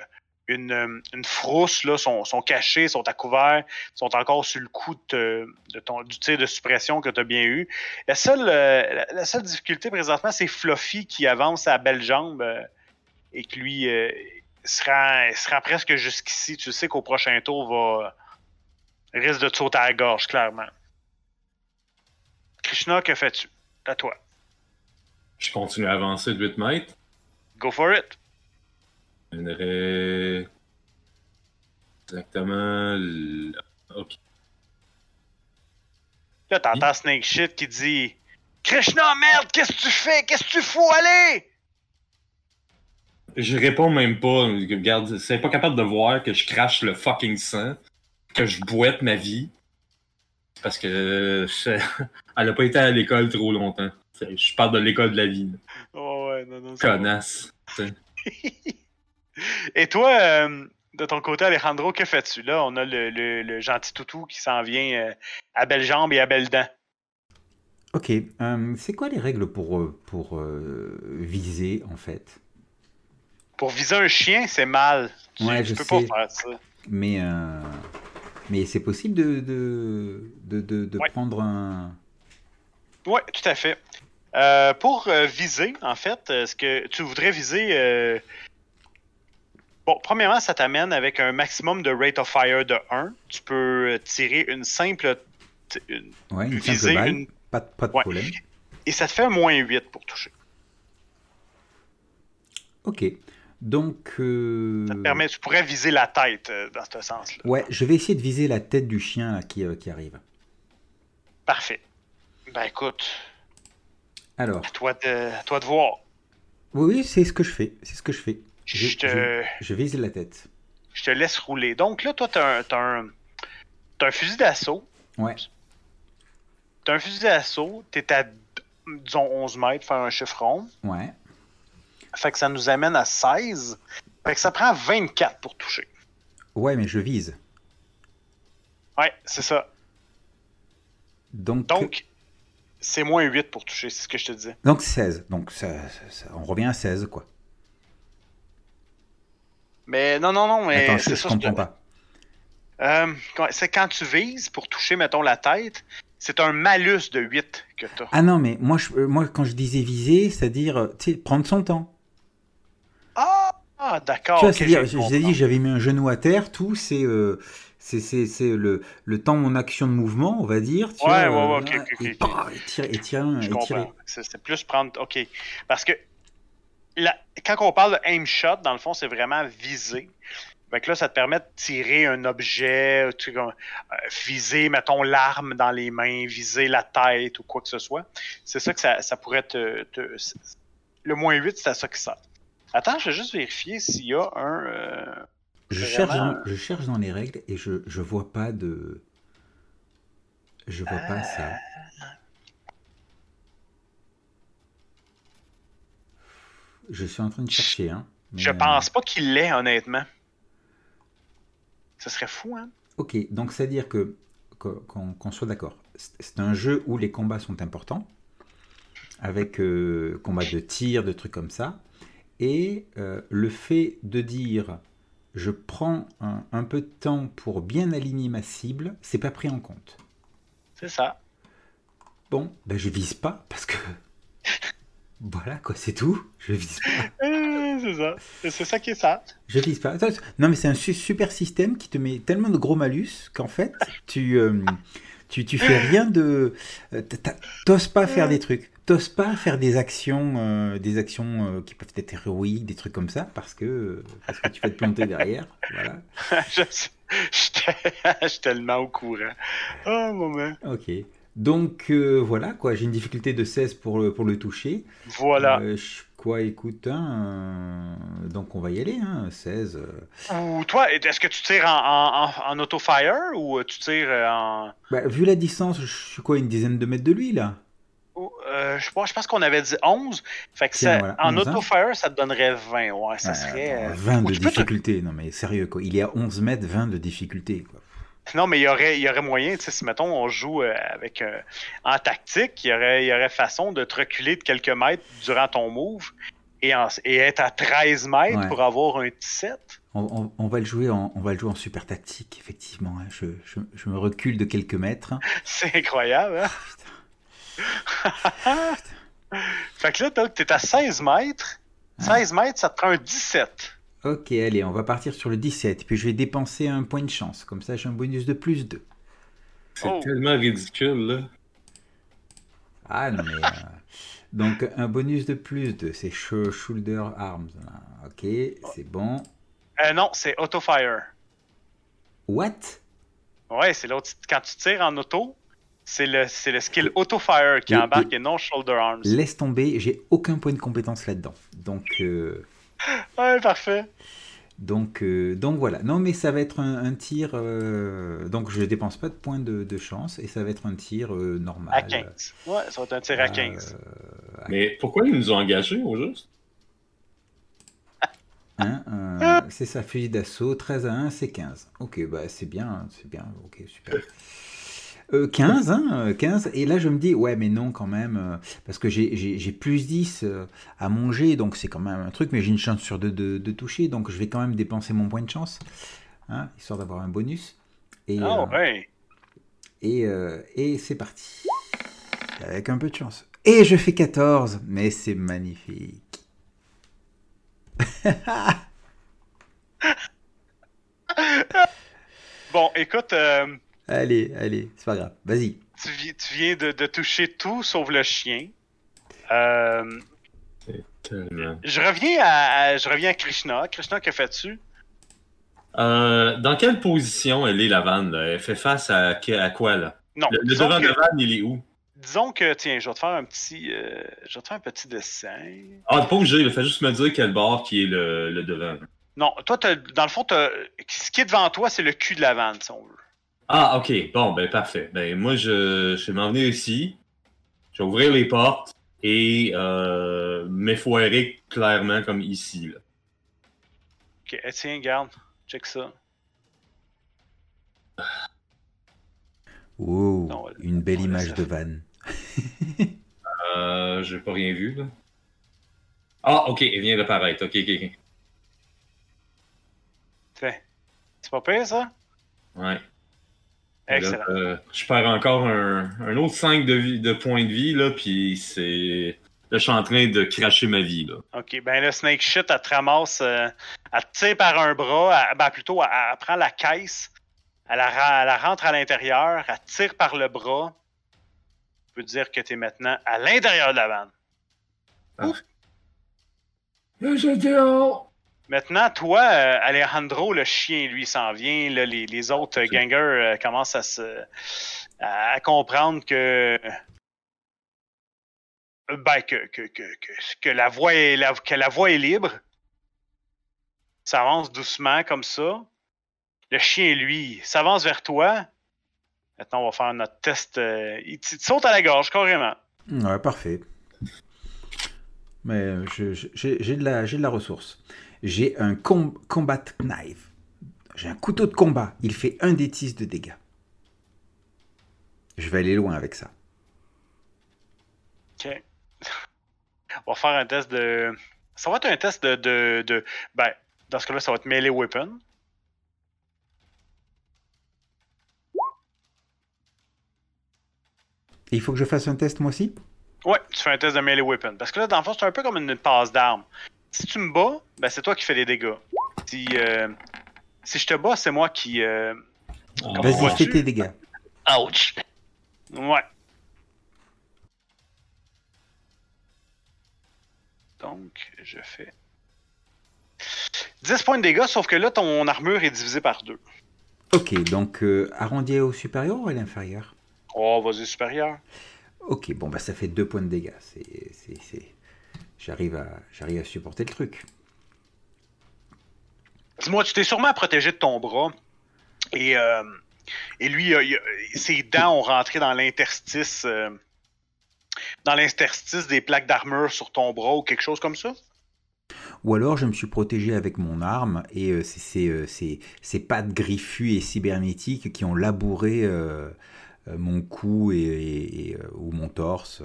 [0.47, 4.69] une, euh, une frousse, là, sont, sont cachés, sont à couvert, sont encore sur le
[4.69, 5.53] coup de,
[5.83, 7.67] ton, du tir de suppression que tu as bien eu.
[8.07, 12.41] La seule, la, seule difficulté présentement, c'est Fluffy qui avance à belle jambe
[13.33, 14.09] et qui lui euh,
[14.63, 16.55] se, rend, se rend presque jusqu'ici.
[16.55, 18.15] Tu sais qu'au prochain tour, va
[19.13, 20.67] risque de te sauter à la gorge, clairement.
[22.63, 23.49] Krishna, que fais-tu?
[23.85, 24.15] À toi.
[25.37, 26.93] Je continue à avancer de 8 mètres.
[27.57, 28.17] Go for it.
[29.31, 30.45] Je
[32.07, 33.61] exactement là.
[33.95, 34.13] Ok.
[36.51, 38.15] Là, t'entends Snake Shit qui dit
[38.63, 40.23] Krishna, merde, qu'est-ce que tu fais?
[40.23, 41.47] Qu'est-ce que tu fous aller?
[43.37, 44.43] je réponds même pas.
[44.45, 47.75] Regarde, c'est pas capable de voir que je crache le fucking sang,
[48.33, 49.49] que je boite ma vie.
[50.63, 51.79] Parce que je-
[52.37, 53.89] elle a pas été à l'école trop longtemps.
[54.21, 55.49] Je parle de l'école de la vie.
[55.93, 56.75] Oh, ouais, non, non.
[56.75, 57.51] Connasse.
[59.75, 62.41] Et toi, euh, de ton côté, Alejandro, que fais-tu?
[62.41, 62.63] Là?
[62.63, 65.13] On a le, le- le gentil toutou qui s'en vient euh,
[65.53, 66.67] à belles jambes et à belles dents.
[67.93, 68.11] Ok,
[68.41, 72.39] euh, c'est quoi les règles pour, pour euh, viser en fait?
[73.57, 75.09] Pour viser un chien, c'est mal.
[75.35, 76.07] Tu, Ouais, tu je peux sais.
[76.07, 76.49] pas faire ça.
[76.89, 77.61] Mais, euh,
[78.49, 81.09] mais c'est possible de, de, de, de- de Ouais.
[81.09, 81.95] prendre un...
[83.05, 83.77] Oui, tout à fait.
[84.35, 87.69] Euh, pour euh, viser, en fait, euh, ce que tu voudrais viser.
[87.71, 88.19] euh,
[89.85, 93.13] Bon, premièrement, ça t'amène avec un maximum de rate of fire de 1.
[93.29, 95.17] Tu peux euh, tirer une simple.
[95.87, 98.01] une- Ouais, une viser une- pas, de- pas de Ouais.
[98.01, 98.25] problème.
[98.87, 100.31] Et ça te fait un moins 8 pour toucher.
[102.83, 103.03] Ok,
[103.61, 104.13] donc...
[104.19, 107.41] euh, Ça te permet, tu pourrais viser la tête euh, dans ce sens-là.
[107.49, 110.19] Ouais, je vais essayer de viser la tête du chien là, qui, euh, qui arrive.
[111.45, 111.79] Parfait.
[112.53, 113.03] Ben écoute,
[114.37, 115.97] Alors, à toi de, à toi de voir.
[116.73, 118.39] oui, oui, c'est ce que je fais, c'est ce que je fais.
[118.65, 120.47] Je, Je te, je- je vise la tête.
[120.93, 121.75] je te laisse rouler.
[121.75, 123.07] Donc là, toi, t'as un, t'as un,
[124.01, 124.87] un fusil d'assaut.
[125.17, 125.35] Ouais,
[126.83, 128.25] T'as un fusil d'assaut, t'es à,
[129.03, 130.67] disons, 11 mètres, faire un chiffre rond.
[130.83, 131.11] ouais.
[132.15, 133.77] Fait que ça nous amène à 16.
[134.25, 135.85] Fait que ça prend 24 pour toucher.
[136.55, 137.35] Ouais, mais je vise.
[138.97, 139.67] Ouais, c'est ça.
[141.33, 142.05] Donc, Donc,
[142.85, 144.55] c'est moins 8 pour toucher, c'est ce que je te disais.
[144.63, 145.25] donc 16.
[145.29, 147.25] Donc ça, ça- ça- on revient à 16, quoi.
[149.87, 151.29] Mais non, non, non, mais Attends, je, je ça.
[151.29, 151.79] comprends je- pas.
[152.81, 153.13] Euh,
[153.51, 155.85] c'est quand tu vises pour toucher, mettons, la tête,
[156.19, 158.05] c'est un malus de 8 que t'as.
[158.11, 161.45] Ah non, mais moi, je, euh, moi quand je disais viser, c'est-à-dire, euh, tu prendre
[161.45, 161.91] son temps.
[163.77, 164.39] Ah, d'accord.
[164.39, 167.39] tu vois, ok, c'est-à-dire, je dit, j'avais mis un genou à terre, tout, c'est euh,
[167.85, 170.91] c'est c'est- c'est le, le temps mon action de mouvement, on va dire.
[170.95, 172.17] Tu Ouais, vois, ouais, ouais, ok, et, ok.
[172.17, 173.81] pah, et tirer, et tirer, Je et tirer.
[173.81, 173.93] comprends.
[174.07, 174.99] C'est c'est plus prendre.
[174.99, 175.19] OK.
[175.67, 175.93] Parce que
[176.97, 180.09] la- quand on parle de aim shot, dans le fond, c'est vraiment viser.
[180.71, 183.51] Fait que là, ça te permet de tirer un objet, tu euh,
[184.25, 188.05] viser, mettons, l'arme dans les mains, viser la tête ou quoi que ce soit.
[188.45, 189.85] C'est ça que ça, ça pourrait te.
[191.03, 192.17] le moins 8, c'est à ça qui sert.
[192.73, 194.65] Attends, je vais juste vérifier s'il y a un.
[194.65, 195.15] euh,
[195.71, 199.01] Je cherche, dans, je cherche dans les règles et je, je vois pas de.
[200.67, 201.51] Je vois pas ça.
[206.89, 208.05] Je suis en train de chercher, hein.
[208.31, 210.03] mais, Je euh, pense pas qu'il l'ait, honnêtement.
[211.97, 212.69] Ce serait fou, hein?
[212.97, 214.15] Ok, donc c'est-à-dire que
[214.57, 215.77] qu'on soit d'accord.
[215.95, 218.07] C'est un jeu où les combats sont importants,
[219.19, 221.79] avec euh, combat de tir, de trucs comme ça,
[222.39, 224.79] et euh, le fait de dire
[225.35, 229.49] je prends un, un peu de temps pour bien aligner ma cible, c'est pas pris
[229.49, 229.97] en compte.
[230.79, 231.19] C'est ça.
[232.31, 233.77] Bon, ben je vise pas parce que
[235.21, 236.21] voilà quoi, c'est tout.
[236.39, 237.25] Je vise pas.
[237.81, 238.15] C'est ça.
[238.49, 239.21] C'est ça qui est ça.
[239.47, 239.97] Je vise pas.
[240.39, 243.47] Non, mais c'est un su- super système qui te met tellement de gros malus qu'en
[243.49, 243.73] fait,
[244.07, 244.63] tu, euh,
[245.29, 246.55] tu, tu fais rien de.
[246.93, 247.01] euh,
[247.65, 248.71] T'oses pas faire des trucs.
[248.85, 251.25] T'oses pas faire des actions, euh, des actions
[251.57, 254.69] euh, qui peuvent être héroïques, des trucs comme ça, parce que, parce que tu vas
[254.69, 255.47] te planter derrière.
[255.73, 256.01] Voilà.
[256.49, 256.61] je
[257.31, 257.75] J'étais
[258.21, 259.33] j'étais tellement au courant.
[259.87, 260.53] Oh, moment.
[260.65, 260.91] Ok.
[261.35, 262.75] Donc euh, voilà, quoi.
[262.75, 264.83] J'ai une difficulté de 16 pour le, pour le toucher.
[265.19, 265.59] Voilà.
[265.75, 267.97] Je- quoi, écoute, hein,
[268.31, 269.77] donc on va y aller, hein, 16.
[269.77, 270.35] euh.
[270.39, 274.71] Ou toi, est-ce que tu tires en, en, auto-fire ou tu tires en.
[274.89, 277.55] Bah, vu la distance, je suis quoi, une dizaine de mètres de lui, là?
[278.17, 280.23] Euh, je, pense, je pense qu'on avait dit 11.
[280.53, 281.51] Fait que Tiens, ça- voilà, en 11, hein?
[281.51, 282.91] auto-fire, ça te donnerait 20.
[282.91, 283.71] Ouais, ça Ouais, serait.
[283.71, 285.01] attends, euh, 20 ou de te- difficulté.
[285.01, 285.81] Non, mais sérieux, quoi.
[285.83, 287.79] Il est à 11 mètres, 20 de difficulté, quoi.
[288.33, 290.63] Non, mais il y aurait, il y aurait moyen, tu sais, si mettons on joue
[290.63, 291.37] euh, avec euh,
[291.83, 295.03] en tactique, il y, aurait, il y aurait façon de te reculer de quelques mètres
[295.23, 296.09] durant ton move
[296.63, 298.47] et, en- et être à 13 mètres Ouais.
[298.47, 299.59] pour avoir un 17.
[299.93, 302.95] On, on- on va le jouer en, on va le jouer en super tactique, effectivement.
[302.99, 303.05] hein.
[303.11, 305.13] Je, je- je me recule de quelques mètres.
[305.43, 306.49] C'est incroyable, hein?
[309.75, 311.59] fait que là, t'as- t'es à 16 mètres.
[311.99, 313.73] 16 mètres, ça te prend un 17.
[314.03, 315.85] Ok, allez, on va partir sur le 17.
[315.87, 317.43] Puis je vais dépenser un point de chance.
[317.45, 318.83] Comme ça, j'ai un bonus de plus 2.
[319.73, 319.99] C'est Oh.
[320.03, 321.21] tellement ridicule, là.
[322.87, 323.33] Ah non, mais.
[323.33, 323.49] euh,
[324.33, 327.49] Donc, un bonus de plus 2, c'est sh- Shoulder Arms.
[327.63, 327.71] là.
[328.07, 328.25] Ok,
[328.75, 329.23] c'est bon.
[329.83, 331.01] Euh, non, c'est auto-fire.
[332.27, 332.51] What?
[333.49, 334.11] Ouais, c'est l'autre.
[334.29, 335.35] Quand tu tires en auto,
[335.85, 339.01] c'est le, c'est le skill auto-fire qui Et- embarque et non shoulder arms.
[339.03, 341.33] Laisse tomber, j'ai aucun point de compétence là-dedans.
[341.57, 342.43] Donc, euh,
[343.17, 343.85] Ouais, parfait.
[344.57, 345.83] Donc, euh, donc voilà.
[345.83, 347.31] Non, mais ça va être un, un tir.
[347.33, 350.75] euh, donc je dépense pas de points de, de chance et ça va être un
[350.75, 351.73] tir euh, normal.
[351.75, 352.33] À 15.
[352.45, 353.75] Ouais, ça va être un tir à 15.
[353.75, 356.29] Euh, Mais pourquoi ils nous ont engagés au juste?
[358.57, 360.55] hein, euh, c'est ça, fusil d'assaut.
[360.55, 361.67] 13 à 1, c'est 15.
[361.79, 363.25] Ok, bah c'est bien, c'est bien.
[363.43, 363.95] Ok, super.
[365.13, 366.49] Euh, 15, hein, euh, 15.
[366.53, 369.85] Et là, je me dis, ouais, mais non, quand même, euh, parce que j'ai- plus
[369.87, 370.45] 10 euh,
[370.79, 373.37] à manger, donc c'est quand même un truc, mais j'ai une chance sur deux de,
[373.37, 375.59] de toucher, donc je vais quand même dépenser mon point de chance,
[376.29, 377.57] hein, histoire d'avoir un bonus.
[378.07, 378.87] Et, euh, ouais.
[379.81, 381.43] et, euh, et c'est parti.
[382.43, 383.25] Avec un peu de chance.
[383.45, 386.01] Et je fais 14, mais c'est magnifique.
[392.53, 393.47] Bon, écoute, euh,
[393.87, 395.11] Allez, allez, c'est pas grave.
[395.25, 395.57] Vas-y.
[395.81, 398.47] tu, vi- tu viens de, de toucher tout sauf le chien.
[399.31, 399.99] Euh,
[401.03, 401.59] Tellement.
[401.63, 403.67] je reviens à, à- je reviens à Krishna.
[403.67, 404.59] Krishna, que fais-tu?
[405.77, 408.11] Euh, dans quelle position elle est, la vanne?
[408.11, 408.23] là?
[408.27, 409.95] Elle fait face à, à quoi, là?
[410.15, 411.61] Non, Le, devant que, de vanne, il est où?
[411.97, 414.61] disons que, tiens, je vais te faire un petit, euh, je vais te faire un
[414.61, 415.35] petit dessin.
[415.87, 418.43] Ah, t'es pas obligé, il fait juste me dire quel bord qui est le, le
[418.43, 418.77] devant.
[419.17, 420.49] Non, toi, t'as- dans le fond, t'as-
[420.87, 422.95] ce qui est devant toi, c'est le cul de la vanne, si on veut.
[423.47, 424.11] Ah, ok.
[424.13, 424.89] Bon, ben parfait.
[424.93, 426.97] Ben moi, je, je vais m'en venir ici.
[427.73, 428.73] Je vais ouvrir les portes
[429.03, 432.67] et euh, m'effoirer clairement comme ici.
[432.69, 432.79] Là.
[434.23, 435.09] Ok, eh, tiens, garde,
[435.47, 435.93] check ça.
[439.77, 441.81] Wow, Non, une belle image de vanne.
[443.57, 444.83] Euh, j'ai pas rien vu, là.
[446.23, 447.45] Ah, ok, il vient d'apparaître.
[447.45, 447.91] Ok, ok, ok.
[450.33, 450.55] Tiens.
[451.21, 451.89] C'est pas pire, ça?
[452.55, 452.77] Ouais.
[453.87, 454.23] Là, Excellent.
[454.29, 457.91] euh, je perds encore un, un autre 5 de, vie, de points de vie, là,
[457.91, 459.19] puis c'est...
[459.51, 461.17] Là, je suis en train de cracher ma vie, là.
[461.37, 463.47] Ok, ben le snake shit, elle te ramasse, euh,
[463.93, 467.11] elle te tire par un bras, elle- ben plutôt, elle, elle prend la caisse,
[467.69, 470.73] elle la, ra- elle la rentre à l'intérieur, elle tire par le bras.
[471.89, 474.09] Je peux dire que tu es maintenant à l'intérieur de la vanne.
[478.47, 481.69] Maintenant, toi, euh, Alejandro, le chien, lui, s'en vient.
[481.71, 484.23] Là, les, les autres euh, gangers euh, commencent à se
[484.99, 486.57] à comprendre que
[488.89, 490.11] ben, que, que, que, que,
[490.41, 492.31] que la voie est la, que la voie est libre.
[494.03, 495.61] Ça avance doucement comme ça.
[496.51, 498.45] Le chien, lui, s'avance vers toi.
[499.39, 500.57] Maintenant, on va faire notre test.
[500.59, 502.53] euh, il te saute à la gorge, carrément.
[502.89, 503.59] Ouais, parfait.
[505.43, 507.83] Mais euh, j'ai j'ai de, la- j'ai de la ressource.
[508.23, 510.29] J'ai un com- combat knife.
[510.95, 511.93] J'ai un couteau de combat.
[512.01, 513.35] Il fait un des 10 de dégâts.
[515.37, 516.31] Je vais aller loin avec ça.
[518.45, 518.63] OK.
[520.07, 521.13] On va faire un test de.
[521.55, 522.35] Ça va être un test de.
[522.35, 523.05] de, de-
[523.35, 523.51] Ben,
[523.89, 525.19] dans ce cas-là, ça va être melee weapon.
[531.51, 532.73] Et il faut que je fasse un test moi aussi?
[533.25, 534.55] Ouais, tu fais un test de melee weapon.
[534.57, 536.43] Parce que là, dans le fond, c'est un peu comme une, passe d'armes.
[536.95, 538.73] Si tu me bats, ben c'est toi qui fais des dégâts.
[539.25, 539.89] Si, euh,
[540.63, 541.81] si je te bats, c'est moi qui.
[541.81, 542.13] euh,
[542.81, 543.91] Comment Vas-y, fais tes dégâts.
[544.57, 544.95] Ouch!
[545.73, 546.03] Ouais.
[550.79, 551.11] Donc,
[551.43, 551.91] je fais.
[553.83, 556.39] 10 points de dégâts, sauf que là, ton armure est divisée par deux.
[557.13, 559.95] Ok, donc euh, arrondi au supérieur ou à l'inférieur?
[560.33, 561.39] Oh, vas-y, supérieur.
[561.99, 563.53] Ok, bon, bah ça fait 2 points de dégâts.
[563.59, 564.11] C'est-
[565.37, 567.23] J'arrive à, j'arrive à supporter le truc.
[569.61, 571.31] Dis-moi, tu t'es sûrement protégé de ton bras.
[572.13, 572.63] Et, euh,
[573.39, 573.99] et lui, euh, il
[574.39, 576.43] ses dents ont rentré dans l'interstice.
[576.45, 576.69] euh,
[578.05, 581.13] dans l'interstice des plaques d'armure sur ton bras ou quelque chose comme ça?
[582.23, 587.01] Ou alors je me suis protégé avec mon arme et c'est ces, pattes griffues et
[587.01, 588.87] cybernétiques qui ont labouré
[589.87, 592.63] mon cou et, et- et, ou mon torse.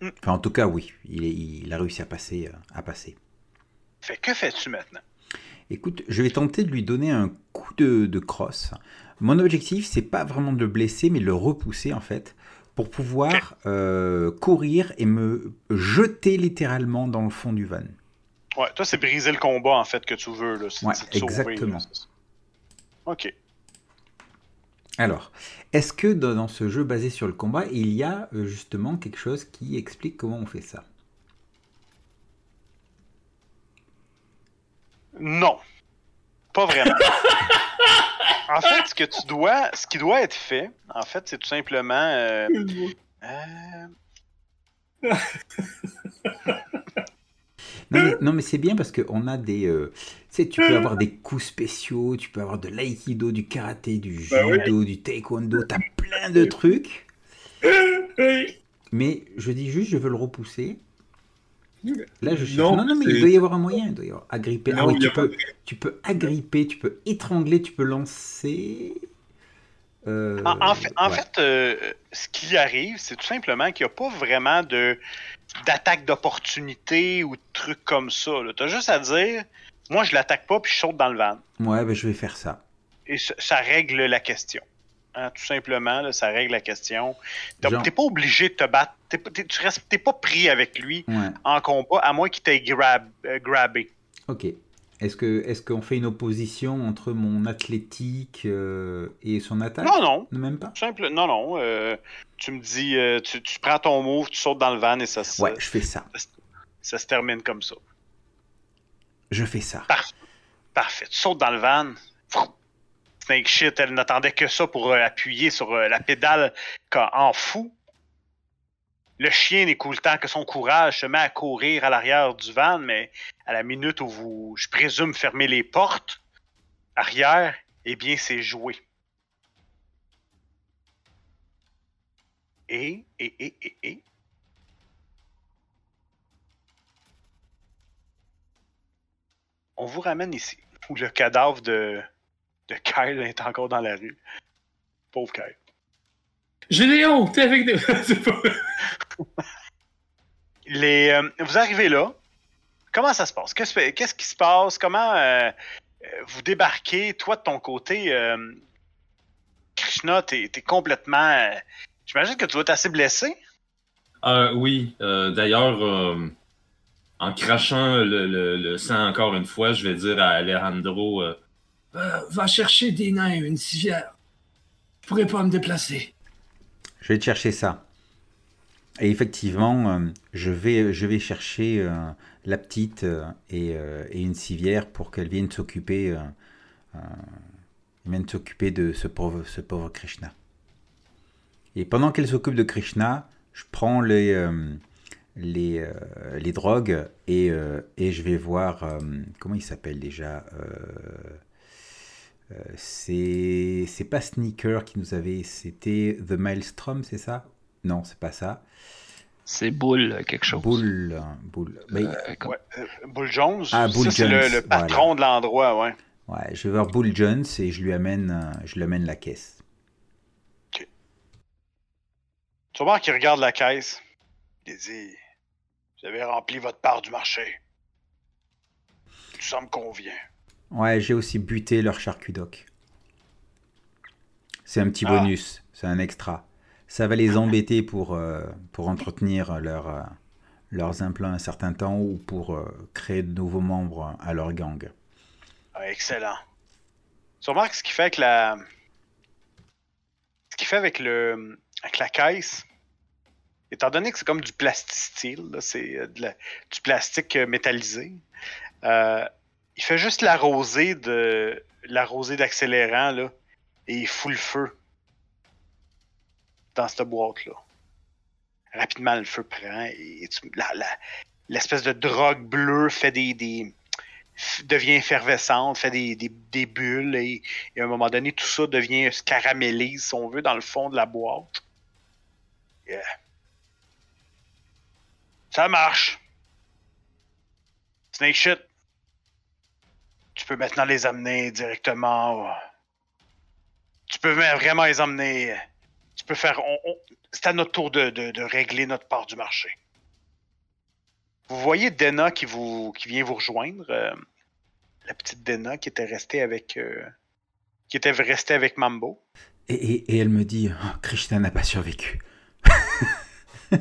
[0.00, 0.08] Mm.
[0.22, 2.48] Enfin, en tout cas, oui, il, est- il a réussi à passer.
[2.52, 3.16] euh, à passer.
[4.00, 5.00] Fait que fais-tu maintenant?
[5.70, 8.72] Écoute, je vais tenter de lui donner un coup de, de crosse.
[9.20, 12.34] Mon objectif, c'est pas vraiment de le blesser, mais de le repousser en fait,
[12.74, 17.78] pour pouvoir euh, courir et me jeter littéralement dans le fond du van.
[18.58, 20.54] Ouais, toi, c'est briser le combat, en fait, que tu veux.
[20.56, 20.64] Là.
[20.64, 21.78] Ouais, de sauver, exactement.
[21.78, 23.12] là.
[23.12, 23.34] OK.
[24.98, 25.32] Alors,
[25.72, 29.18] est-ce que dans, ce jeu basé sur le combat, il y a euh, justement quelque
[29.18, 30.84] chose qui explique comment on fait ça?
[35.18, 35.58] Non.
[36.52, 36.94] Pas vraiment.
[38.48, 41.48] en fait, ce que tu dois, ce qui doit être fait, en fait, c'est tout
[41.48, 41.94] simplement.
[41.94, 42.48] euh,
[43.24, 43.86] euh,
[47.90, 49.66] Non, mais, non, mais c'est bien parce qu'on a des.
[49.66, 49.92] euh,
[50.30, 53.98] tu sais, tu peux avoir des coups spéciaux, tu peux avoir de l'aïkido, du karaté,
[53.98, 54.58] du Bah oui.
[54.58, 57.06] judo, du taekwondo, t'as plein de trucs.
[58.18, 58.62] Oui.
[58.92, 60.78] Mais je dis juste, je veux le repousser.
[62.22, 62.70] Là, je cherche.
[62.70, 63.86] Non, Non, non, mais il doit y avoir un moyen.
[63.88, 64.72] Il doit y avoir agripper.
[64.72, 67.72] ah Non, oui, il y tu pas peux, tu peux agripper, tu peux étrangler, tu
[67.72, 68.94] peux lancer.
[70.06, 71.16] Euh, En, en fait, en ouais.
[71.16, 71.76] fait, euh,
[72.12, 74.98] ce qui arrive, c'est tout simplement qu'il n'y a pas vraiment de
[75.66, 78.32] d'attaque d'opportunité ou de trucs comme ça.
[78.56, 79.44] Tu as juste à dire,
[79.90, 81.38] moi je l'attaque pas puis je saute dans le van.
[81.60, 82.62] Ouais, ben, je vais faire ça.
[83.06, 84.62] Et ça, ça règle la question.
[85.16, 87.14] Hein, tout simplement, là, ça règle la question.
[87.60, 88.94] Donc, Genre- t'es pas obligé de te battre.
[89.08, 91.28] T'es, tu restes, t'es pas pris avec lui Ouais.
[91.44, 93.92] en combat, à moins qu'il t'ait grab, euh, grabé.
[94.26, 94.46] Ok.
[95.00, 99.84] Est-ce que est-ce qu'on fait une opposition entre mon athlétique euh, et son attaque?
[99.86, 100.28] Non, non.
[100.30, 100.72] Même pas?
[100.76, 101.58] Simple, non, non.
[101.58, 101.96] euh,
[102.36, 105.06] tu me dis, euh, tu, tu prends ton move, tu sautes dans le van et
[105.06, 106.06] ça, se- Ouais, je fais ça.
[106.80, 107.74] ça se termine comme ça.
[109.30, 109.84] Je fais ça.
[110.74, 111.06] Parfait.
[111.10, 111.92] Tu sautes dans le van.
[113.24, 116.52] Snake shit, elle n'attendait que ça pour euh, appuyer sur euh, la pédale
[116.94, 117.72] en fou.
[119.18, 123.12] Le chien n'écoutant que son courage se met à courir à l'arrière du van, mais
[123.46, 126.20] à la minute où vous, je présume, fermez les portes
[126.96, 127.54] arrière,
[127.84, 128.76] eh bien, c'est joué.
[132.68, 134.02] Et, et, et, et, et.
[139.76, 140.56] On vous ramène ici,
[140.88, 142.00] où le cadavre de,
[142.68, 144.16] de Kyle est encore dans la rue.
[145.10, 145.56] Pauvre Kyle.
[146.70, 147.76] Gédéon, t'es avec des.
[150.66, 152.12] Les, euh, vous arrivez là.
[152.92, 153.52] Comment ça se passe?
[153.52, 154.78] Qu'est-ce, qu'est-ce qui se passe?
[154.78, 157.12] Comment euh, euh, vous débarquez?
[157.14, 158.36] Toi, de ton côté, euh,
[159.76, 161.50] Krishna, t'es, t'es complètement...
[162.06, 163.36] j'imagine que tu dois être assez blessé.
[164.24, 166.30] Euh, oui, euh, d'ailleurs, euh,
[167.18, 171.38] en crachant le, le- le sang encore une fois, je vais dire à Alejandro euh,
[171.96, 174.14] Euh, Va chercher des nains et une civière.
[175.02, 176.14] Je pourrais pas me déplacer.
[177.00, 177.84] Je vais te chercher ça.
[179.00, 180.00] Et effectivement, euh,
[180.32, 182.10] je, vais, je vais chercher euh,
[182.44, 183.74] la petite euh, et,
[184.12, 186.14] une civière pour qu'elle vienne s'occuper
[188.70, 190.32] de ce pauvre, Krishna.
[191.74, 194.48] Et pendant qu'elle s'occupe de Krishna, je prends les,
[195.34, 195.84] les,
[196.38, 197.50] les drogues et,
[197.96, 198.98] et je vais voir...
[199.40, 200.44] comment il s'appelle déjà
[202.76, 207.46] c'est pas Sneaker qui nous avait, c'était The Maelstrom, c'est ça?
[207.84, 208.62] Non, c'est pas ça.
[209.44, 210.62] C'est boule, quelque chose.
[210.62, 211.78] Bull, Bull.
[211.90, 213.64] Mais- Euh, comme- Ouais, euh, Bull Jones.
[213.72, 215.94] Ah, Bull ça, c'est le, patron de l'endroit, ouais.
[216.28, 219.16] ouais, je vais voir Bull Jones et je lui amène, euh, je lui amène la
[219.16, 219.58] caisse.
[220.72, 220.86] Tu
[222.80, 224.00] vas voir qu'il regarde la caisse.
[224.66, 225.14] Il dit
[226.02, 227.60] Vous avez rempli votre part du marché.
[229.40, 230.12] Ça me convient.
[230.70, 232.66] Ouais, j'ai aussi buté leur charcudoc.
[234.64, 235.10] C'est un petit Ah.
[235.18, 236.44] bonus, c'est un extra.
[236.94, 240.02] Ça va les embêter pour, euh, pour entretenir euh,
[240.70, 244.88] leurs implants un certain temps ou pour euh, créer de nouveaux membres à leur gang.
[245.74, 246.36] Ah, excellent.
[247.40, 248.56] Tu remarques ce qu'il fait avec la.
[250.50, 251.58] Ce qu'il fait avec le.
[251.82, 252.62] avec la caisse?
[253.72, 258.12] Étant donné que c'est comme du plasticyle, là, c'est du plastique métallisé.
[258.84, 261.60] il fait juste l'arroser de.
[262.38, 263.30] d'accélérant.
[263.88, 264.70] Et il fout le feu.
[266.74, 267.54] Dans cette boîte-là.
[268.72, 270.28] Rapidement, le feu prend et
[271.48, 273.72] l'espèce de drogue bleue fait des- des,
[274.64, 277.42] devient effervescente, fait des, des, des bulles et,
[277.78, 280.88] à un moment donné, tout ça devient se caramélise, si on veut, dans le fond
[280.90, 281.62] de la boîte.
[282.88, 283.02] Yeah.
[285.50, 286.18] Ça marche.
[288.12, 288.58] Snake shit.
[290.34, 292.32] Tu peux maintenant les amener directement.
[292.48, 292.52] au-
[294.08, 295.56] Tu peux vraiment les emmener.
[296.24, 296.60] Tu peux faire.
[296.64, 296.96] on- on-
[297.32, 299.68] C'est à notre tour de, de- de régler notre part du marché.
[301.48, 303.84] Vous voyez Dena qui, vous, qui vient vous rejoindre.
[303.90, 304.10] euh,
[305.06, 306.76] la petite Dena qui était restée avec.
[306.78, 307.04] euh,
[307.88, 309.22] qui était restée avec Mambo.
[309.68, 312.18] Et, et- et elle me dit Oh, Krishna n'a pas survécu.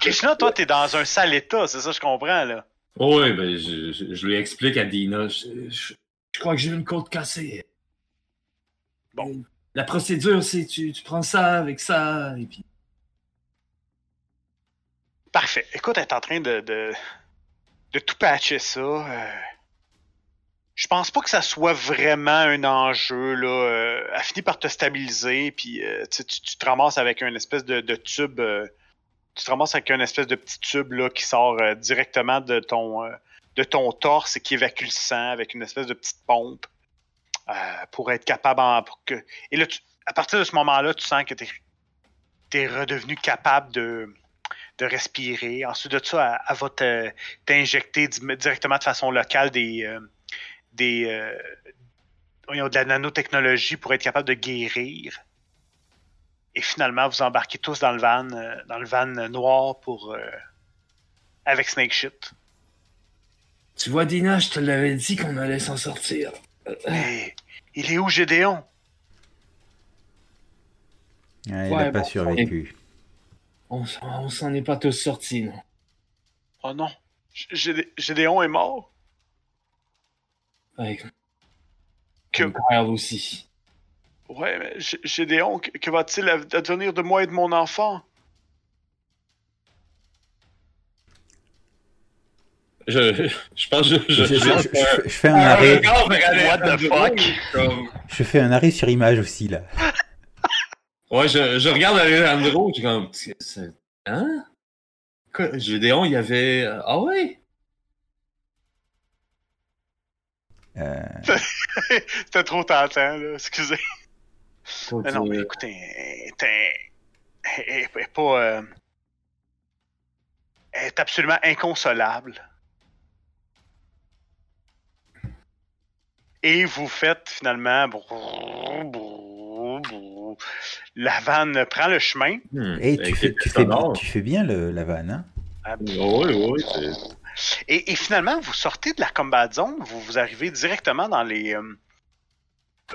[0.00, 2.66] Krishna, toi, t'es dans un sale état, c'est ça, je comprends, là.
[2.98, 5.28] Oh, oui, ben, je, je- je lui explique à Dina.
[5.28, 5.94] Je, je-
[6.34, 7.64] je crois que j'ai une côte cassée.
[9.14, 9.44] Bon.
[9.74, 12.64] La procédure, c'est tu, tu prends ça avec ça, et puis.
[15.32, 15.66] Parfait.
[15.72, 16.92] Écoute, elle est en train de, de,
[17.92, 18.80] de tout patcher ça.
[18.80, 19.32] euh.
[20.74, 23.34] je pense pas que ça soit vraiment un enjeu.
[23.34, 23.48] Là.
[23.48, 27.80] euh, elle finit par te stabiliser, puis euh, tu, te ramasses avec un espèce de,
[27.80, 28.40] de tube,
[29.34, 33.02] tu te ramasses avec un espèce de petit tube là, qui sort directement de ton,
[33.56, 36.66] de ton torse et qui évacue le sang avec une espèce de petite pompe
[37.48, 37.52] euh,
[37.90, 39.24] pour être capable pour que...
[39.50, 39.66] Et là,
[40.06, 41.44] à partir de ce moment-là, tu sens que tu
[42.54, 44.14] es, redevenu capable de,
[44.78, 45.64] de respirer.
[45.64, 47.12] Ensuite de ça, elle, elle va te-
[47.46, 50.00] t'injecter di- directement de façon locale des, euh,
[50.72, 51.36] des, euh,
[52.48, 55.18] de la nanotechnologie pour être capable de guérir.
[56.54, 60.14] Et finalement, vous embarquez tous dans le van, euh, dans le van noir pour
[61.44, 62.32] avec Snake Shit.
[63.76, 66.30] Tu vois, Dina, je te l'avais dit qu'on allait s'en sortir.
[66.88, 67.34] Mais
[67.74, 68.62] il est où Gédéon?
[71.50, 72.74] Ah, il Ouais, n'a pas bon, survécu.
[73.70, 75.60] On, s'en- est pas tous sortis, non.
[76.62, 76.90] Oh non,
[77.34, 78.92] Gé- Gédéon est mort?
[80.78, 80.96] Ouais,
[82.32, 83.48] Que- frère aussi.
[84.28, 88.02] Ouais, mais Gé- Gédéon, que, va-t-il ad- advenir de moi et de mon enfant?
[92.88, 95.80] Je, je pense que je, Je, je, je- je- je- je- je fais un arrêt,
[96.46, 97.20] What the fuck?
[98.08, 99.60] je fais un arrêt sur image aussi là.
[101.10, 103.10] Ouais, je, je regarde Alejandro, je suis comme.
[104.06, 104.44] Hein?
[105.32, 106.66] Quoi, Gédéon, il y avait.
[106.86, 107.38] Ah ouais?
[110.78, 111.02] Euh,
[112.24, 113.78] C'était trop tentant, là, excusez.
[115.04, 115.76] Mais non, mais euh, écoutez,
[116.38, 116.72] t'es-
[117.66, 118.40] elle est pas.
[118.42, 118.62] euh,
[120.72, 122.40] elle est absolument inconsolable.
[126.42, 127.88] Et vous faites finalement.
[127.88, 130.36] brrr, brrr, brrr.
[130.96, 132.38] La vanne prend le chemin.
[132.52, 133.92] hmm, hey, tu, fais, les tu, fais, sonores.
[133.94, 135.76] tu fais bien le, la vanne, hein?
[135.80, 137.16] Oui, oui, c'est-
[137.68, 141.54] Et, et finalement, vous sortez de la combat zone, vous, vous arrivez directement dans les.
[141.54, 141.62] euh,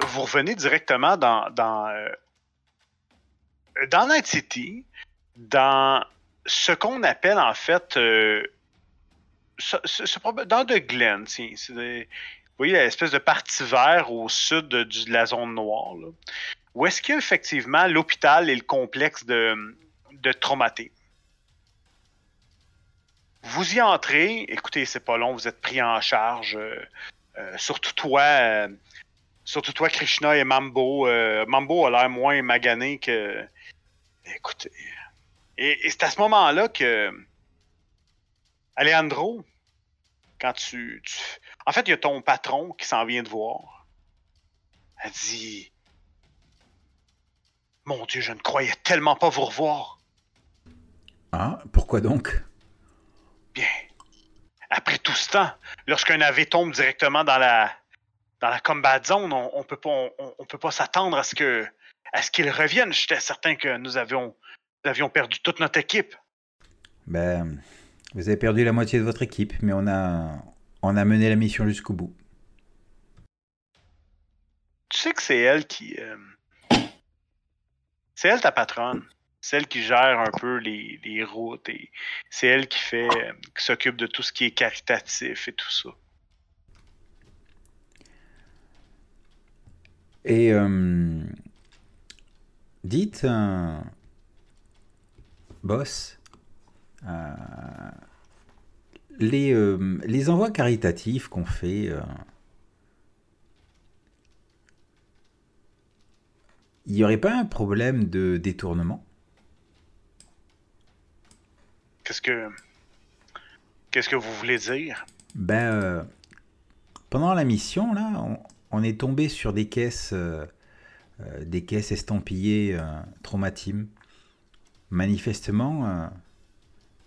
[0.07, 1.49] vous revenez directement dans.
[1.51, 2.09] dans, euh,
[3.89, 4.83] dans Night City,
[5.37, 6.03] dans
[6.45, 7.95] ce qu'on appelle en fait.
[7.97, 8.43] euh,
[9.59, 12.07] ce- ce- ce prob- dans The Glen, tiens, des-
[12.57, 15.93] voyez l'espèce de partie vert au sud de, la zone noire,
[16.73, 19.77] où est-ce qu'il effectivement l'hôpital et le complexe de,
[20.11, 20.91] de traumaté.
[23.43, 26.57] Vous y entrez, écoutez, c'est pas long, vous êtes pris en charge.
[26.57, 26.75] euh,
[27.37, 28.67] euh, surtout toi, euh,
[29.45, 31.07] surtout toi, Krishna et Mambo.
[31.45, 33.47] Mambo a l'air moins magané que.
[34.25, 34.71] Écoutez.
[35.57, 37.11] Et, c'est à ce moment-là que.
[38.75, 39.43] Alejandro,
[40.39, 41.01] quand tu-
[41.67, 43.85] En fait, il y a ton patron qui s'en vient de voir.
[45.03, 45.69] Elle dit.
[47.83, 49.99] Mon Dieu, je ne croyais tellement pas vous revoir.
[51.33, 52.41] Ah, pourquoi donc?
[53.53, 53.67] Bien.
[54.69, 55.51] Après tout ce temps,
[55.87, 57.71] lorsqu'un navet tombe directement dans la
[58.39, 61.35] dans la combat zone, on, on peut pas on, on peut pas s'attendre à ce
[61.35, 61.67] que
[62.13, 62.93] à ce qu'il revienne.
[62.93, 64.35] J'étais certain que nous avions
[64.85, 66.15] nous avions perdu toute notre équipe.
[67.07, 67.61] Ben,
[68.13, 70.43] vous avez perdu la moitié de votre équipe, mais on a,
[70.81, 72.13] on a mené la mission jusqu'au bout.
[74.89, 76.17] Tu sais que c'est elle qui euh,
[78.15, 79.03] c'est elle ta patronne.
[79.41, 81.91] C'est elle qui gère un peu les, les routes et
[82.29, 85.69] c'est elle qui fait euh, qui s'occupe de tout ce qui est caritatif et tout
[85.69, 85.89] ça.
[90.25, 91.23] Et euh,
[92.83, 93.25] dites,
[95.63, 96.19] boss,
[99.19, 102.01] les, euh, les envois caritatifs qu'on fait, euh,
[106.85, 109.03] il n'y aurait pas un problème de détournement?
[112.03, 112.49] Qu'est-ce que
[113.91, 115.05] qu'est-ce que vous voulez dire?
[115.35, 116.03] Ben, euh,
[117.09, 118.39] pendant la mission, là, on,
[118.71, 120.45] on est tombé sur des caisses, euh,
[121.19, 123.87] euh, des caisses estampillées euh, Traumatim.
[124.89, 126.07] Manifestement, euh,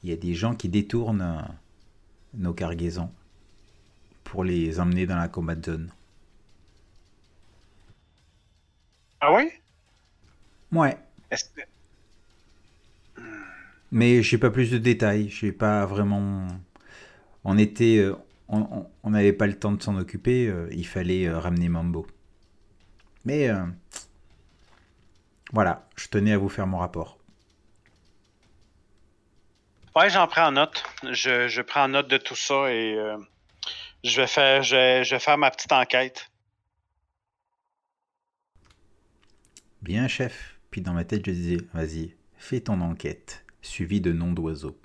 [0.03, 1.41] il y a des gens qui détournent euh,
[2.35, 3.11] nos cargaisons
[4.25, 5.91] pour les emmener dans la combat zone.
[9.21, 9.51] Ah oui
[10.73, 10.97] Ouais,
[11.31, 11.61] Est-ce que-
[13.93, 15.29] mais j'ai pas plus de détails.
[15.29, 16.47] J'ai pas vraiment.
[17.45, 18.15] On était, euh,
[18.49, 20.49] on- n'avait pas le temps de s'en occuper.
[20.49, 22.07] euh, il fallait euh, ramener Mambo.
[23.25, 23.65] Mais euh,
[25.53, 27.19] voilà, je tenais à vous faire mon rapport.
[29.97, 30.85] Ouais, j'en prends note.
[31.11, 33.17] Je, je prends note de tout ça et euh,
[34.05, 36.31] je vais faire je je vais faire ma petite enquête.
[39.83, 40.59] Bien, chef.
[40.71, 44.80] Puis dans ma tête, je disais, vas-y, fais ton enquête, suivi de nom d'oiseau.